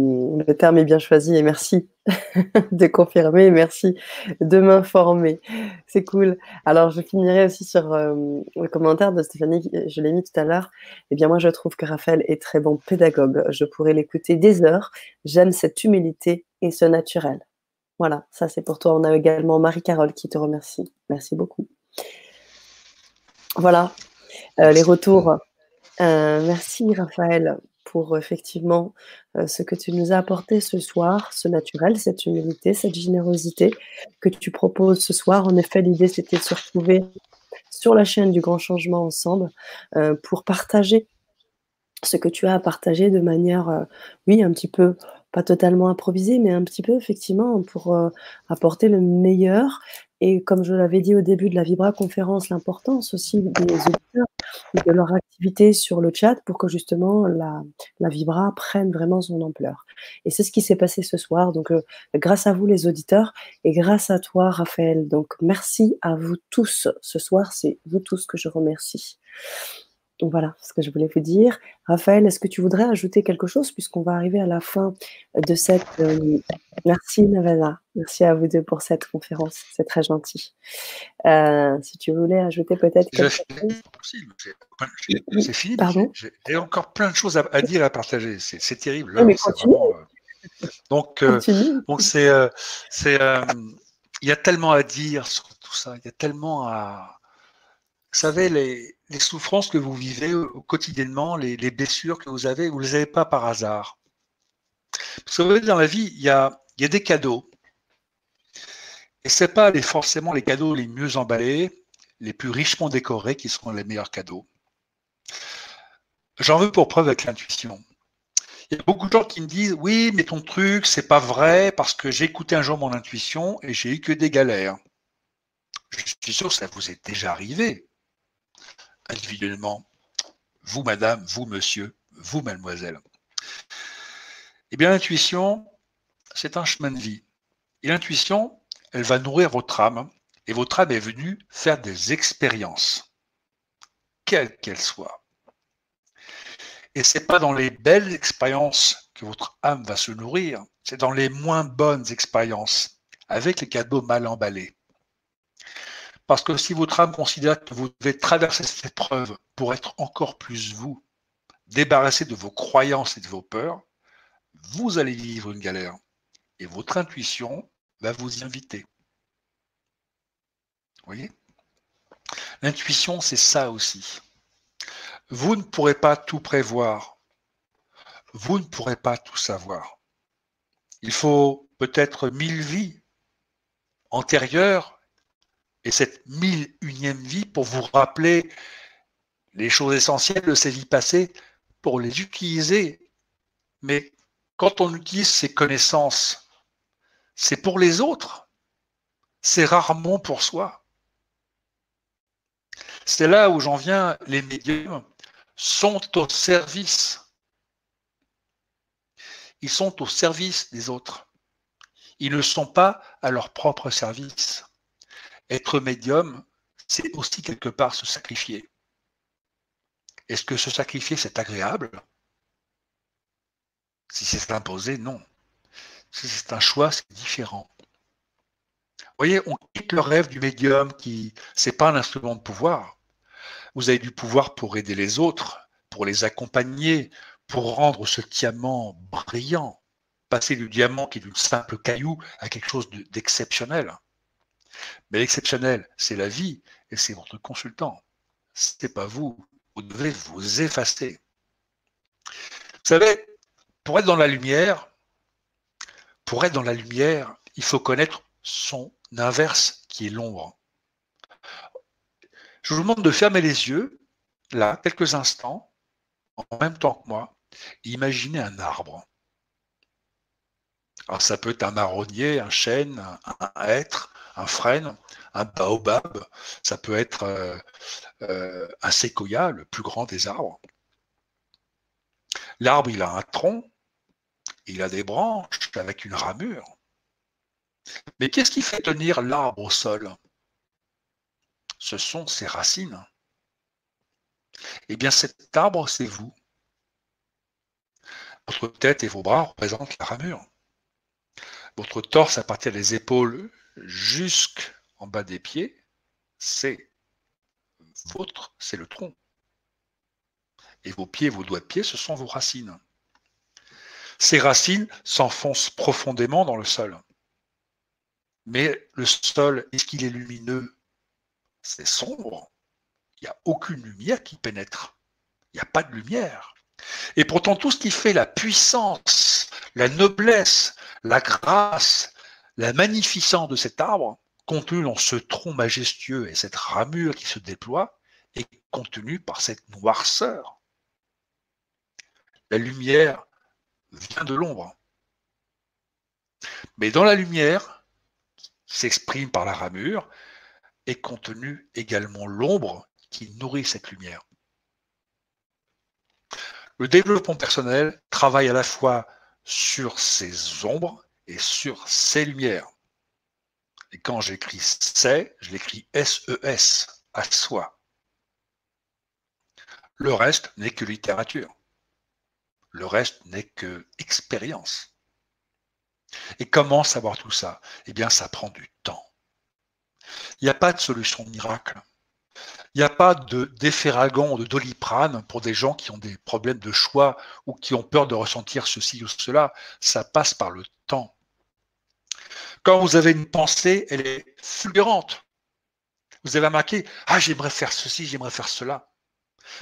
[0.46, 1.90] le, terme est bien choisi et merci
[2.72, 3.96] de confirmer, merci
[4.40, 5.42] de m'informer.
[5.86, 6.38] C'est cool.
[6.66, 8.16] Alors, je finirai aussi sur euh,
[8.56, 10.72] le commentaire de Stéphanie, je l'ai mis tout à l'heure.
[11.12, 13.44] Eh bien, moi, je trouve que Raphaël est très bon pédagogue.
[13.50, 14.92] Je pourrais l'écouter des heures.
[15.26, 17.46] J'aime cette humilité et ce naturel.
[17.98, 18.96] Voilà, ça c'est pour toi.
[18.96, 20.94] On a également Marie-Carole qui te remercie.
[21.10, 21.68] Merci beaucoup.
[23.58, 23.92] Voilà,
[24.60, 25.36] euh, les retours.
[26.00, 27.58] merci Raphaël
[27.90, 28.94] pour effectivement
[29.36, 33.74] euh, ce que tu nous as apporté ce soir, ce naturel, cette humilité, cette générosité
[34.22, 35.48] que tu proposes ce soir.
[35.48, 37.04] En effet, l'idée, c'était de se retrouver
[37.72, 39.50] sur la chaîne du grand changement ensemble
[39.96, 41.08] euh, pour partager
[42.04, 43.84] ce que tu as à partager de manière, euh,
[44.28, 44.96] oui, un petit peu,
[45.32, 47.96] pas totalement improvisée, mais un petit peu, effectivement, pour
[48.48, 49.80] apporter le meilleur
[50.22, 54.26] et comme je l'avais dit au début de la Vibra conférence, l'importance aussi des auditeurs
[54.86, 57.64] de leur activité sur le chat pour que justement la,
[58.00, 59.86] la Vibra prenne vraiment son ampleur.
[60.26, 61.52] Et c'est ce qui s'est passé ce soir.
[61.52, 61.82] Donc, euh,
[62.16, 63.34] grâce à vous, les auditeurs,
[63.64, 65.08] et grâce à toi, Raphaël.
[65.08, 66.88] Donc, merci à vous tous.
[67.02, 69.20] Ce soir, c'est vous tous que je remercie.
[70.20, 71.60] Donc voilà ce que je voulais vous dire.
[71.86, 74.94] Raphaël, est-ce que tu voudrais ajouter quelque chose puisqu'on va arriver à la fin
[75.36, 75.88] de cette...
[76.00, 76.38] Euh,
[76.86, 80.54] merci Navana, merci à vous deux pour cette conférence, c'est très gentil.
[81.26, 83.46] Euh, si tu voulais ajouter peut-être quelque chose.
[85.40, 85.78] C'est fini,
[86.48, 89.24] j'ai encore plein de choses à, dire à partager, c'est terrible.
[89.24, 89.76] mais continue.
[89.76, 91.24] Euh, donc,
[91.88, 92.30] donc c'est...
[92.90, 93.20] c'est
[94.22, 97.20] il y a tellement à dire sur tout ça, il y a tellement à
[98.12, 100.32] savez, les, souffrances que vous vivez
[100.68, 103.98] quotidiennement, les, blessures que vous avez, vous ne les avez pas par hasard.
[105.26, 107.50] Parce que vous voyez, dans la vie, il y a, il y a des cadeaux.
[109.24, 111.86] Et ce n'est pas forcément les cadeaux les mieux emballés,
[112.20, 114.48] les plus richement décorés qui seront les meilleurs cadeaux.
[116.40, 117.84] J'en veux pour preuve avec l'intuition.
[118.72, 121.20] Il y a beaucoup de gens qui me disent oui, mais ton truc, c'est pas
[121.20, 124.78] vrai parce que j'ai écouté un jour mon intuition et j'ai eu que des galères.
[125.90, 127.89] Je suis sûr que ça vous est déjà arrivé
[129.10, 129.86] individuellement.
[130.64, 133.00] Vous, madame, vous, monsieur, vous, mademoiselle.
[134.72, 135.66] Eh bien, l'intuition,
[136.36, 137.24] c'est un chemin de vie.
[137.84, 138.60] Et l'intuition,
[138.92, 140.10] elle va nourrir votre âme.
[140.48, 143.14] Et votre âme est venue faire des expériences,
[144.26, 145.24] quelles qu'elles soient.
[146.96, 151.12] Et c'est pas dans les belles expériences que votre âme va se nourrir, c'est dans
[151.12, 154.79] les moins bonnes expériences, avec les cadeaux mal emballés.
[156.30, 160.38] Parce que si votre âme considère que vous devez traverser cette épreuve pour être encore
[160.38, 161.04] plus vous,
[161.66, 163.82] débarrasser de vos croyances et de vos peurs,
[164.54, 165.98] vous allez vivre une galère.
[166.60, 167.68] Et votre intuition
[168.02, 168.86] va vous y inviter.
[170.98, 171.32] Vous voyez?
[172.62, 174.20] L'intuition, c'est ça aussi.
[175.30, 177.18] Vous ne pourrez pas tout prévoir.
[178.34, 179.98] Vous ne pourrez pas tout savoir.
[181.02, 183.02] Il faut peut-être mille vies
[184.12, 184.99] antérieures
[185.90, 188.54] et cette mille unième vie pour vous rappeler
[189.54, 191.34] les choses essentielles de ces vies passées,
[191.82, 193.10] pour les utiliser.
[193.82, 194.14] Mais
[194.56, 196.48] quand on utilise ces connaissances,
[197.34, 198.48] c'est pour les autres.
[199.42, 200.86] C'est rarement pour soi.
[203.08, 205.04] C'est là où j'en viens, les médiums
[205.56, 207.20] sont au service.
[209.62, 211.28] Ils sont au service des autres.
[212.20, 214.69] Ils ne sont pas à leur propre service.
[215.50, 216.44] Être médium,
[216.88, 218.70] c'est aussi quelque part se sacrifier.
[220.28, 221.90] Est-ce que se sacrifier, c'est agréable?
[224.12, 225.22] Si c'est imposé, non.
[226.12, 227.70] Si c'est un choix, c'est différent.
[229.02, 232.98] Vous voyez, on quitte le rêve du médium qui, c'est pas un instrument de pouvoir.
[233.76, 235.60] Vous avez du pouvoir pour aider les autres,
[235.90, 237.12] pour les accompagner,
[237.48, 239.82] pour rendre ce diamant brillant,
[240.30, 243.94] passer du diamant qui est d'une simple caillou à quelque chose d'exceptionnel.
[245.12, 248.02] Mais l'exceptionnel, c'est la vie et c'est votre consultant.
[248.54, 249.38] Ce n'est pas vous.
[249.76, 251.20] Vous devez vous effacer.
[252.26, 253.26] Vous savez,
[253.84, 254.90] pour être dans la lumière,
[256.26, 260.58] pour être dans la lumière, il faut connaître son inverse qui est l'ombre.
[262.62, 264.00] Je vous demande de fermer les yeux,
[264.52, 265.72] là, quelques instants,
[266.38, 267.36] en même temps que moi,
[267.84, 269.06] et imaginez un arbre.
[271.08, 273.04] Alors ça peut être un marronnier, un chêne,
[273.56, 274.98] un, hêtre, un frêne,
[275.34, 276.26] un baobab,
[276.64, 277.58] ça peut être euh,
[278.22, 280.60] euh, un séquoia, le plus grand des arbres.
[282.60, 283.70] L'arbre, il a un tronc,
[284.66, 286.78] il a des branches avec une ramure.
[288.20, 290.16] Mais qu'est-ce qui fait tenir l'arbre au sol?
[291.78, 293.06] Ce sont ses racines.
[294.88, 296.34] Eh bien, cet arbre, c'est vous.
[298.48, 300.46] Votre tête et vos bras représentent la ramure.
[301.78, 303.52] Votre torse à partir des épaules
[303.86, 305.84] jusqu'en bas des pieds,
[306.38, 306.90] c'est
[308.06, 309.16] votre, c'est le tronc.
[310.84, 312.78] Et vos pieds, vos doigts de pied, ce sont vos racines.
[314.18, 317.00] Ces racines s'enfoncent profondément dans le sol.
[318.46, 320.76] Mais le sol, est-ce qu'il est lumineux?
[321.62, 322.52] C'est sombre.
[323.22, 324.98] Il n'y a aucune lumière qui pénètre.
[325.54, 326.54] Il n'y a pas de lumière.
[327.16, 332.14] Et pourtant, tout ce qui fait la puissance, la noblesse, la grâce,
[332.60, 337.40] la magnificence de cet arbre, contenu dans ce tronc majestueux et cette ramure qui se
[337.40, 337.98] déploie,
[338.36, 340.60] est contenu par cette noirceur.
[342.52, 343.24] La lumière
[343.94, 344.76] vient de l'ombre.
[346.78, 347.86] Mais dans la lumière,
[348.36, 350.10] qui s'exprime par la ramure,
[350.86, 354.22] est contenu également l'ombre qui nourrit cette lumière.
[356.78, 359.08] Le développement personnel travaille à la fois
[359.46, 362.68] sur ces ombres et sur ces lumières.
[363.92, 366.48] Et quand j'écris c'est, je l'écris SES, e
[367.14, 367.80] à soi.
[369.96, 371.56] Le reste n'est que littérature.
[372.72, 374.96] Le reste n'est que expérience.
[376.40, 377.62] Et comment savoir tout ça?
[377.86, 379.06] Eh bien, ça prend du temps.
[380.42, 381.80] Il n'y a pas de solution miracle.
[382.74, 386.60] Il n'y a pas de ou de doliprane pour des gens qui ont des problèmes
[386.60, 389.54] de choix ou qui ont peur de ressentir ceci ou cela.
[389.80, 391.16] Ça passe par le temps.
[392.64, 395.26] Quand vous avez une pensée, elle est fulgurante.
[396.24, 398.92] Vous avez remarqué, ah, j'aimerais faire ceci, j'aimerais faire cela.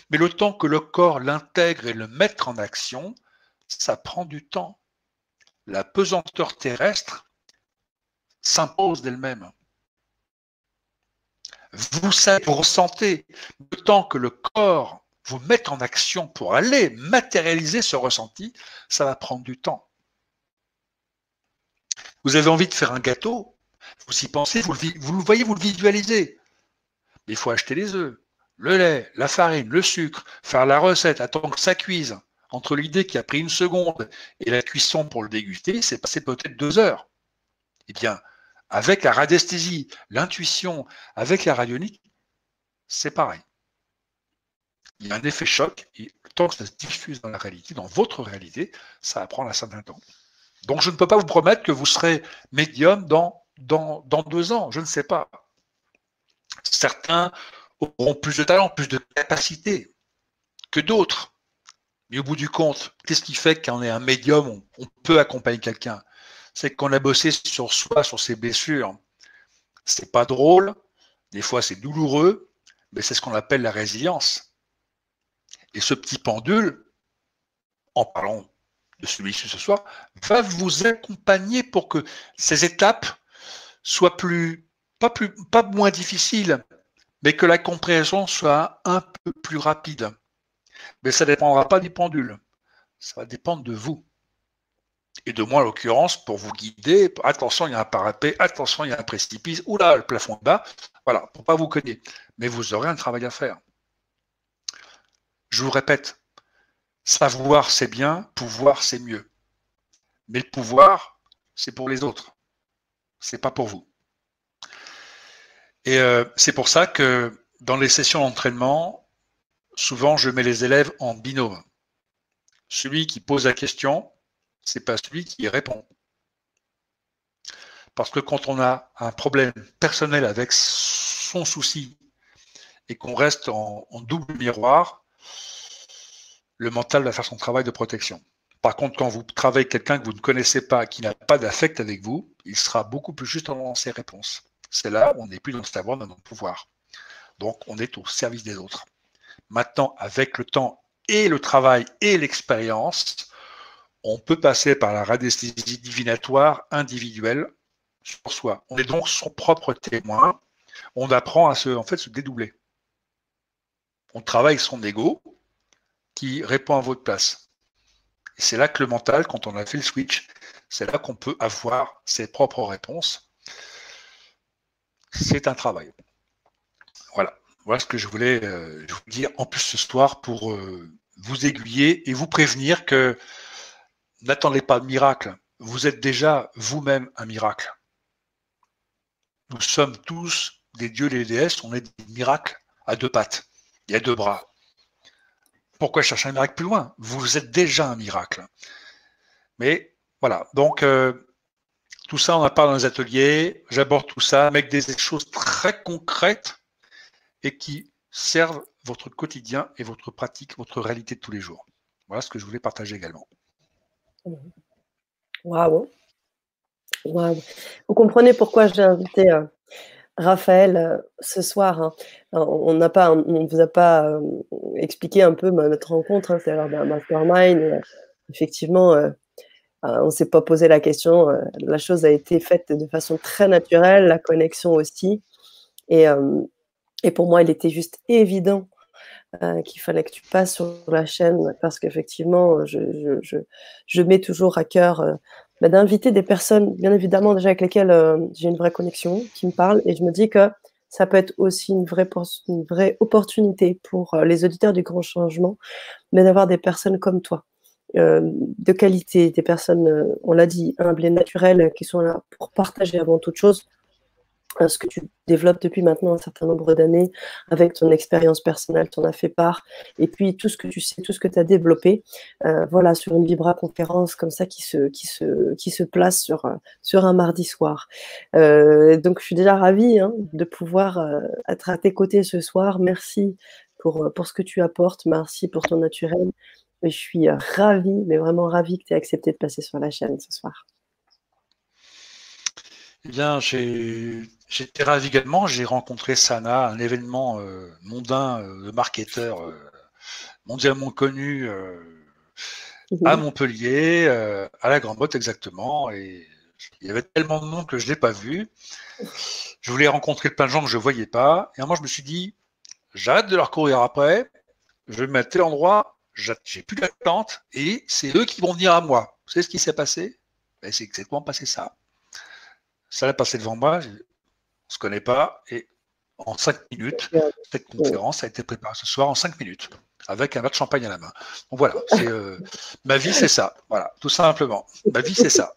[0.09, 3.15] Mais le temps que le corps l'intègre et le mette en action,
[3.67, 4.79] ça prend du temps.
[5.65, 7.29] La pesanteur terrestre
[8.41, 9.51] s'impose d'elle-même.
[11.73, 13.27] Vous savez, vous ressentez
[13.59, 18.53] le temps que le corps vous mette en action pour aller matérialiser ce ressenti,
[18.87, 19.86] ça va prendre du temps.
[22.27, 23.57] Vous avez envie de faire un gâteau,
[24.05, 26.37] vous y pensez, vous le, voyez, vous le visualisez.
[27.25, 28.17] Mais il faut acheter les œufs,
[28.57, 32.19] le lait, la farine, le sucre, faire la recette, attendre que ça cuise.
[32.49, 34.09] Entre l'idée qui a pris une seconde
[34.41, 37.07] et la cuisson pour le déguster, c'est passé peut-être deux heures.
[37.87, 38.19] Eh bien,
[38.69, 40.85] avec la radiesthésie, l'intuition,
[41.15, 42.01] avec la radionique,
[42.89, 43.39] c'est pareil.
[44.99, 47.73] Il y a un effet choc, et tant que ça se diffuse dans la réalité,
[47.73, 50.01] dans votre réalité, ça va prendre un certain temps.
[50.67, 52.21] Donc je ne peux pas vous promettre que vous serez
[52.51, 55.29] médium dans, deux ans, je ne sais pas.
[56.63, 57.31] Certains
[57.79, 59.95] auront plus de talent, plus de capacité
[60.69, 61.33] que d'autres.
[62.09, 65.59] Mais au bout du compte, qu'est-ce qui fait qu'on est un médium, on peut accompagner
[65.59, 66.03] quelqu'un?
[66.53, 68.97] C'est qu'on a bossé sur soi, sur ses blessures.
[69.85, 70.75] C'est pas drôle,
[71.31, 72.51] des fois c'est douloureux,
[72.91, 74.53] mais c'est ce qu'on appelle la résilience.
[75.73, 76.85] Et ce petit pendule,
[77.95, 78.45] en parlant
[78.99, 79.83] de celui-ci ce soir,
[80.27, 82.03] va vous accompagner pour que
[82.37, 83.05] ces étapes
[83.83, 84.67] soient plus,
[84.99, 86.63] pas plus, pas moins difficiles,
[87.23, 90.09] mais que la compréhension soit un peu plus rapide.
[91.03, 92.37] Mais ça ne dépendra pas du pendule.
[92.99, 94.05] Ça va dépendre de vous
[95.25, 97.13] et de moi en l'occurrence pour vous guider.
[97.23, 100.35] Attention, il y a un parapet, attention, il y a un précipice, oula, le plafond
[100.35, 100.63] est bas.
[101.05, 102.11] Voilà, pour pas vous connaître.
[102.37, 103.57] Mais vous aurez un travail à faire.
[105.49, 106.16] Je vous répète,
[107.07, 109.31] savoir c'est bien, pouvoir c'est mieux.
[110.27, 111.19] Mais le pouvoir,
[111.55, 112.35] c'est pour les autres.
[113.19, 113.87] C'est pas pour vous.
[115.85, 119.09] Et euh, c'est pour ça que dans les sessions d'entraînement,
[119.75, 121.63] souvent je mets les élèves en binôme.
[122.67, 124.11] Celui qui pose la question,
[124.63, 125.87] c'est pas celui qui répond.
[127.95, 131.97] Parce que quand on a un problème personnel avec son souci
[132.89, 135.05] et qu'on reste en, double miroir,
[136.57, 138.21] le mental va faire son travail de protection.
[138.61, 141.37] Par contre, quand vous travaillez avec quelqu'un que vous ne connaissez pas, qui n'a pas
[141.37, 144.43] d'affect avec vous, il sera beaucoup plus juste dans ses réponses.
[144.69, 146.67] C'est là où on n'est plus dans le savoir, dans notre pouvoir.
[147.37, 148.85] Donc, on est au service des autres.
[149.49, 153.29] Maintenant, avec le temps et le travail et l'expérience,
[154.03, 157.47] on peut passer par la radiesthésie divinatoire individuelle
[158.03, 158.65] sur soi.
[158.69, 160.39] On est donc son propre témoin.
[160.95, 162.53] On apprend à se, en fait, se dédoubler.
[164.13, 165.21] On travaille son ego
[166.17, 167.51] qui répond à votre place.
[168.39, 170.27] C'est là que le mental, quand on a fait le switch,
[170.67, 173.29] c'est là qu'on peut avoir ses propres réponses.
[175.11, 175.93] C'est un travail.
[177.13, 177.37] Voilà.
[177.65, 181.45] Voilà ce que je voulais euh, vous dire en plus ce soir pour euh, vous
[181.45, 183.15] aiguiller et vous prévenir que
[184.23, 185.37] n'attendez pas de miracle.
[185.59, 187.71] Vous êtes déjà vous-même un miracle.
[189.51, 193.47] Nous sommes tous des dieux et des déesses, on est des miracles à deux pattes
[193.87, 194.51] et à deux bras.
[195.79, 196.93] Pourquoi chercher un miracle plus loin?
[196.97, 198.45] Vous êtes déjà un miracle.
[199.59, 201.27] Mais voilà, donc euh,
[202.07, 205.83] tout ça, on en parle dans les ateliers, j'aborde tout ça avec des choses très
[205.83, 206.59] concrètes
[207.43, 211.65] et qui servent votre quotidien et votre pratique, votre réalité de tous les jours.
[212.07, 213.27] Voilà ce que je voulais partager également.
[215.43, 215.89] Waouh.
[217.05, 219.43] Vous comprenez pourquoi j'ai invité euh,
[220.17, 221.81] Raphaël euh, ce soir.
[221.81, 221.93] Hein.
[222.33, 224.21] On n'a pas, on vous a pas euh,
[224.75, 226.31] expliqué un peu bah, notre rencontre.
[226.31, 227.81] Hein, c'est alors d'un mastermind.
[228.33, 228.95] effectivement,
[229.83, 231.27] on ne s'est pas posé la question.
[231.59, 235.21] la chose a été faite de façon très naturelle, la connexion aussi.
[235.87, 236.05] Et,
[237.03, 238.67] et pour moi, il était juste évident
[239.43, 243.37] euh, qu'il fallait que tu passes sur la chaîne parce qu'effectivement, je, je,
[243.85, 245.15] je, mets toujours à cœur euh,
[245.61, 249.47] bah, d'inviter des personnes, bien évidemment, déjà avec lesquelles euh, j'ai une vraie connexion, qui
[249.47, 250.49] me parlent, et je me dis que
[250.89, 252.09] ça peut être aussi une vraie,
[252.47, 255.57] une vraie opportunité pour les auditeurs du grand changement,
[256.13, 257.43] mais d'avoir des personnes comme toi.
[257.93, 262.99] de qualité, des personnes, on l'a dit, humbles et naturelles, qui sont là pour partager
[262.99, 263.67] avant toute chose
[264.67, 267.11] ce que tu développes depuis maintenant un certain nombre d'années
[267.51, 269.63] avec ton expérience personnelle, tu en as fait part,
[269.99, 272.03] et puis tout ce que tu sais, tout ce que tu as développé,
[272.45, 276.19] euh, voilà, sur une Vibra conférence comme ça qui se, qui se, qui se place
[276.21, 276.45] sur,
[276.81, 277.87] sur un mardi soir.
[278.35, 282.41] Euh, donc je suis déjà ravie hein, de pouvoir euh, être à tes côtés ce
[282.41, 282.79] soir.
[282.79, 283.37] Merci
[283.79, 286.31] pour, pour ce que tu apportes, merci pour ton naturel.
[286.83, 290.19] Je suis ravie, mais vraiment ravie que tu aies accepté de passer sur la chaîne
[290.19, 290.65] ce soir.
[293.07, 295.47] Bien, j'étais ravi également.
[295.47, 299.55] J'ai rencontré Sana, un événement euh, mondain euh, de marketeur euh,
[300.45, 301.49] mondialement connu
[303.05, 304.07] à Montpellier,
[304.61, 305.89] à la Grande Motte exactement.
[305.91, 306.27] Et
[306.81, 308.49] il y avait tellement de monde que je ne l'ai pas vu.
[309.61, 311.51] Je voulais rencontrer plein de gens que je ne voyais pas.
[311.57, 312.33] Et à un moment, je me suis dit,
[312.93, 314.29] j'arrête de leur courir après.
[314.87, 318.53] Je vais me mettre à tel endroit, j'ai plus d'attente et c'est eux qui vont
[318.53, 319.17] venir à moi.
[319.25, 320.17] Vous savez ce qui s'est passé?
[320.61, 321.75] Ben, C'est exactement passé ça.
[322.89, 323.97] Ça a passé devant moi, on ne
[324.67, 325.67] se connaît pas, et
[326.17, 327.09] en cinq minutes,
[327.51, 329.69] cette conférence a été préparée ce soir en cinq minutes,
[330.07, 331.11] avec un verre de champagne à la main.
[331.51, 332.39] Donc voilà, euh,
[332.85, 334.65] ma vie c'est ça, voilà, tout simplement.
[334.93, 335.53] Ma vie c'est ça.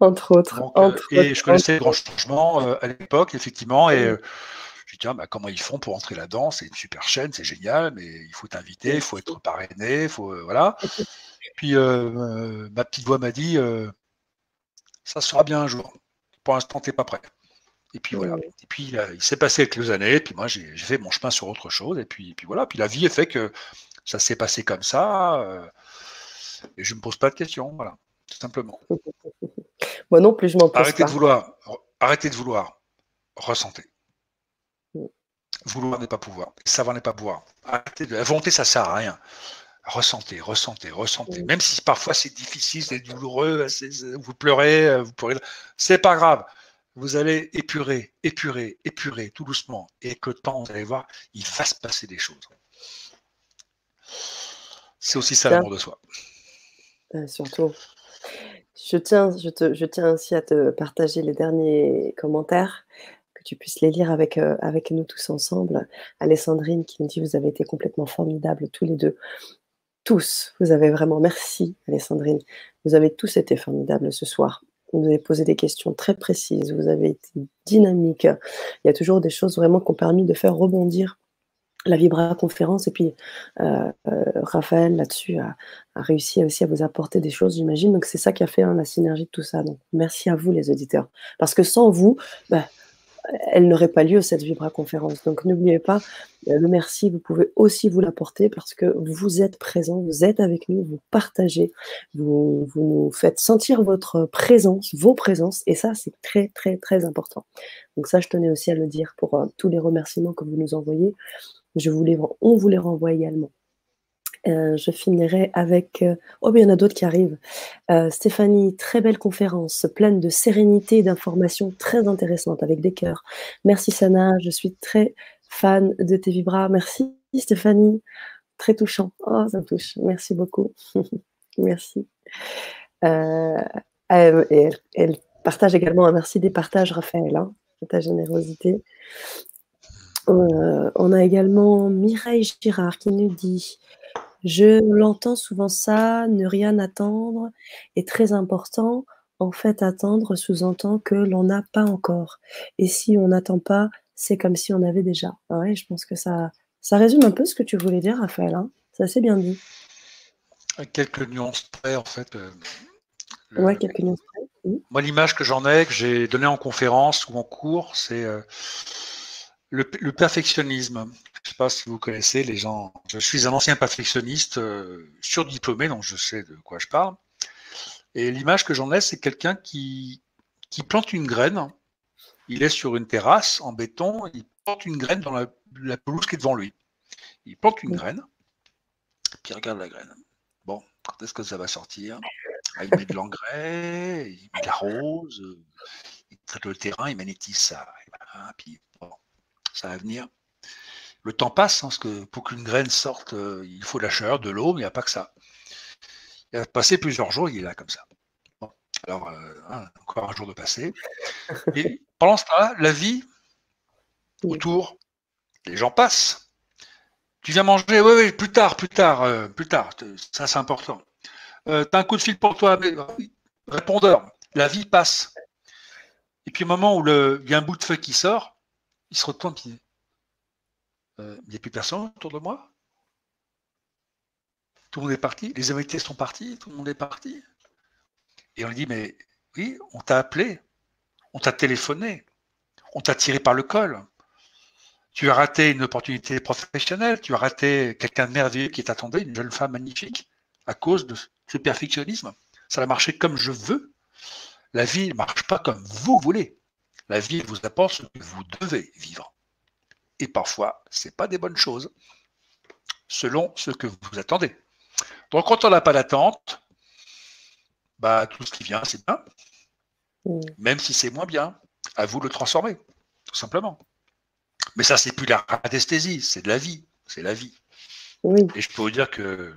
[0.00, 0.60] Entre autres.
[0.76, 4.16] Euh, et je connaissais grand changement euh, à l'époque, effectivement, et
[4.86, 6.50] je dis, bah, comment ils font pour entrer là-dedans?
[6.50, 10.08] C'est une super chaîne, c'est génial, mais il faut t'inviter, il faut être parrainé, il
[10.08, 10.34] faut.
[10.44, 10.76] voilà.
[11.56, 13.58] Puis ma petite voix m'a dit,
[15.04, 15.94] ça sera bien un jour.
[16.42, 17.20] Pour l'instant, tu n'es pas prêt.
[17.94, 18.36] Et puis voilà.
[18.36, 21.48] Et puis il s'est passé quelques années, et puis moi j'ai fait mon chemin sur
[21.48, 22.66] autre chose, et puis, puis voilà.
[22.66, 23.52] Puis la vie est fait que
[24.04, 25.64] ça s'est passé comme ça, euh,
[26.76, 28.80] et je ne me pose pas de questions, voilà, tout simplement.
[30.10, 31.52] Moi non plus, je m'en pose arrêtez De vouloir,
[32.00, 32.80] arrêtez de vouloir,
[33.36, 33.84] ressentez.
[34.94, 35.06] Mm.
[35.66, 37.44] Vouloir n'est pas pouvoir, savoir n'est pas pouvoir.
[37.62, 38.16] Arrêtez de...
[38.16, 39.18] La volonté, ça sert à rien
[39.84, 41.42] ressentez, ressentez, ressentez.
[41.42, 43.66] Même si parfois c'est difficile, c'est douloureux,
[44.14, 45.36] vous pleurez, euh, vous pleurez,
[45.76, 46.44] c'est pas grave.
[46.96, 49.88] Vous allez épurer, épurer, épurer tout doucement.
[50.00, 52.48] Et que le temps, vous allez voir, il va se passer des choses.
[55.00, 56.00] C'est aussi ça l'amour de soi.
[57.14, 57.72] Euh, surtout.
[58.76, 62.86] Je tiens, je, te, je tiens aussi à te partager les derniers commentaires
[63.34, 65.88] que tu puisses les lire avec, euh, avec nous tous ensemble.
[66.20, 69.16] Alessandrine qui nous dit Vous avez été complètement formidables tous les deux
[70.04, 72.38] tous, vous avez vraiment, merci Alessandrine,
[72.84, 74.64] vous avez tous été formidables ce soir.
[74.92, 77.30] Vous avez posé des questions très précises, vous avez été
[77.66, 78.24] dynamique.
[78.24, 81.18] Il y a toujours des choses vraiment qui ont permis de faire rebondir
[81.86, 82.86] la Vibra conférence.
[82.86, 83.14] Et puis,
[83.60, 85.56] euh, euh, Raphaël, là-dessus, a,
[85.96, 87.92] réussi aussi à vous apporter des choses, j'imagine.
[87.92, 89.62] Donc, c'est ça qui a fait hein, la synergie de tout ça.
[89.62, 91.08] Donc, merci à vous, les auditeurs.
[91.38, 92.16] Parce que sans vous,
[92.50, 92.68] bah,
[93.52, 95.22] elle n'aurait pas lieu, cette Vibra conférence.
[95.24, 96.00] Donc n'oubliez pas,
[96.48, 100.40] euh, le merci, vous pouvez aussi vous l'apporter parce que vous êtes présent, vous êtes
[100.40, 101.72] avec nous, vous partagez,
[102.14, 107.04] vous, vous nous faites sentir votre présence, vos présences, et ça, c'est très, très, très
[107.04, 107.44] important.
[107.96, 110.56] Donc ça, je tenais aussi à le dire pour euh, tous les remerciements que vous
[110.56, 111.14] nous envoyez.
[112.40, 113.50] On vous les renvoie également.
[114.46, 116.02] Euh, je finirai avec.
[116.02, 117.38] Euh, oh, il y en a d'autres qui arrivent.
[117.90, 123.24] Euh, Stéphanie, très belle conférence, pleine de sérénité et d'informations très intéressantes avec des cœurs.
[123.64, 125.14] Merci Sana, je suis très
[125.48, 126.68] fan de tes vibras.
[126.68, 128.02] Merci Stéphanie,
[128.58, 129.12] très touchant.
[129.20, 129.96] Oh, ça me touche.
[129.96, 130.72] Merci beaucoup.
[131.58, 132.06] Merci.
[133.00, 134.46] Elle,
[134.94, 138.82] elle, partage également un merci des partages, Raphaël, hein, de ta générosité.
[140.26, 143.78] on a également Mireille Girard qui nous dit
[144.44, 147.50] je l'entends souvent ça, ne rien attendre
[147.96, 149.04] est très important.
[149.40, 152.38] En fait, attendre sous-entend que l'on n'a pas encore.
[152.78, 155.32] Et si on n'attend pas, c'est comme si on avait déjà.
[155.50, 158.18] Ah ouais, je pense que ça, ça résume un peu ce que tu voulais dire,
[158.18, 158.54] Raphaël.
[158.54, 159.58] Hein c'est assez bien dit.
[160.92, 162.36] Quelques nuances près, en fait.
[162.36, 162.50] Euh,
[163.56, 164.70] ouais, quelques nuances près.
[164.90, 168.40] Moi, l'image que j'en ai, que j'ai donnée en conférence ou en cours, c'est euh,
[169.70, 171.10] le, perfectionnisme.
[171.44, 172.94] Je ne sais pas si vous connaissez les gens.
[173.06, 177.16] Je suis un ancien perfectionniste euh, surdiplômé, donc je sais de quoi je parle.
[178.14, 180.22] Et l'image que j'en ai, c'est quelqu'un qui,
[180.70, 181.70] qui plante une graine.
[182.48, 185.46] Il est sur une terrasse en béton, il plante une graine dans la,
[185.98, 186.72] pelouse qui est devant lui.
[187.44, 188.22] Il plante une graine,
[189.42, 190.14] puis il regarde la graine.
[190.64, 192.20] Bon, quand est-ce que ça va sortir?
[192.76, 195.42] Ah, Il met de l'engrais, il met de la rose,
[196.30, 197.86] il traite le terrain, il magnétise ça.
[198.56, 199.10] puis bon,
[199.74, 200.26] ça va venir.
[201.24, 204.10] Le temps passe, hein, parce que pour qu'une graine sorte, euh, il faut de la
[204.10, 205.32] chaleur, de l'eau, mais il n'y a pas que ça.
[206.52, 208.06] Il a passé plusieurs jours, il est là comme ça.
[209.08, 210.92] alors, euh, hein, encore un jour de passé.
[211.74, 213.24] Et pendant ce temps-là, la vie
[214.44, 214.98] autour,
[215.66, 216.50] les gens passent.
[217.42, 219.90] Tu viens manger, oui, oui, plus tard, plus tard, euh, plus tard,
[220.32, 221.02] ça c'est important.
[221.68, 222.94] Euh, tu as un coup de fil pour toi, mais,
[223.68, 225.34] répondeur, la vie passe.
[226.46, 228.56] Et puis au moment où il y a un bout de feu qui sort,
[229.10, 229.78] il se retourne et
[231.20, 232.70] euh, il n'y a plus personne autour de moi
[234.90, 237.42] Tout le monde est parti Les invités sont partis Tout le monde est parti
[238.56, 239.16] Et on lui dit, mais
[239.56, 240.60] oui, on t'a appelé,
[241.32, 242.24] on t'a téléphoné,
[242.94, 244.04] on t'a tiré par le col.
[245.12, 249.34] Tu as raté une opportunité professionnelle, tu as raté quelqu'un de merveilleux qui t'attendait, une
[249.34, 250.28] jeune femme magnifique,
[250.66, 251.14] à cause de
[251.46, 252.32] ce perfectionnisme.
[252.68, 253.92] Ça a marché comme je veux.
[254.72, 256.58] La vie ne marche pas comme vous voulez.
[257.08, 259.33] La vie vous apporte ce que vous devez vivre.
[260.18, 261.90] Et parfois, ce n'est pas des bonnes choses,
[263.08, 264.56] selon ce que vous attendez.
[265.30, 266.62] Donc, quand on n'a pas d'attente,
[267.98, 269.18] bah, tout ce qui vient, c'est bien.
[270.24, 270.40] Mm.
[270.58, 271.58] Même si c'est moins bien,
[271.96, 272.76] à vous de le transformer,
[273.26, 273.78] tout simplement.
[274.76, 276.84] Mais ça, c'est plus la radiesthésie, c'est de la vie.
[277.06, 277.54] C'est la vie.
[278.54, 279.54] Et je peux vous dire que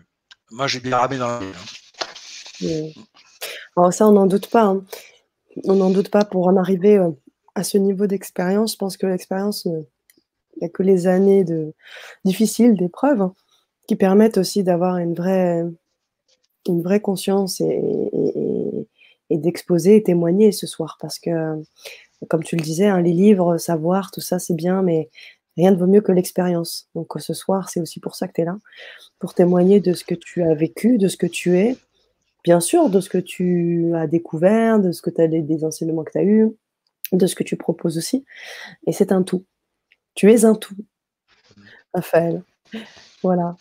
[0.52, 1.54] moi, j'ai bien ramé dans la vie.
[2.66, 3.02] Hein.
[3.76, 4.64] Alors ça, on n'en doute pas.
[4.64, 4.84] Hein.
[5.64, 7.12] On n'en doute pas pour en arriver euh,
[7.56, 8.74] à ce niveau d'expérience.
[8.74, 9.88] Je pense que l'expérience, euh,
[10.62, 11.74] n'y a que les années de
[12.26, 13.34] difficiles, d'épreuves, hein,
[13.88, 15.64] qui permettent aussi d'avoir une vraie,
[16.68, 18.12] une vraie conscience et,
[19.30, 20.98] d'exposer et témoigner ce soir.
[21.00, 21.32] Parce que,
[22.28, 25.10] comme tu le disais, les livres, savoir, tout ça, c'est bien, mais
[25.58, 26.90] rien ne vaut mieux que l'expérience.
[26.96, 28.58] Donc ce soir, c'est aussi pour ça que tu es là,
[29.20, 31.76] pour témoigner de ce que tu as vécu, de ce que tu es,
[32.44, 36.04] bien sûr, de ce que tu as découvert, de ce que tu as des enseignements
[36.04, 36.50] que tu as eus,
[37.12, 38.24] de ce que tu proposes aussi.
[38.86, 39.44] Et c'est un tout.
[40.18, 40.76] Tu es un tout,
[41.94, 42.42] Raphaël.
[43.22, 43.56] Voilà.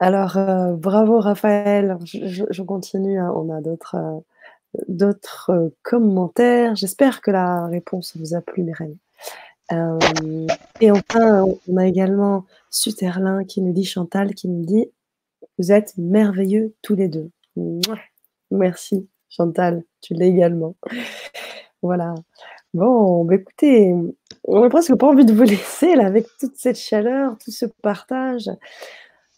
[0.00, 1.98] Alors, euh, bravo Raphaël.
[2.04, 3.20] Je, continue.
[3.20, 3.30] Hein.
[3.36, 3.96] On a d'autres
[5.50, 6.74] euh, euh, commentaires.
[6.74, 8.96] J'espère que la réponse vous a plu, Mireille.
[10.80, 14.90] Et enfin, on a également Suterlin qui nous dit, Chantal qui nous dit,
[15.58, 17.30] vous êtes merveilleux tous les deux.
[18.50, 20.76] Merci Chantal, tu l'es également.
[21.82, 22.14] Voilà.
[22.74, 23.94] Bon, bah écoutez,
[24.44, 27.66] on n'a presque pas envie de vous laisser là avec toute cette chaleur, tout ce
[27.82, 28.48] partage.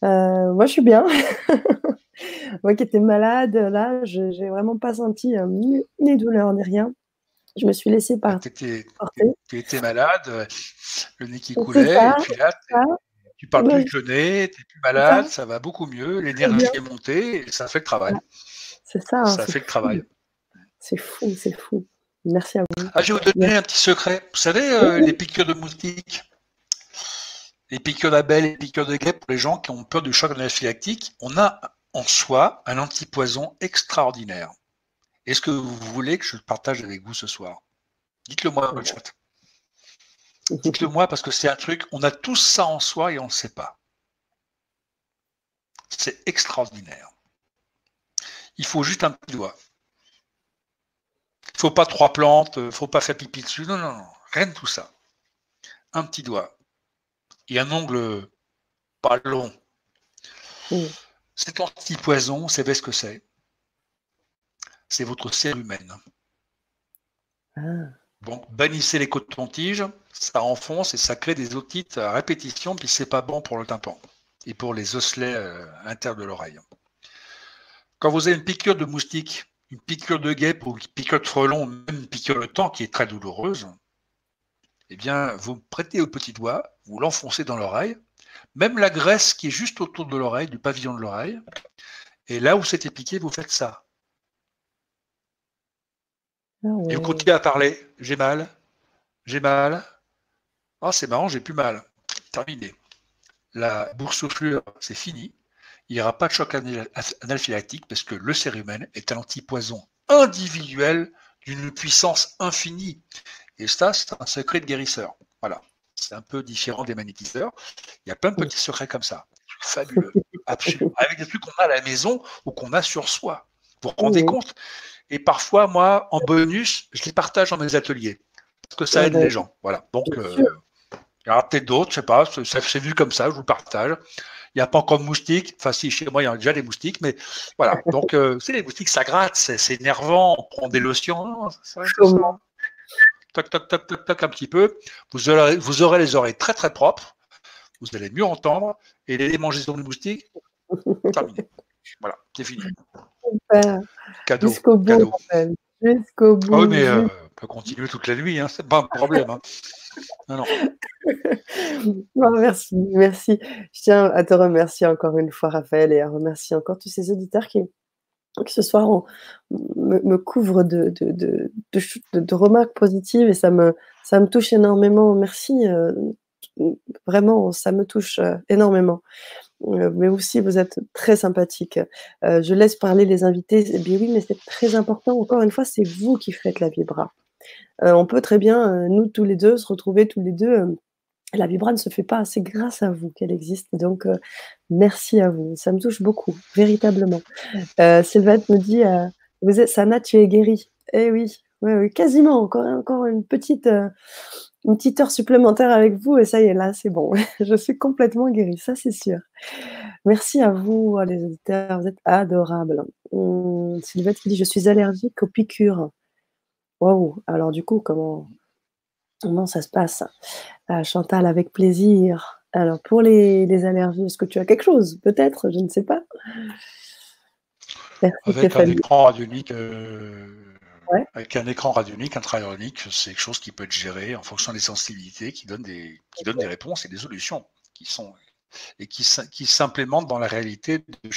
[0.02, 1.06] Euh, moi, je suis bien.
[2.62, 6.62] moi qui étais malade, là, je n'ai vraiment pas senti euh, ni, ni douleur ni
[6.62, 6.92] rien.
[7.56, 8.40] Je me suis laissée par.
[8.40, 10.48] Tu étais, malade,
[11.18, 12.52] le nez qui coulait, et puis là,
[13.36, 15.44] tu parles plus avec le nez, tu plus malade, ça.
[15.46, 18.14] va beaucoup mieux, l'énergie est montée, et ça fait le travail.
[18.84, 19.22] C'est ça.
[19.22, 20.04] Hein, ça fait le travail.
[20.78, 21.86] C'est fou, c'est fou.
[22.24, 22.88] Merci à vous.
[22.94, 24.28] Ah, je vais vous donner un petit secret.
[24.32, 26.22] Vous savez, euh, les piqûres de moustiques,
[27.70, 30.32] les piqûres d'abeilles, les piqûres de guêpes, pour les gens qui ont peur du choc
[30.32, 31.60] anaphylactique, on a
[31.92, 34.50] en soi un antipoison extraordinaire.
[35.26, 37.62] Est-ce que vous voulez que je le partage avec vous ce soir?
[38.28, 39.14] Dites-le moi dans le chat.
[40.50, 43.24] Dites-le moi parce que c'est un truc, on a tous ça en soi et on
[43.24, 43.78] ne le sait pas.
[45.88, 47.08] C'est extraordinaire.
[48.56, 49.56] Il faut juste un petit doigt.
[51.60, 53.66] Il ne faut pas trois plantes, il ne faut pas faire pipi dessus.
[53.66, 54.06] Non, non, non.
[54.32, 54.90] Rien de tout ça.
[55.92, 56.56] Un petit doigt.
[57.48, 58.28] Et un ongle
[59.02, 59.52] pas long.
[61.34, 63.22] Cet antipoison, vous savez ce que c'est
[64.90, 65.96] c'est votre cérumen.
[67.56, 67.60] Ah.
[68.22, 73.06] Donc, bannissez les cotons-tiges, ça enfonce et ça crée des otites à répétition, puis c'est
[73.06, 73.98] pas bon pour le tympan
[74.44, 76.58] et pour les osselets euh, internes de l'oreille.
[77.98, 81.26] Quand vous avez une piqûre de moustique, une piqûre de guêpe ou une piqûre de
[81.26, 83.68] frelon, même une piqûre de temps qui est très douloureuse,
[84.88, 87.96] eh bien, vous prêtez au petit doigt, vous l'enfoncez dans l'oreille,
[88.56, 91.40] même la graisse qui est juste autour de l'oreille, du pavillon de l'oreille,
[92.26, 93.84] et là où c'était piqué, vous faites ça.
[96.64, 97.92] Ah Et vous continuez à parler.
[97.98, 98.48] J'ai mal.
[99.24, 99.84] J'ai mal.
[100.80, 101.82] Ah, c'est marrant, j'ai plus mal.
[102.32, 102.74] Terminé.
[103.54, 105.34] La boursouflure, c'est fini.
[105.90, 106.54] Il n'y aura pas de choc
[107.20, 111.12] anaphylactique parce que le cérumen est un antipoison individuel
[111.44, 113.02] d'une puissance infinie.
[113.58, 115.14] Et ça, c'est un secret de guérisseur.
[115.42, 115.60] Voilà.
[115.96, 117.50] C'est un peu différent des magnétiseurs.
[118.06, 119.26] Il y a plein de petits secrets comme ça.
[119.62, 120.12] Fabuleux.
[120.46, 120.92] Absolument.
[120.96, 123.48] Avec des trucs qu'on a à la maison ou qu'on a sur soi.
[123.82, 124.54] Vous vous rendez compte?
[125.10, 128.20] Et parfois, moi, en bonus, je les partage dans mes ateliers.
[128.62, 129.56] Parce que ça aide les gens.
[129.64, 129.88] Voilà.
[129.92, 130.36] Donc, euh,
[131.26, 132.24] il y aura peut-être d'autres, je sais pas.
[132.44, 133.96] C'est vu comme ça, je vous le partage.
[134.54, 135.54] Il n'y a pas encore de moustiques.
[135.58, 137.16] Enfin, si, chez moi, il y a déjà des moustiques, mais
[137.56, 137.80] voilà.
[137.86, 140.34] Donc, euh, c'est les moustiques, ça gratte, c'est énervant.
[140.38, 141.48] On prend des lotions.
[143.32, 144.76] Toc, toc, toc, toc, toc, un petit peu.
[145.12, 147.16] Vous aurez, vous aurez les oreilles très, très propres.
[147.80, 148.76] Vous allez mieux entendre.
[149.06, 150.26] Et les démangeaisons de moustiques,
[151.12, 151.48] terminé.
[152.00, 152.62] Voilà, c'est fini.
[154.26, 154.48] Cadeau.
[154.48, 155.12] Jusqu'au bout,
[155.82, 156.54] Jusqu'au bout.
[156.54, 157.06] Ah oui, mais euh,
[157.40, 159.30] peut continuer toute la nuit, hein, c'est pas un problème.
[159.30, 159.40] Hein.
[160.28, 160.44] Non, non.
[162.38, 163.38] merci, merci.
[163.72, 167.10] Je tiens à te remercier encore une fois, Raphaël, et à remercier encore tous ces
[167.10, 167.60] auditeurs qui,
[168.46, 169.04] ce soir
[169.50, 175.14] me, couvrent de, remarques positives et ça me, ça me touche énormément.
[175.14, 175.66] Merci.
[175.66, 175.92] Euh,
[177.06, 179.02] vraiment, ça me touche euh, énormément.
[179.66, 181.78] Euh, mais aussi vous êtes très sympathique.
[182.22, 183.64] Je laisse parler les invités.
[183.72, 185.18] Eh bien oui, mais c'est très important.
[185.18, 187.12] Encore une fois, c'est vous qui faites la vibra.
[187.82, 190.76] Euh, on peut très bien, nous tous les deux, se retrouver tous les deux.
[191.34, 192.24] la vibra ne se fait pas.
[192.24, 193.68] C'est grâce à vous qu'elle existe.
[193.72, 194.06] Donc,
[194.68, 195.54] merci à vous.
[195.56, 197.22] Ça me touche beaucoup, véritablement.
[198.04, 198.82] Sylvette me dit
[199.42, 200.70] Vous êtes, Sana, tu es guérie.
[200.92, 201.40] Eh oui,
[201.94, 202.42] quasiment.
[202.42, 203.88] Encore, une petite, euh,
[204.64, 207.12] une heure supplémentaire avec vous et ça y est, là, c'est bon.
[207.40, 209.18] je suis complètement guérie, ça c'est sûr.
[210.04, 212.84] Merci à vous, les auditeurs, vous êtes adorables.
[213.12, 215.90] Hum, Sylvette qui dit Je suis allergique aux piqûres.
[216.80, 218.28] Waouh, alors du coup, comment,
[219.20, 220.02] comment ça se passe?
[220.68, 222.42] Ah, Chantal, avec plaisir.
[222.52, 224.98] Alors, pour les, allergies, est-ce que tu as quelque chose?
[225.02, 226.02] Peut-être, je ne sais pas.
[228.24, 230.26] avec un écran radionique, euh,
[231.14, 234.60] avec un écran radionique, intraionique, c'est quelque chose qui peut être géré en fonction des
[234.60, 237.44] sensibilités, qui donne des, qui donne des réponses et des solutions
[237.74, 238.12] qui sont
[238.80, 241.10] et qui, qui s'implémentent dans la réalité de,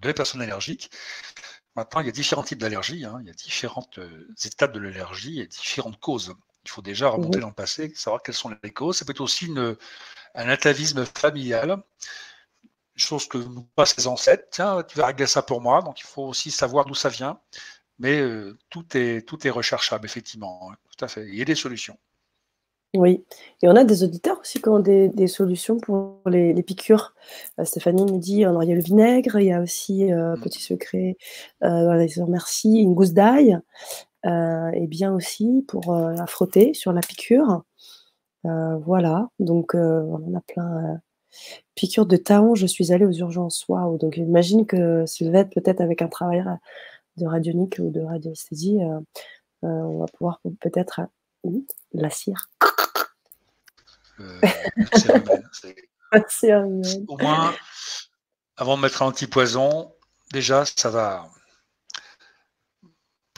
[0.00, 0.90] de personnes allergiques.
[1.76, 3.18] Maintenant, il y a différents types d'allergies, hein.
[3.20, 6.34] il y a différentes euh, étapes de l'allergie et différentes causes.
[6.64, 8.98] Il faut déjà remonter mmh dans le passé, savoir quelles sont les causes.
[8.98, 9.76] Ça peut être aussi une,
[10.34, 11.82] un atavisme familial,
[12.96, 14.48] chose que nous passent les ancêtres.
[14.50, 15.80] Tiens, tu vas régler ça pour moi.
[15.82, 17.40] Donc il faut aussi savoir d'où ça vient.
[17.98, 20.70] Mais euh, tout, est, tout est recherchable, effectivement.
[20.72, 21.26] Hein, tout à fait.
[21.28, 21.98] Il y a des solutions.
[22.96, 23.24] Oui,
[23.62, 27.14] et on a des auditeurs aussi qui ont des, solutions pour les, piqûres.
[27.60, 30.40] Euh, Stéphanie nous dit, il y a le vinaigre, il y a aussi, euh, mmh.
[30.40, 31.16] petit secret,
[31.62, 33.58] euh, merci, une gousse d'ail,
[34.24, 37.62] et bien aussi pour la frotter sur la piqûre.
[38.44, 41.00] voilà, donc on a plein.
[41.76, 43.64] piqûre de taon, je suis allée aux urgences.
[43.68, 46.44] Waouh, donc j'imagine que Sylvette, peut-être avec un travail
[47.16, 48.78] de radionique ou de radiesthésie,
[49.62, 51.02] on va pouvoir peut-être
[51.92, 52.50] la cire.
[54.20, 54.40] Euh,
[57.08, 57.54] Au moins,
[58.56, 59.94] avant de mettre un anti-poison,
[60.32, 61.30] déjà, ça va.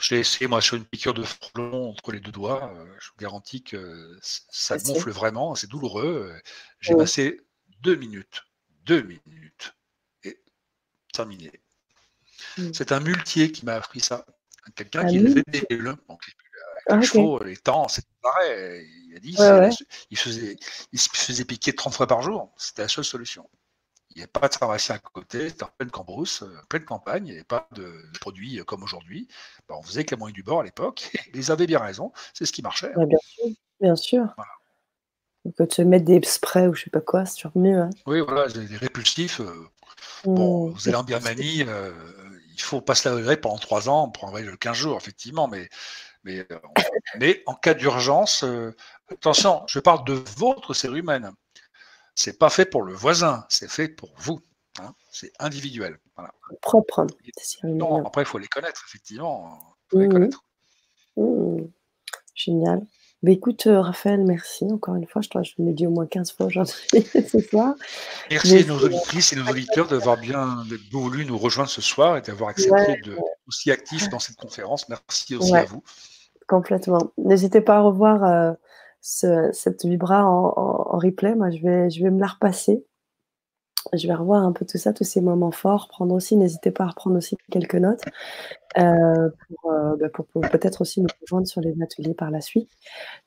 [0.00, 2.72] Je l'ai essayé, moi, sur une piqûre de frelon entre les deux doigts.
[2.74, 6.34] Euh, je vous garantis que ça gonfle vraiment, c'est douloureux.
[6.81, 7.40] J'ai passé
[7.81, 8.42] deux minutes.
[8.84, 9.76] Deux minutes.
[10.24, 10.42] Et
[11.12, 11.52] terminé.
[12.58, 12.72] Mm.
[12.72, 14.26] C'est un muletier qui m'a appris ça.
[14.74, 15.66] Quelqu'un qui élevait des
[16.08, 16.22] donc
[16.89, 16.99] ah,
[17.44, 18.86] les temps, c'est pareil.
[19.09, 19.36] Il a dit,
[20.11, 20.57] il, faisait,
[20.93, 22.52] il se faisait piquer 30 fois par jour.
[22.57, 23.49] C'était la seule solution.
[24.15, 27.27] Il n'y avait pas de pharmacie à côté, c'était en pleine cambrousse, euh, pleine campagne,
[27.27, 29.27] il n'y avait pas de produits euh, comme aujourd'hui.
[29.69, 31.11] Ben, on faisait avec les moyens du bord à l'époque.
[31.35, 32.93] Ils avaient bien raison, c'est ce qui marchait.
[32.94, 33.47] bien sûr.
[33.81, 34.35] Bien sûr.
[35.44, 37.81] On peut se mettre des sprays ou je sais pas quoi, c'est toujours mieux.
[37.81, 37.91] Hein.
[38.07, 39.41] Oui, voilà, des répulsifs.
[39.41, 39.67] Euh,
[40.25, 40.73] bon, mmh.
[40.73, 41.65] vous allez en Birmanie,
[42.55, 45.69] il faut pas se laver pendant trois ans pour envoyer le 15 jours, effectivement, mais
[46.25, 46.59] mais, euh,
[47.18, 48.75] mais en cas d'urgence, euh,
[49.10, 51.33] attention, je parle de votre cérumen.
[52.15, 54.41] C'est pas fait pour le voisin, c'est fait pour vous.
[54.81, 54.94] Hein.
[55.10, 55.99] c'est individuel.
[56.62, 57.07] Propre.
[57.65, 59.59] Non, après, il faut les connaître, effectivement.
[59.91, 60.12] Faut les mmh.
[60.12, 60.44] connaître.
[61.17, 61.65] Mmh.
[62.34, 62.86] Génial.
[63.23, 65.23] Bah, écoute, euh, Raphaël, merci encore une fois.
[65.23, 66.75] Je, je l'ai dit au moins 15 fois aujourd'hui
[67.31, 67.75] ce soir.
[68.31, 72.23] Merci à nos auditrices et nos auditeurs d'avoir bien voulu nous rejoindre ce soir et
[72.23, 74.89] d'avoir accepté de aussi actif dans cette conférence.
[74.89, 75.84] Merci aussi à vous.
[76.48, 77.12] Complètement.
[77.18, 78.52] N'hésitez pas à revoir euh,
[79.52, 81.34] cette vibra en, replay.
[81.34, 82.84] Moi, je vais, me la repasser.
[83.92, 85.88] Je vais revoir un peu tout ça, tous ces moments forts.
[85.88, 88.02] Prendre aussi, n'hésitez pas à reprendre aussi quelques notes
[88.78, 89.28] euh,
[89.66, 92.70] euh, bah, pour, peut-être aussi nous rejoindre sur les ateliers par la suite.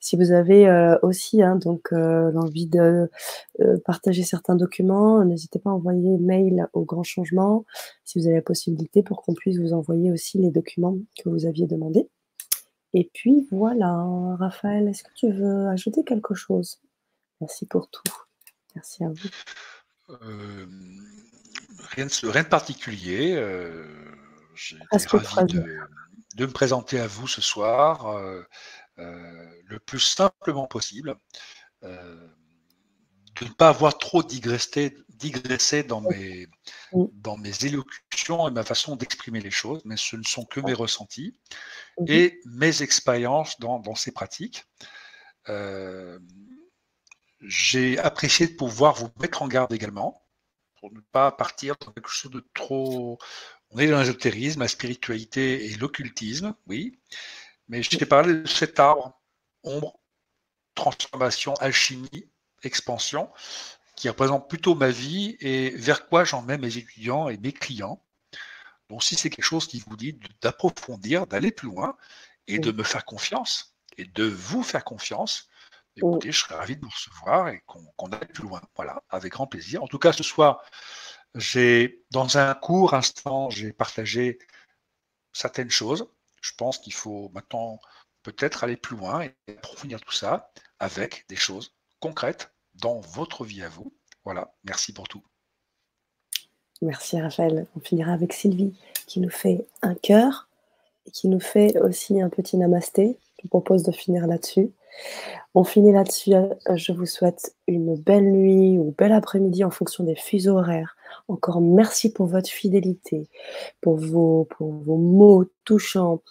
[0.00, 0.66] Si vous avez
[1.02, 3.10] aussi hein, donc l'envie de
[3.84, 7.64] partager certains documents, n'hésitez pas à envoyer mail au grand changement
[8.04, 11.44] si vous avez la possibilité pour qu'on puisse vous envoyer aussi les documents que vous
[11.44, 12.08] aviez demandés.
[12.98, 13.92] Et puis voilà,
[14.38, 16.80] Raphaël, est-ce que tu veux ajouter quelque chose?
[17.42, 18.10] Merci pour tout.
[18.74, 19.28] Merci à vous.
[20.22, 20.66] Euh,
[21.90, 23.34] rien, de, particulier.
[23.36, 23.84] Euh,
[24.54, 25.60] J'ai ravi
[26.36, 28.42] de, me présenter à vous ce soir euh,
[28.96, 31.16] le plus simplement possible.
[33.40, 34.92] De ne pas avoir trop digressé,
[35.82, 36.46] dans mes,
[36.92, 40.74] dans mes élocutions et ma façon d'exprimer les choses, mais ce ne sont que mes
[40.74, 41.38] ressentis
[41.98, 42.06] mhm.
[42.08, 44.64] et mes expériences dans, dans, ces pratiques.
[45.48, 46.18] Euh,
[47.40, 50.22] j'ai apprécié de pouvoir vous mettre en garde également,
[50.80, 53.18] pour ne pas partir dans quelque chose de trop...
[53.70, 57.00] On est dans l'ésotérisme, la spiritualité et l'occultisme, oui,
[57.68, 59.20] mais je t'ai parlé de cet arbre,
[59.64, 59.98] ombre,
[60.74, 62.30] transformation, alchimie,
[62.66, 63.30] expansion,
[63.96, 68.02] qui représente plutôt ma vie et vers quoi j'emmène mes étudiants et mes clients.
[68.88, 71.96] Donc si c'est quelque chose qui vous dit d'approfondir, d'aller plus loin
[72.46, 75.48] et de me faire confiance et de vous faire confiance,
[75.96, 78.60] écoutez, je serais ravi de vous recevoir et qu'on aille plus loin.
[78.76, 79.82] Voilà, avec grand plaisir.
[79.82, 80.62] En tout cas, ce soir,
[81.34, 84.38] j'ai, dans un court instant, j'ai partagé
[85.32, 86.08] certaines choses.
[86.42, 87.80] Je pense qu'il faut maintenant
[88.22, 93.62] peut-être aller plus loin et approfondir tout ça avec des choses concrètes dans votre vie
[93.62, 93.92] à vous.
[94.24, 95.22] Voilà, merci pour tout.
[96.82, 97.66] Merci Raphaël.
[97.76, 98.74] On finira avec Sylvie
[99.06, 100.48] qui nous fait un cœur.
[101.12, 103.16] qui nous fait aussi un petit namasté.
[103.42, 104.72] Je propose de finir là-dessus.
[105.54, 106.32] On finit là-dessus.
[106.74, 110.96] Je vous souhaite une belle nuit ou bel après-midi en fonction des fuseaux horaires.
[111.28, 113.28] Encore merci pour votre fidélité,
[113.80, 116.22] pour vos, pour vos mots touchants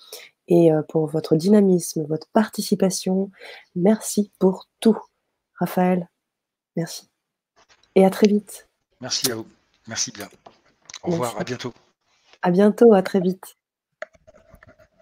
[0.48, 3.32] et euh, pour votre dynamisme, votre participation.
[3.76, 4.98] Merci pour tout.
[5.56, 6.10] Raphaël,
[6.76, 7.10] merci.
[7.96, 8.68] Et à très vite.
[9.02, 9.48] Merci à vous.
[9.88, 10.30] Merci bien.
[11.04, 11.74] Au revoir, à bientôt.
[12.42, 13.56] À bientôt, à très vite.